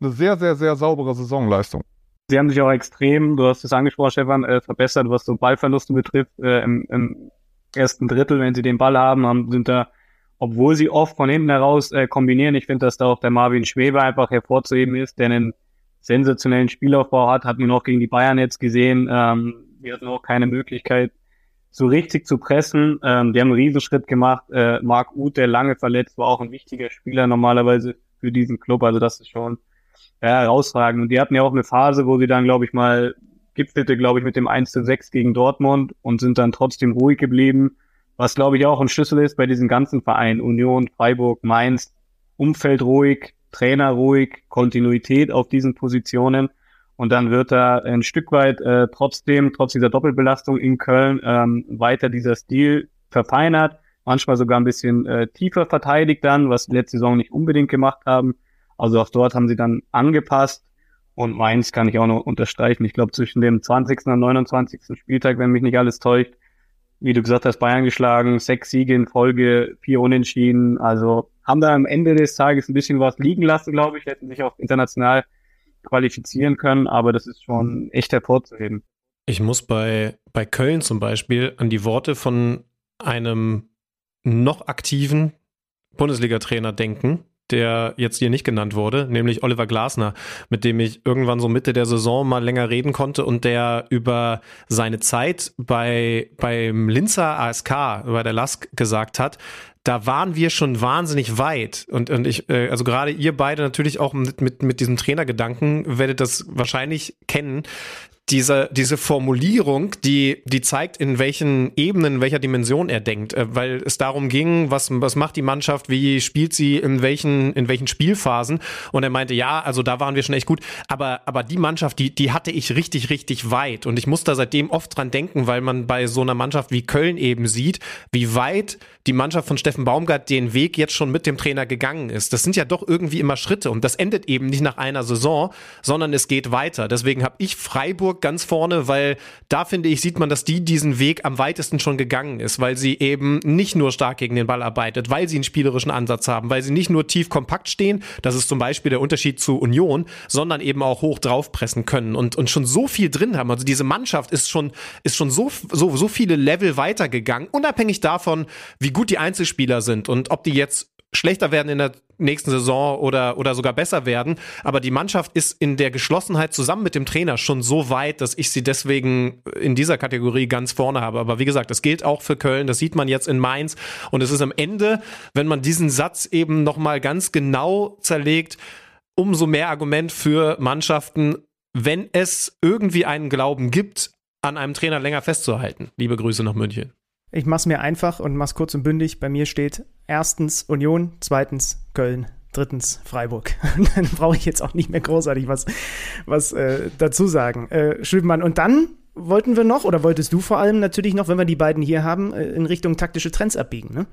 [0.00, 1.82] eine sehr, sehr, sehr saubere Saisonleistung.
[2.28, 5.92] Sie haben sich auch extrem, du hast es angesprochen, Stefan, äh, verbessert, was so Ballverluste
[5.92, 6.32] betrifft.
[6.40, 7.30] Äh, im, im,
[7.74, 9.88] ersten Drittel, wenn sie den Ball haben, haben sind da,
[10.38, 12.54] obwohl sie oft von hinten heraus äh, kombinieren.
[12.54, 15.52] Ich finde, dass da auch der Marvin Schweber einfach hervorzuheben ist, der einen
[16.00, 19.08] sensationellen Spielaufbau hat, hat man auch gegen die Bayern jetzt gesehen.
[19.10, 21.12] Ähm, wir hatten auch keine Möglichkeit,
[21.76, 22.98] so richtig zu pressen.
[23.02, 24.44] Ähm, die haben einen Riesenschritt gemacht.
[24.50, 28.82] Äh, Marc Uth, der lange verletzt war, auch ein wichtiger Spieler normalerweise für diesen Club.
[28.82, 29.58] Also das ist schon
[30.22, 31.02] ja, herausragend.
[31.02, 33.14] Und die hatten ja auch eine Phase, wo sie dann, glaube ich, mal
[33.52, 37.18] gipfelte, glaube ich, mit dem 1 zu 6 gegen Dortmund und sind dann trotzdem ruhig
[37.18, 37.76] geblieben.
[38.16, 41.94] Was, glaube ich, auch ein Schlüssel ist bei diesen ganzen Vereinen, Union, Freiburg, Mainz,
[42.38, 46.48] Umfeld ruhig, Trainer ruhig, Kontinuität auf diesen Positionen.
[46.96, 51.64] Und dann wird da ein Stück weit äh, trotzdem, trotz dieser Doppelbelastung in Köln, ähm,
[51.68, 57.16] weiter dieser Stil verfeinert, manchmal sogar ein bisschen äh, tiefer verteidigt dann, was letzte Saison
[57.16, 58.36] nicht unbedingt gemacht haben.
[58.78, 60.64] Also auch dort haben sie dann angepasst.
[61.14, 62.84] Und Mainz kann ich auch noch unterstreichen.
[62.84, 64.06] Ich glaube, zwischen dem 20.
[64.06, 64.98] und 29.
[64.98, 66.34] Spieltag, wenn mich nicht alles täuscht,
[67.00, 70.78] wie du gesagt hast, Bayern geschlagen, sechs Siege in Folge, vier Unentschieden.
[70.78, 74.28] Also haben da am Ende des Tages ein bisschen was liegen lassen, glaube ich, hätten
[74.28, 75.24] sich auch international
[75.86, 78.82] qualifizieren können, aber das ist schon echt hervorzuheben.
[79.26, 82.64] Ich muss bei, bei Köln zum Beispiel an die Worte von
[82.98, 83.70] einem
[84.22, 85.32] noch aktiven
[85.96, 90.14] Bundesliga-Trainer denken, der jetzt hier nicht genannt wurde, nämlich Oliver Glasner,
[90.48, 94.40] mit dem ich irgendwann so Mitte der Saison mal länger reden konnte und der über
[94.68, 99.38] seine Zeit bei, beim Linzer ASK, bei der LASK gesagt hat,
[99.86, 101.86] da waren wir schon wahnsinnig weit.
[101.88, 105.98] Und, und ich, äh, also gerade ihr beide natürlich auch mit, mit, mit diesem Trainergedanken
[105.98, 107.62] werdet das wahrscheinlich kennen
[108.28, 113.46] diese, diese Formulierung, die, die zeigt, in welchen Ebenen, in welcher Dimension er denkt, äh,
[113.54, 117.68] weil es darum ging, was, was macht die Mannschaft, wie spielt sie, in welchen, in
[117.68, 118.58] welchen Spielphasen.
[118.90, 122.00] Und er meinte, ja, also da waren wir schon echt gut, aber, aber die Mannschaft,
[122.00, 123.86] die, die hatte ich richtig, richtig weit.
[123.86, 126.82] Und ich muss da seitdem oft dran denken, weil man bei so einer Mannschaft wie
[126.82, 127.78] Köln eben sieht,
[128.10, 132.10] wie weit die Mannschaft von Steffen Baumgart den Weg jetzt schon mit dem Trainer gegangen
[132.10, 132.32] ist.
[132.32, 135.52] Das sind ja doch irgendwie immer Schritte und das endet eben nicht nach einer Saison,
[135.80, 136.88] sondern es geht weiter.
[136.88, 139.16] Deswegen habe ich Freiburg Freiburg ganz vorne, weil
[139.48, 142.76] da finde ich, sieht man, dass die diesen Weg am weitesten schon gegangen ist, weil
[142.76, 146.50] sie eben nicht nur stark gegen den Ball arbeitet, weil sie einen spielerischen Ansatz haben,
[146.50, 150.06] weil sie nicht nur tief kompakt stehen, das ist zum Beispiel der Unterschied zu Union,
[150.28, 153.50] sondern eben auch hoch draufpressen können und, und schon so viel drin haben.
[153.50, 154.72] Also diese Mannschaft ist schon,
[155.02, 158.46] ist schon so, so, so viele Level weitergegangen, unabhängig davon,
[158.78, 162.98] wie gut die Einzelspieler sind und ob die jetzt schlechter werden in der nächsten Saison
[162.98, 164.36] oder, oder sogar besser werden.
[164.64, 168.36] Aber die Mannschaft ist in der Geschlossenheit zusammen mit dem Trainer schon so weit, dass
[168.36, 171.18] ich sie deswegen in dieser Kategorie ganz vorne habe.
[171.18, 172.66] Aber wie gesagt, das gilt auch für Köln.
[172.66, 173.76] Das sieht man jetzt in Mainz.
[174.10, 175.02] Und es ist am Ende,
[175.34, 178.56] wenn man diesen Satz eben nochmal ganz genau zerlegt,
[179.14, 181.36] umso mehr Argument für Mannschaften,
[181.72, 184.12] wenn es irgendwie einen Glauben gibt,
[184.42, 185.90] an einem Trainer länger festzuhalten.
[185.96, 186.92] Liebe Grüße nach München.
[187.32, 189.20] Ich mach's mir einfach und mach's kurz und bündig.
[189.20, 193.54] Bei mir steht erstens Union, zweitens Köln, drittens Freiburg.
[193.94, 195.66] dann brauche ich jetzt auch nicht mehr großartig was,
[196.26, 197.68] was äh, dazu sagen.
[197.70, 201.38] Äh, Schübenmann, und dann wollten wir noch, oder wolltest du vor allem natürlich noch, wenn
[201.38, 204.06] wir die beiden hier haben, äh, in Richtung taktische Trends abbiegen, ne?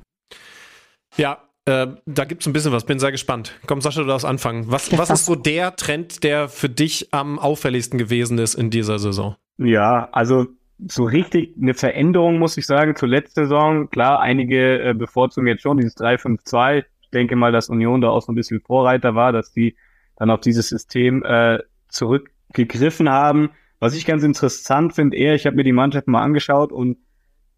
[1.15, 3.53] Ja, äh, da gibt es ein bisschen was, bin sehr gespannt.
[3.67, 4.65] Komm, Sascha, du darfst anfangen.
[4.71, 8.97] Was, was ist so der Trend, der für dich am auffälligsten gewesen ist in dieser
[8.97, 9.35] Saison?
[9.57, 10.47] Ja, also
[10.87, 13.89] so richtig eine Veränderung, muss ich sagen, zur letzten Saison.
[13.89, 16.85] Klar, einige äh, bevorzugen jetzt schon dieses 3-5-2.
[17.01, 19.75] Ich denke mal, dass Union da auch so ein bisschen Vorreiter war, dass die
[20.15, 23.51] dann auf dieses System äh, zurückgegriffen haben.
[23.79, 26.97] Was ich ganz interessant finde, eher, ich habe mir die Mannschaft mal angeschaut und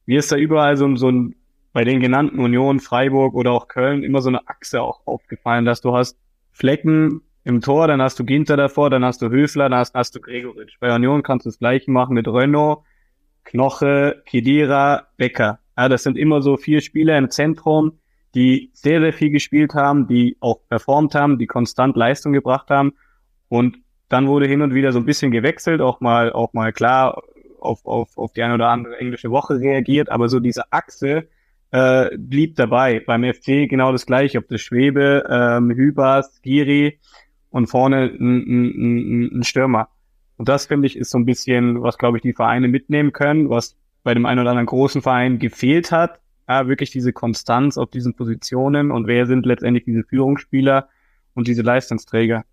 [0.05, 1.35] mir ist da überall so, so ein,
[1.73, 5.81] bei den genannten Union, Freiburg oder auch Köln immer so eine Achse auch aufgefallen, dass
[5.81, 6.17] du hast
[6.51, 10.15] Flecken im Tor, dann hast du Ginter davor, dann hast du Höfler, dann hast, hast
[10.15, 10.77] du Gregoritsch.
[10.79, 12.79] Bei Union kannst du das gleiche machen mit Renault,
[13.45, 15.59] Knoche, Kedira, Becker.
[15.77, 17.99] Ja, das sind immer so vier Spieler im Zentrum,
[18.33, 22.93] die sehr, sehr viel gespielt haben, die auch performt haben, die konstant Leistung gebracht haben.
[23.47, 23.77] Und
[24.09, 27.23] dann wurde hin und wieder so ein bisschen gewechselt, auch mal, auch mal klar
[27.59, 31.27] auf, auf, auf die eine oder andere englische Woche reagiert, aber so diese Achse
[31.71, 32.99] äh, blieb dabei.
[32.99, 36.99] Beim FC genau das gleiche, ob das Schwebe, ähm, Hübers, Giri
[37.49, 39.89] und vorne ein, ein, ein, ein Stürmer.
[40.37, 43.49] Und das, finde ich, ist so ein bisschen, was, glaube ich, die Vereine mitnehmen können,
[43.49, 46.19] was bei dem einen oder anderen großen Verein gefehlt hat.
[46.47, 50.89] Ja, wirklich diese Konstanz auf diesen Positionen und wer sind letztendlich diese Führungsspieler
[51.33, 52.45] und diese Leistungsträger.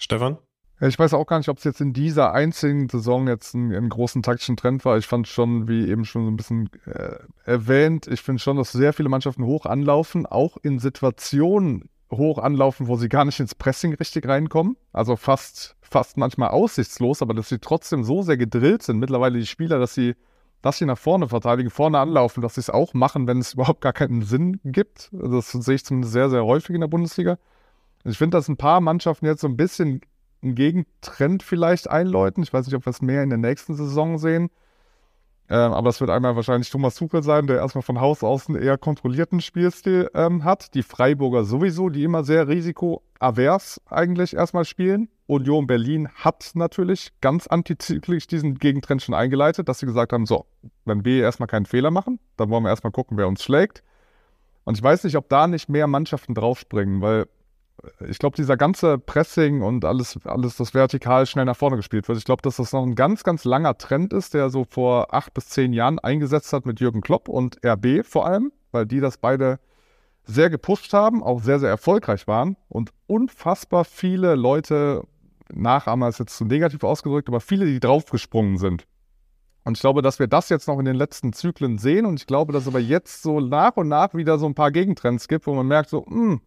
[0.00, 0.38] Stefan?
[0.80, 3.88] Ich weiß auch gar nicht, ob es jetzt in dieser einzigen Saison jetzt einen, einen
[3.88, 4.98] großen taktischen Trend war.
[4.98, 8.72] Ich fand schon, wie eben schon so ein bisschen äh, erwähnt, ich finde schon, dass
[8.72, 13.54] sehr viele Mannschaften hoch anlaufen, auch in Situationen hoch anlaufen, wo sie gar nicht ins
[13.54, 14.76] Pressing richtig reinkommen.
[14.92, 19.46] Also fast, fast manchmal aussichtslos, aber dass sie trotzdem so sehr gedrillt sind, mittlerweile die
[19.46, 20.14] Spieler, dass sie,
[20.62, 23.80] dass sie nach vorne verteidigen, vorne anlaufen, dass sie es auch machen, wenn es überhaupt
[23.80, 25.10] gar keinen Sinn gibt.
[25.12, 27.38] Also das sehe ich zumindest sehr, sehr häufig in der Bundesliga.
[28.04, 30.00] Ich finde, dass ein paar Mannschaften jetzt so ein bisschen
[30.42, 32.42] einen Gegentrend vielleicht einläuten.
[32.42, 34.50] Ich weiß nicht, ob wir es mehr in der nächsten Saison sehen.
[35.50, 38.62] Ähm, aber es wird einmal wahrscheinlich Thomas Tuchel sein, der erstmal von Haus aus einen
[38.62, 40.74] eher kontrollierten Spielstil ähm, hat.
[40.74, 45.08] Die Freiburger sowieso, die immer sehr risikoavers eigentlich erstmal spielen.
[45.26, 50.46] Union Berlin hat natürlich ganz antizyklisch diesen Gegentrend schon eingeleitet, dass sie gesagt haben, so,
[50.84, 53.82] wenn wir erstmal keinen Fehler machen, dann wollen wir erstmal gucken, wer uns schlägt.
[54.64, 57.26] Und ich weiß nicht, ob da nicht mehr Mannschaften draufspringen, weil
[58.08, 62.18] ich glaube, dieser ganze Pressing und alles, alles, das vertikal schnell nach vorne gespielt wird,
[62.18, 65.34] ich glaube, dass das noch ein ganz, ganz langer Trend ist, der so vor acht
[65.34, 69.18] bis zehn Jahren eingesetzt hat mit Jürgen Klopp und RB vor allem, weil die das
[69.18, 69.58] beide
[70.24, 75.02] sehr gepusht haben, auch sehr, sehr erfolgreich waren und unfassbar viele Leute,
[75.52, 78.86] Nachahmer ist jetzt zu negativ ausgedrückt, aber viele, die draufgesprungen sind.
[79.64, 82.26] Und ich glaube, dass wir das jetzt noch in den letzten Zyklen sehen und ich
[82.26, 85.46] glaube, dass es aber jetzt so nach und nach wieder so ein paar Gegentrends gibt,
[85.46, 86.40] wo man merkt so, mh, hm,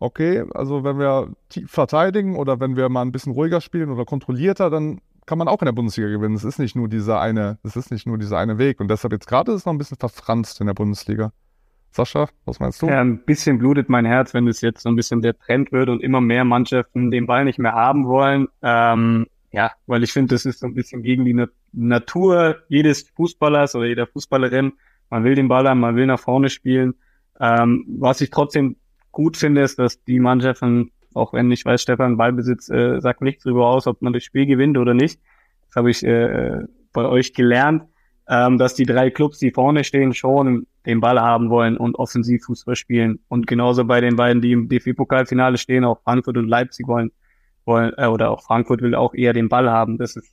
[0.00, 1.32] okay, also wenn wir
[1.66, 5.62] verteidigen oder wenn wir mal ein bisschen ruhiger spielen oder kontrollierter, dann kann man auch
[5.62, 6.34] in der Bundesliga gewinnen.
[6.34, 8.80] Es ist nicht nur dieser eine, es ist nicht nur dieser eine Weg.
[8.80, 11.32] Und deshalb jetzt gerade ist es noch ein bisschen verfranst in der Bundesliga.
[11.92, 12.86] Sascha, was meinst du?
[12.86, 15.88] Ja, ein bisschen blutet mein Herz, wenn es jetzt so ein bisschen der Trend wird
[15.88, 18.48] und immer mehr Mannschaften den Ball nicht mehr haben wollen.
[18.62, 23.74] Ähm, ja, weil ich finde, das ist so ein bisschen gegen die Natur jedes Fußballers
[23.74, 24.72] oder jeder Fußballerin.
[25.10, 26.94] Man will den Ball haben, man will nach vorne spielen.
[27.40, 28.76] Ähm, was ich trotzdem
[29.12, 33.44] gut finde, ist, dass die Mannschaften, auch wenn ich weiß, Stefan, Ballbesitz äh, sagt nichts
[33.44, 35.20] darüber aus, ob man das Spiel gewinnt oder nicht.
[35.68, 36.60] Das habe ich äh,
[36.92, 37.84] bei euch gelernt,
[38.28, 42.44] ähm, dass die drei Clubs, die vorne stehen, schon den Ball haben wollen und offensiv
[42.44, 43.20] Fußball spielen.
[43.28, 47.10] Und genauso bei den beiden, die im DFB-Pokalfinale stehen, auch Frankfurt und Leipzig wollen,
[47.64, 49.98] wollen äh, oder auch Frankfurt will auch eher den Ball haben.
[49.98, 50.32] Das ist,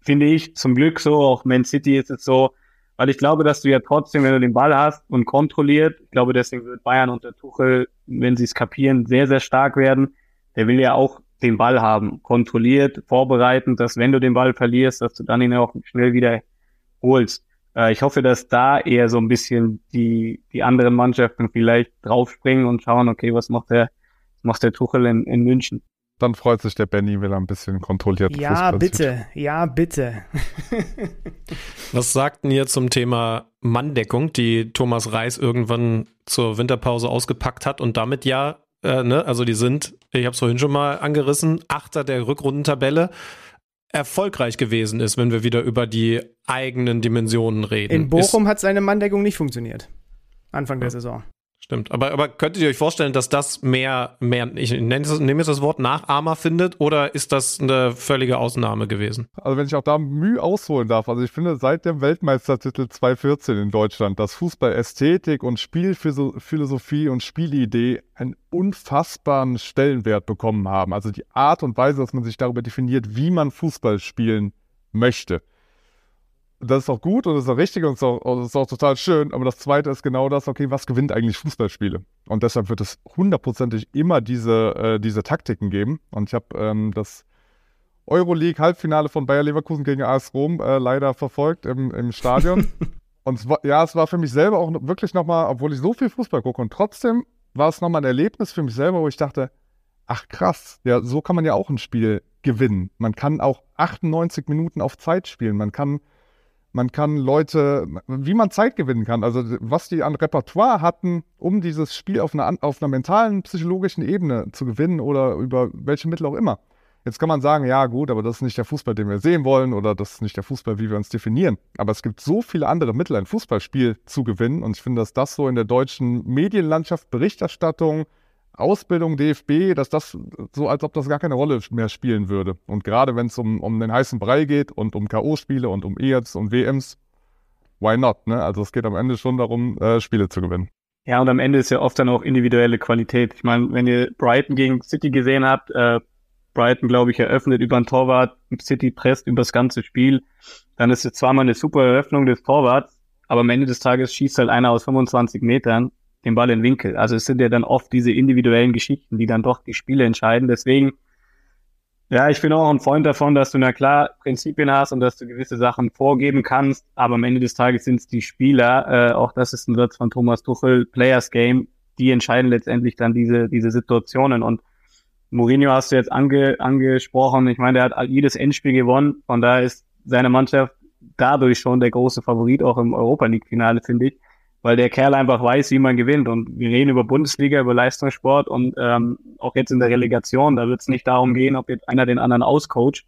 [0.00, 1.16] finde ich, zum Glück so.
[1.16, 2.52] Auch Man City ist es so,
[2.96, 6.10] weil ich glaube, dass du ja trotzdem, wenn du den Ball hast und kontrolliert, ich
[6.10, 10.14] glaube, deswegen wird Bayern unter Tuchel, wenn sie es kapieren, sehr, sehr stark werden.
[10.56, 15.02] Der will ja auch den Ball haben, kontrolliert, vorbereitend, dass wenn du den Ball verlierst,
[15.02, 16.40] dass du dann ihn auch schnell wieder
[17.02, 17.44] holst.
[17.76, 22.66] Äh, ich hoffe, dass da eher so ein bisschen die, die anderen Mannschaften vielleicht draufspringen
[22.66, 23.90] und schauen, okay, was macht der,
[24.42, 25.82] macht der Tuchel in, in München?
[26.18, 29.42] Dann freut sich der Benny, wenn er ein bisschen kontrolliert Ja, Fußball bitte, sieht.
[29.42, 30.22] ja, bitte.
[31.92, 37.96] Was sagten ihr zum Thema Manndeckung, die Thomas Reis irgendwann zur Winterpause ausgepackt hat und
[37.96, 42.04] damit ja, äh, ne, also die sind, ich habe es vorhin schon mal angerissen, Achter
[42.04, 43.10] der Rückrundentabelle
[43.88, 47.92] erfolgreich gewesen ist, wenn wir wieder über die eigenen Dimensionen reden.
[47.92, 49.88] In Bochum ist, hat seine Manndeckung nicht funktioniert.
[50.52, 50.82] Anfang ja.
[50.82, 51.24] der Saison.
[51.64, 55.48] Stimmt, aber, aber könntet ihr euch vorstellen, dass das mehr, mehr ich nenne, nehme jetzt
[55.48, 59.30] das Wort Nachahmer findet oder ist das eine völlige Ausnahme gewesen?
[59.40, 63.56] Also wenn ich auch da Mühe ausholen darf, also ich finde seit dem Weltmeistertitel 2014
[63.56, 70.92] in Deutschland, dass Fußballästhetik und Spielphilosophie und Spielidee einen unfassbaren Stellenwert bekommen haben.
[70.92, 74.52] Also die Art und Weise, dass man sich darüber definiert, wie man Fußball spielen
[74.92, 75.40] möchte
[76.66, 78.56] das ist auch gut und das ist auch richtig und das ist auch, das ist
[78.56, 79.32] auch total schön.
[79.32, 82.04] Aber das Zweite ist genau das, okay, was gewinnt eigentlich Fußballspiele?
[82.28, 86.00] Und deshalb wird es hundertprozentig immer diese, äh, diese Taktiken geben.
[86.10, 87.24] Und ich habe ähm, das
[88.06, 92.68] Euroleague-Halbfinale von Bayer Leverkusen gegen AS Rom äh, leider verfolgt im, im Stadion.
[93.24, 95.92] und es war, ja, es war für mich selber auch wirklich nochmal, obwohl ich so
[95.92, 97.24] viel Fußball gucke und trotzdem
[97.54, 99.50] war es nochmal ein Erlebnis für mich selber, wo ich dachte,
[100.06, 102.90] ach krass, ja, so kann man ja auch ein Spiel gewinnen.
[102.98, 105.56] Man kann auch 98 Minuten auf Zeit spielen.
[105.56, 106.00] Man kann
[106.74, 109.22] man kann Leute, wie man Zeit gewinnen kann.
[109.22, 114.06] Also was die an Repertoire hatten, um dieses Spiel auf einer, auf einer mentalen, psychologischen
[114.06, 116.58] Ebene zu gewinnen oder über welche Mittel auch immer.
[117.04, 119.44] Jetzt kann man sagen, ja gut, aber das ist nicht der Fußball, den wir sehen
[119.44, 121.58] wollen oder das ist nicht der Fußball, wie wir uns definieren.
[121.76, 125.12] Aber es gibt so viele andere Mittel, ein Fußballspiel zu gewinnen und ich finde, dass
[125.12, 128.06] das so in der deutschen Medienlandschaft, Berichterstattung,
[128.56, 130.16] Ausbildung, DFB, dass das
[130.54, 132.56] so, als ob das gar keine Rolle mehr spielen würde.
[132.66, 135.96] Und gerade wenn es um, um den heißen Brei geht und um K.O.-Spiele und um
[135.98, 136.98] EADs und WMs,
[137.80, 138.26] why not?
[138.26, 138.42] Ne?
[138.42, 140.68] Also es geht am Ende schon darum, äh, Spiele zu gewinnen.
[141.06, 143.34] Ja, und am Ende ist ja oft dann auch individuelle Qualität.
[143.34, 146.00] Ich meine, wenn ihr Brighton gegen City gesehen habt, äh,
[146.54, 150.22] Brighton, glaube ich, eröffnet über den Torwart, City presst über das ganze Spiel,
[150.76, 152.96] dann ist es zwar mal eine super Eröffnung des Torwarts,
[153.28, 155.90] aber am Ende des Tages schießt halt einer aus 25 Metern
[156.24, 156.96] den Ball in den Winkel.
[156.96, 160.48] Also es sind ja dann oft diese individuellen Geschichten, die dann doch die Spiele entscheiden.
[160.48, 160.92] Deswegen,
[162.10, 165.16] ja, ich bin auch ein Freund davon, dass du na klar Prinzipien hast und dass
[165.16, 169.12] du gewisse Sachen vorgeben kannst, aber am Ende des Tages sind es die Spieler, äh,
[169.12, 171.68] auch das ist ein Satz von Thomas Tuchel, Players Game,
[171.98, 174.60] die entscheiden letztendlich dann diese, diese Situationen und
[175.34, 177.48] Mourinho hast du jetzt ange, angesprochen.
[177.48, 179.24] Ich meine, der hat jedes Endspiel gewonnen.
[179.26, 180.74] Von daher ist seine Mannschaft
[181.16, 184.20] dadurch schon der große Favorit, auch im Europa League-Finale, finde ich.
[184.64, 186.26] Weil der Kerl einfach weiß, wie man gewinnt.
[186.26, 190.66] Und wir reden über Bundesliga, über Leistungssport und ähm, auch jetzt in der Relegation, da
[190.66, 193.04] wird es nicht darum gehen, ob jetzt einer den anderen auscoacht,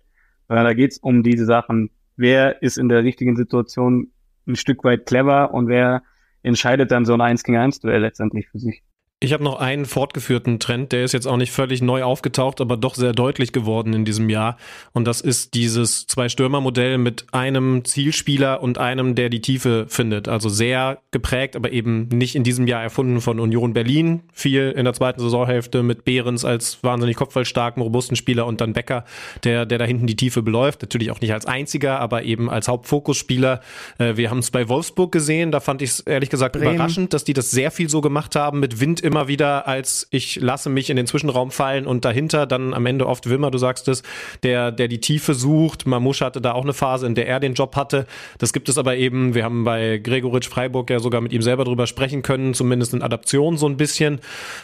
[0.49, 1.89] sondern da geht es um diese Sachen.
[2.15, 4.09] Wer ist in der richtigen Situation
[4.47, 6.03] ein Stück weit clever und wer
[6.43, 8.83] entscheidet dann so ein 1 gegen 1 Duell letztendlich für sich.
[9.19, 12.77] Ich habe noch einen fortgeführten Trend, der ist jetzt auch nicht völlig neu aufgetaucht, aber
[12.77, 14.59] doch sehr deutlich geworden in diesem Jahr.
[14.93, 20.29] Und das ist dieses Zwei-Stürmer-Modell mit einem Zielspieler und einem, der die Tiefe findet.
[20.29, 24.21] Also sehr geprägt, aber eben nicht in diesem Jahr erfunden von Union Berlin.
[24.35, 29.07] Viel in der zweiten Saisonhälfte mit Behrens als wahnsinnig kopfballstarken, robusten Spieler und dann Becker,
[29.45, 30.83] der, der da hinten die Tiefe beläuft.
[30.83, 33.63] Natürlich auch nicht als einziger, aber eben als Hauptfokusspieler.
[33.97, 35.53] Äh, wir haben es bei Wolfsburg gesehen.
[35.53, 36.75] Da fand ich es ehrlich gesagt Bremen.
[36.75, 40.37] überraschend, dass die das sehr viel so gemacht haben mit Wind immer wieder als ich
[40.37, 43.89] lasse mich in den Zwischenraum fallen und dahinter dann am Ende oft Wimmer, du sagst
[43.89, 44.03] es,
[44.43, 45.87] der, der die Tiefe sucht.
[45.87, 48.07] Mamusch hatte da auch eine Phase, in der er den Job hatte.
[48.39, 51.65] Das gibt es aber eben, wir haben bei Gregoritsch Freiburg ja sogar mit ihm selber
[51.65, 54.21] drüber sprechen können, zumindest in Adaption so ein bisschen.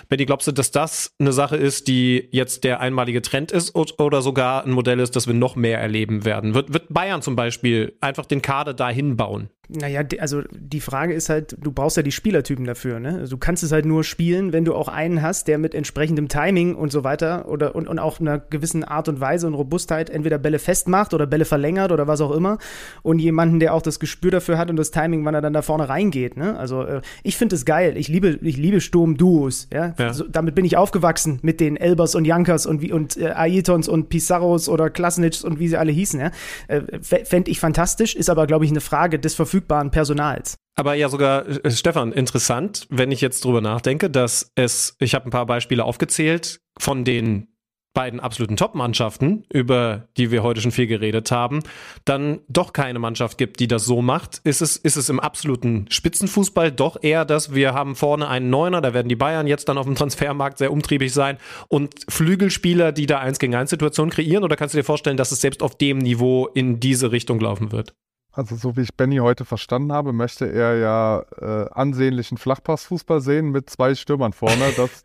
[0.09, 4.23] Betty, glaubst du, dass das eine Sache ist, die jetzt der einmalige Trend ist oder
[4.23, 6.55] sogar ein Modell ist, das wir noch mehr erleben werden?
[6.55, 9.49] Wird, wird Bayern zum Beispiel einfach den Kader dahin bauen?
[9.75, 13.01] Naja, also die Frage ist halt, du brauchst ja die Spielertypen dafür.
[13.01, 13.19] Ne?
[13.21, 16.29] Also du kannst es halt nur spielen, wenn du auch einen hast, der mit entsprechendem
[16.29, 20.11] Timing und so weiter oder und, und auch einer gewissen Art und Weise und Robustheit
[20.11, 22.59] entweder Bälle festmacht oder Bälle verlängert oder was auch immer
[23.03, 25.63] und jemanden, der auch das Gespür dafür hat und das Timing, wann er dann da
[25.63, 26.37] vorne reingeht.
[26.37, 26.59] Ne?
[26.59, 27.97] Also äh, ich finde es geil.
[27.97, 29.69] Ich liebe, ich liebe Sturm-Duos.
[29.73, 29.95] Ja?
[29.99, 30.13] ja.
[30.13, 33.89] So, damit bin ich aufgewachsen mit den Elbers und Jankers und wie und äh, Aitons
[33.89, 36.21] und Pizarros oder Klasnitschs und wie sie alle hießen.
[36.21, 36.31] Ja?
[36.69, 40.57] Äh, Fände ich fantastisch, ist aber glaube ich eine Frage des Verfügbarkeits verfügbaren Personals.
[40.75, 45.27] Aber ja, sogar, äh, Stefan, interessant, wenn ich jetzt drüber nachdenke, dass es, ich habe
[45.27, 47.49] ein paar Beispiele aufgezählt, von den
[47.95, 51.61] beiden absoluten Top-Mannschaften, über die wir heute schon viel geredet haben,
[52.07, 54.41] dann doch keine Mannschaft gibt, die das so macht.
[54.45, 58.81] Ist es, ist es im absoluten Spitzenfußball doch eher, dass wir haben vorne einen Neuner,
[58.81, 61.37] da werden die Bayern jetzt dann auf dem Transfermarkt sehr umtriebig sein
[61.69, 64.43] und Flügelspieler, die da eins gegen eins Situationen kreieren?
[64.43, 67.73] Oder kannst du dir vorstellen, dass es selbst auf dem Niveau in diese Richtung laufen
[67.73, 67.95] wird?
[68.33, 73.51] Also so wie ich Benny heute verstanden habe, möchte er ja äh, ansehnlichen Flachpassfußball sehen
[73.51, 74.73] mit zwei Stürmern vorne.
[74.77, 75.05] Das,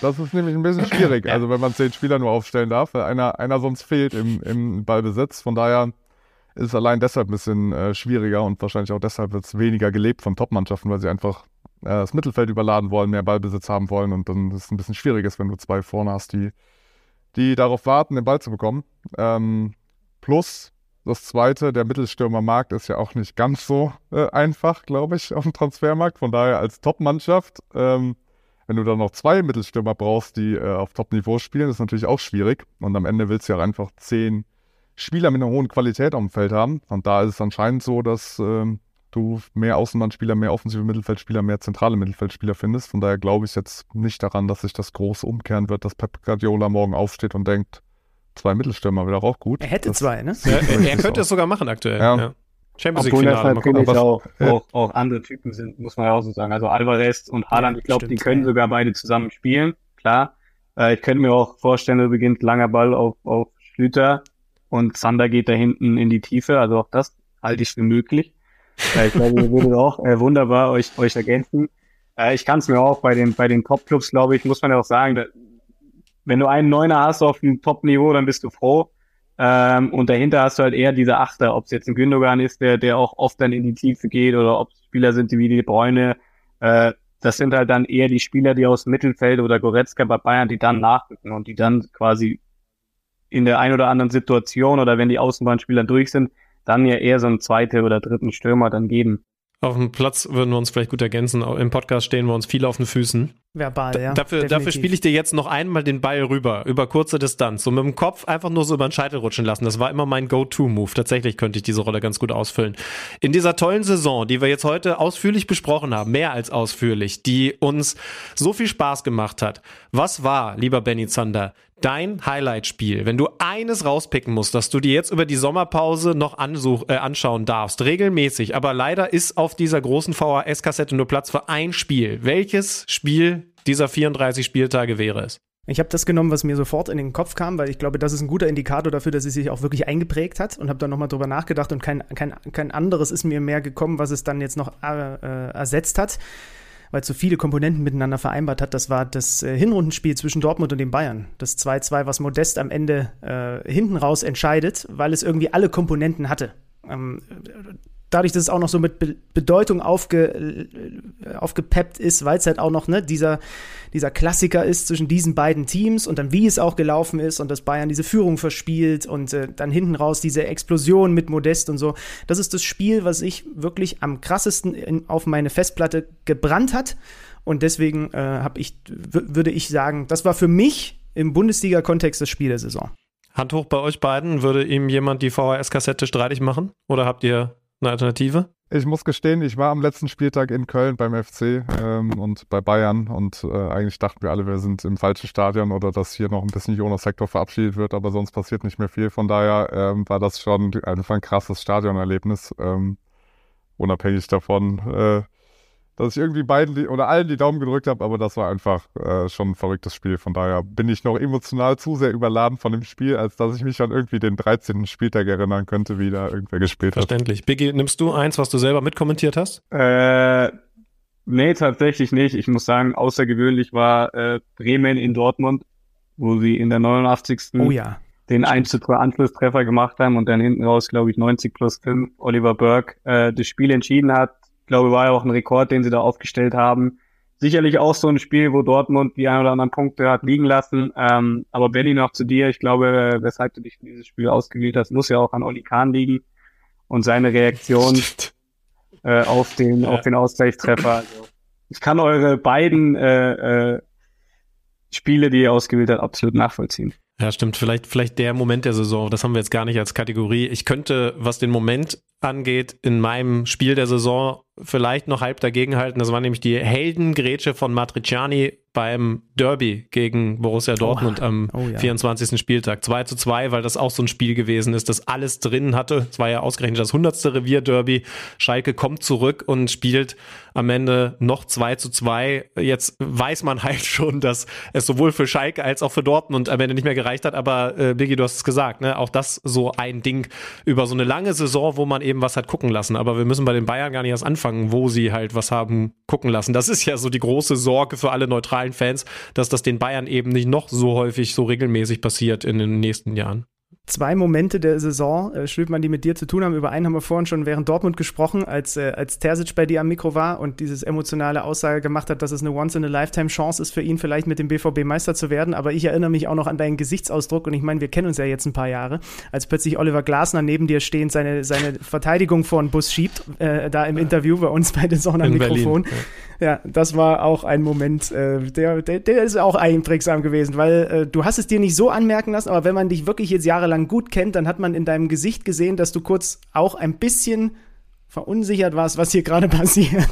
[0.00, 1.26] das ist nämlich ein bisschen schwierig.
[1.26, 4.84] Also wenn man zehn Spieler nur aufstellen darf, weil einer, einer sonst fehlt im, im
[4.84, 5.42] Ballbesitz.
[5.42, 5.92] Von daher
[6.54, 9.92] ist es allein deshalb ein bisschen äh, schwieriger und wahrscheinlich auch deshalb wird es weniger
[9.92, 11.44] gelebt von Topmannschaften, weil sie einfach
[11.82, 14.94] äh, das Mittelfeld überladen wollen, mehr Ballbesitz haben wollen und dann ist es ein bisschen
[14.94, 16.50] schwierig wenn du zwei vorne hast, die,
[17.36, 18.82] die darauf warten, den Ball zu bekommen.
[19.16, 19.74] Ähm,
[20.20, 20.72] plus
[21.08, 25.44] das zweite, der Mittelstürmermarkt ist ja auch nicht ganz so äh, einfach, glaube ich, auf
[25.44, 26.18] dem Transfermarkt.
[26.18, 28.16] Von daher als Top-Mannschaft, ähm,
[28.66, 32.18] wenn du dann noch zwei Mittelstürmer brauchst, die äh, auf Top-Niveau spielen, ist natürlich auch
[32.18, 32.66] schwierig.
[32.78, 34.44] Und am Ende willst du ja einfach zehn
[34.96, 36.82] Spieler mit einer hohen Qualität auf dem Feld haben.
[36.88, 38.80] Und da ist es anscheinend so, dass ähm,
[39.10, 42.90] du mehr Außenbahnspieler, mehr offensive Mittelfeldspieler, mehr zentrale Mittelfeldspieler findest.
[42.90, 46.22] Von daher glaube ich jetzt nicht daran, dass sich das groß umkehren wird, dass Pep
[46.22, 47.82] Guardiola morgen aufsteht und denkt,
[48.38, 49.62] zwei Mittelstürmer wäre auch gut.
[49.62, 50.36] Er hätte das, zwei, ne?
[50.44, 51.98] Ja, er, er könnte es sogar machen aktuell.
[51.98, 52.16] Ja.
[52.16, 52.34] ja.
[52.78, 56.22] Champions League Obwohl das natürlich auch, auch, auch, andere Typen sind, muss man ja auch
[56.22, 56.52] so sagen.
[56.52, 60.36] Also Alvarez und Haaland, ja, ich glaube, die können sogar beide zusammen spielen, klar.
[60.78, 64.22] Äh, ich könnte mir auch vorstellen, da beginnt langer Ball auf, auf Schlüter
[64.68, 66.60] und Sander geht da hinten in die Tiefe.
[66.60, 68.32] Also auch das halte ich für möglich.
[68.96, 71.68] Äh, ich glaube, ihr würdet auch äh, wunderbar euch, euch ergänzen.
[72.16, 74.70] Äh, ich kann es mir auch bei den, bei den Top-Clubs, glaube ich, muss man
[74.70, 75.24] ja auch sagen, da,
[76.28, 78.90] wenn du einen Neuner hast auf dem Top-Niveau, dann bist du froh.
[79.38, 82.60] Ähm, und dahinter hast du halt eher diese Achter, ob es jetzt ein Gündogan ist,
[82.60, 85.48] der, der auch oft dann in die Tiefe geht, oder ob es Spieler sind, wie
[85.48, 86.16] die Bräune.
[86.60, 90.48] Äh, das sind halt dann eher die Spieler, die aus Mittelfeld oder Goretzka bei Bayern,
[90.48, 92.40] die dann nachrücken und die dann quasi
[93.30, 96.30] in der ein oder anderen Situation oder wenn die Außenbahnspieler durch sind,
[96.64, 99.24] dann ja eher so einen zweiten oder dritten Stürmer dann geben.
[99.60, 101.42] Auf dem Platz würden wir uns vielleicht gut ergänzen.
[101.42, 103.32] Im Podcast stehen wir uns viel auf den Füßen.
[103.58, 104.14] Verbal, ja.
[104.14, 107.64] Dafür, dafür spiele ich dir jetzt noch einmal den Ball rüber, über kurze Distanz.
[107.64, 109.64] So mit dem Kopf einfach nur so über den Scheitel rutschen lassen.
[109.64, 110.92] Das war immer mein Go-To-Move.
[110.94, 112.76] Tatsächlich könnte ich diese Rolle ganz gut ausfüllen.
[113.20, 117.54] In dieser tollen Saison, die wir jetzt heute ausführlich besprochen haben, mehr als ausführlich, die
[117.60, 117.96] uns
[118.34, 119.62] so viel Spaß gemacht hat.
[119.92, 124.92] Was war, lieber Benny Zander, dein Highlight-Spiel, wenn du eines rauspicken musst, dass du dir
[124.92, 129.80] jetzt über die Sommerpause noch ansuch, äh, anschauen darfst, regelmäßig, aber leider ist auf dieser
[129.80, 132.20] großen VHS-Kassette nur Platz für ein Spiel.
[132.22, 135.38] Welches Spiel dieser 34 Spieltage wäre es?
[135.66, 138.14] Ich habe das genommen, was mir sofort in den Kopf kam, weil ich glaube, das
[138.14, 140.88] ist ein guter Indikator dafür, dass sie sich auch wirklich eingeprägt hat und habe dann
[140.88, 144.40] nochmal drüber nachgedacht und kein, kein, kein anderes ist mir mehr gekommen, was es dann
[144.40, 146.18] jetzt noch äh, äh ersetzt hat
[146.90, 148.74] weil es so viele Komponenten miteinander vereinbart hat.
[148.74, 151.26] Das war das äh, Hinrundenspiel zwischen Dortmund und den Bayern.
[151.38, 156.28] Das 2-2, was Modest am Ende äh, hinten raus entscheidet, weil es irgendwie alle Komponenten
[156.28, 156.52] hatte.
[156.88, 157.22] Ähm,
[158.10, 160.68] dadurch, dass es auch noch so mit Be Bedeutung aufge,
[161.38, 163.38] aufgepeppt ist, weil es halt auch noch ne, dieser,
[163.92, 167.48] dieser Klassiker ist zwischen diesen beiden Teams und dann wie es auch gelaufen ist und
[167.50, 171.78] dass Bayern diese Führung verspielt und äh, dann hinten raus diese Explosion mit Modest und
[171.78, 171.94] so.
[172.26, 176.96] Das ist das Spiel, was ich wirklich am krassesten in, auf meine Festplatte gebrannt hat
[177.44, 182.28] und deswegen äh, habe ich, würde ich sagen, das war für mich im Bundesliga-Kontext das
[182.28, 182.90] Spiel der Saison.
[183.34, 186.72] Hand hoch bei euch beiden, würde ihm jemand die VHS-Kassette streitig machen?
[186.88, 188.50] Oder habt ihr eine Alternative?
[188.70, 192.60] Ich muss gestehen, ich war am letzten Spieltag in Köln beim FC ähm, und bei
[192.60, 196.28] Bayern und äh, eigentlich dachten wir alle, wir sind im falschen Stadion oder dass hier
[196.28, 199.08] noch ein bisschen Jonas Sektor verabschiedet wird, aber sonst passiert nicht mehr viel.
[199.08, 202.98] Von daher ähm, war das schon einfach ein krasses Stadionerlebnis, ähm,
[203.78, 205.22] unabhängig davon, äh,
[205.98, 208.86] dass ich irgendwie beiden die, oder allen die Daumen gedrückt habe, aber das war einfach
[208.94, 210.16] äh, schon ein verrücktes Spiel.
[210.16, 213.64] Von daher bin ich noch emotional zu sehr überladen von dem Spiel, als dass ich
[213.64, 214.86] mich an irgendwie den 13.
[214.86, 217.08] Spieltag erinnern könnte, wie da irgendwer gespielt hat.
[217.08, 217.44] Verständlich.
[217.44, 219.62] Biggie, nimmst du eins, was du selber mitkommentiert hast?
[219.72, 220.52] Äh,
[221.26, 222.34] nee, tatsächlich nicht.
[222.34, 225.64] Ich muss sagen, außergewöhnlich war äh, Bremen in Dortmund,
[226.16, 227.40] wo sie in der 89.
[227.58, 227.98] Oh ja
[228.28, 231.78] den 1 zu 3 Anschlusstreffer gemacht haben und dann hinten raus, glaube ich, 90 plus
[231.78, 234.34] 5 Oliver Burke äh, das Spiel entschieden hat
[234.68, 236.98] glaube, war ja auch ein Rekord, den sie da aufgestellt haben.
[237.38, 240.92] Sicherlich auch so ein Spiel, wo Dortmund die ein oder anderen Punkte hat liegen lassen.
[240.96, 242.48] Ähm, aber Benny noch zu dir.
[242.48, 245.62] Ich glaube, weshalb du dich für dieses Spiel ausgewählt hast, muss ja auch an Oli
[245.62, 246.20] Kahn liegen
[246.88, 248.00] und seine Reaktion
[249.04, 249.90] äh, auf den ja.
[249.90, 250.90] auf den Ausgleichstreffer.
[250.96, 251.28] Also,
[251.68, 253.82] ich kann eure beiden äh, äh,
[254.90, 256.94] Spiele, die ihr ausgewählt habt, absolut nachvollziehen.
[257.20, 257.56] Ja, stimmt.
[257.56, 259.10] Vielleicht, vielleicht der Moment der Saison.
[259.10, 260.46] Das haben wir jetzt gar nicht als Kategorie.
[260.46, 265.98] Ich könnte, was den Moment angeht, in meinem Spiel der Saison vielleicht noch halb dagegenhalten.
[265.98, 271.68] Das war nämlich die Heldengrätsche von Matriciani beim Derby gegen Borussia Dortmund oh, am oh,
[271.68, 271.78] ja.
[271.78, 272.38] 24.
[272.38, 272.84] Spieltag.
[272.84, 276.06] 2 zu 2, weil das auch so ein Spiel gewesen ist, das alles drin hatte.
[276.10, 277.34] Es war ja ausgerechnet das 100.
[277.34, 278.04] Revier-Derby.
[278.36, 280.16] Schalke kommt zurück und spielt
[280.54, 282.50] am Ende noch 2 zu 2.
[282.60, 286.60] Jetzt weiß man halt schon, dass es sowohl für Schalke als auch für Dortmund am
[286.60, 287.34] Ende nicht mehr gereicht hat.
[287.34, 288.98] Aber äh, Biggie, du hast es gesagt, ne?
[288.98, 290.28] auch das so ein Ding
[290.64, 292.96] über so eine lange Saison, wo man eben was hat gucken lassen.
[292.96, 295.94] Aber wir müssen bei den Bayern gar nicht erst anfangen, wo sie halt was haben
[296.06, 296.52] gucken lassen.
[296.52, 299.04] Das ist ja so die große Sorge für alle neutralen Fans,
[299.34, 303.16] dass das den Bayern eben nicht noch so häufig, so regelmäßig passiert in den nächsten
[303.16, 303.46] Jahren
[303.88, 306.54] zwei Momente der Saison, äh, Schwibmann, die mit dir zu tun haben.
[306.54, 309.80] Über einen haben wir vorhin schon während Dortmund gesprochen, als, äh, als Terzic bei dir
[309.80, 313.82] am Mikro war und dieses emotionale Aussage gemacht hat, dass es eine Once-in-a-Lifetime-Chance ist für
[313.82, 315.54] ihn, vielleicht mit dem BVB Meister zu werden.
[315.54, 318.18] Aber ich erinnere mich auch noch an deinen Gesichtsausdruck und ich meine, wir kennen uns
[318.18, 319.00] ja jetzt ein paar Jahre,
[319.32, 323.70] als plötzlich Oliver Glasner neben dir stehend seine, seine Verteidigung vor den Bus schiebt, äh,
[323.70, 325.82] da im Interview bei uns bei den am Mikrofon.
[325.82, 326.27] Berlin, ja.
[326.40, 326.60] Ja.
[326.64, 331.06] das war auch ein Moment, äh, der, der, der ist auch einprägsam gewesen, weil äh,
[331.06, 333.68] du hast es dir nicht so anmerken lassen, aber wenn man dich wirklich jetzt jahrelang
[333.68, 336.94] jahrelang gut kennt, dann hat man in deinem Gesicht gesehen, dass du kurz auch ein
[336.94, 337.52] bisschen
[338.08, 340.08] verunsichert warst, was hier gerade passiert.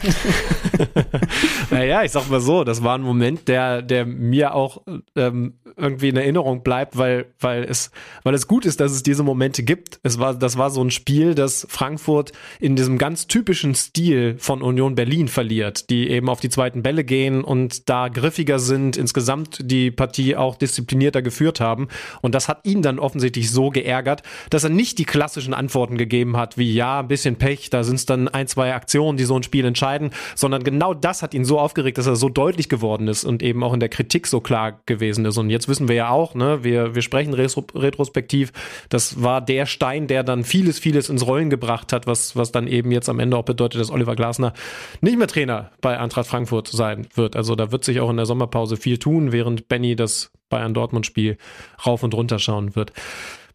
[1.70, 4.82] naja, ich sag mal so, das war ein Moment, der, der mir auch
[5.16, 7.90] ähm, irgendwie in Erinnerung bleibt, weil, weil, es,
[8.22, 9.98] weil es gut ist, dass es diese Momente gibt.
[10.02, 14.60] Es war, das war so ein Spiel, das Frankfurt in diesem ganz typischen Stil von
[14.60, 19.70] Union Berlin verliert, die eben auf die zweiten Bälle gehen und da griffiger sind, insgesamt
[19.70, 21.88] die Partie auch disziplinierter geführt haben.
[22.20, 26.36] Und das hat ihn dann offensichtlich so geärgert, dass er nicht die klassischen Antworten gegeben
[26.36, 29.36] hat, wie ja, ein bisschen Pech, da sind es dann ein, zwei Aktionen, die so
[29.36, 33.08] ein Spiel entscheiden, sondern genau das hat ihn so aufgeregt, dass er so deutlich geworden
[33.08, 35.38] ist und eben auch in der Kritik so klar gewesen ist.
[35.38, 38.52] Und jetzt wissen wir ja auch, ne, wir, wir sprechen retrospektiv,
[38.88, 42.66] das war der Stein, der dann vieles, vieles ins Rollen gebracht hat, was, was dann
[42.66, 44.52] eben jetzt am Ende auch bedeutet, dass Oliver Glasner
[45.00, 47.36] nicht mehr Trainer bei Eintracht Frankfurt sein wird.
[47.36, 51.38] Also da wird sich auch in der Sommerpause viel tun, während Benny das Bayern-Dortmund-Spiel
[51.84, 52.92] rauf und runter schauen wird.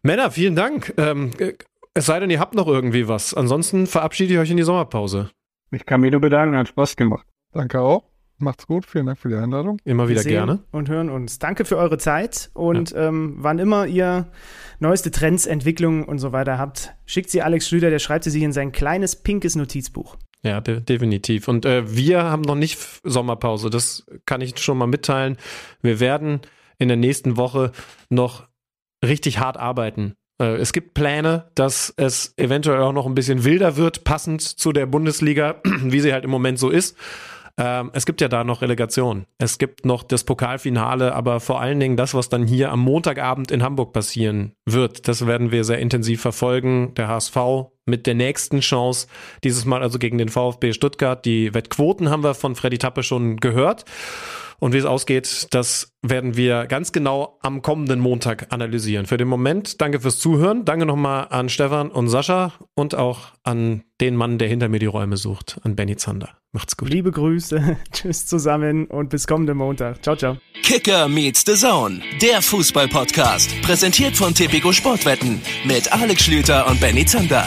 [0.02, 0.92] Männer, vielen Dank.
[0.96, 1.30] Ähm,
[1.94, 3.34] es sei denn, ihr habt noch irgendwie was.
[3.34, 5.30] Ansonsten verabschiede ich euch in die Sommerpause.
[5.70, 7.26] Ich kann mich nur bedanken, hat Spaß gemacht.
[7.52, 8.04] Danke auch.
[8.38, 8.86] Macht's gut.
[8.86, 9.78] Vielen Dank für die Einladung.
[9.84, 10.58] Immer wieder Wir sehen gerne.
[10.72, 11.38] Und hören uns.
[11.38, 14.26] Danke für eure Zeit und ähm, wann immer ihr
[14.80, 18.42] neueste Trends, Entwicklungen und so weiter habt, schickt sie Alex Schlüter, der schreibt sie sich
[18.42, 20.16] in sein kleines pinkes Notizbuch.
[20.42, 21.46] Ja, de definitiv.
[21.46, 23.70] Und äh, wir haben noch nicht Sommerpause.
[23.70, 25.36] Das kann ich schon mal mitteilen.
[25.82, 26.40] Wir werden
[26.78, 27.70] in der nächsten Woche
[28.10, 28.48] noch
[29.04, 30.14] richtig hart arbeiten.
[30.42, 34.72] Äh, es gibt Pläne, dass es eventuell auch noch ein bisschen wilder wird, passend zu
[34.72, 36.96] der Bundesliga, wie sie halt im Moment so ist.
[37.58, 39.26] Ähm, es gibt ja da noch Relegation.
[39.38, 43.50] Es gibt noch das Pokalfinale, aber vor allen Dingen das, was dann hier am Montagabend
[43.50, 46.94] in Hamburg passieren wird, das werden wir sehr intensiv verfolgen.
[46.94, 47.36] Der HSV
[47.84, 49.06] mit der nächsten Chance,
[49.44, 51.24] dieses Mal also gegen den VfB Stuttgart.
[51.26, 53.84] Die Wettquoten haben wir von Freddy Tappe schon gehört.
[54.62, 59.06] Und wie es ausgeht, das werden wir ganz genau am kommenden Montag analysieren.
[59.06, 60.64] Für den Moment danke fürs Zuhören.
[60.64, 64.86] Danke nochmal an Stefan und Sascha und auch an den Mann, der hinter mir die
[64.86, 66.28] Räume sucht, an Benny Zander.
[66.52, 66.90] Macht's gut.
[66.90, 70.00] Liebe Grüße, tschüss zusammen und bis kommenden Montag.
[70.04, 70.36] Ciao, ciao.
[70.62, 73.62] Kicker meets the Zone, der Fußball-Podcast.
[73.62, 77.46] Präsentiert von Tipico Sportwetten mit Alex Schlüter und Benny Zander.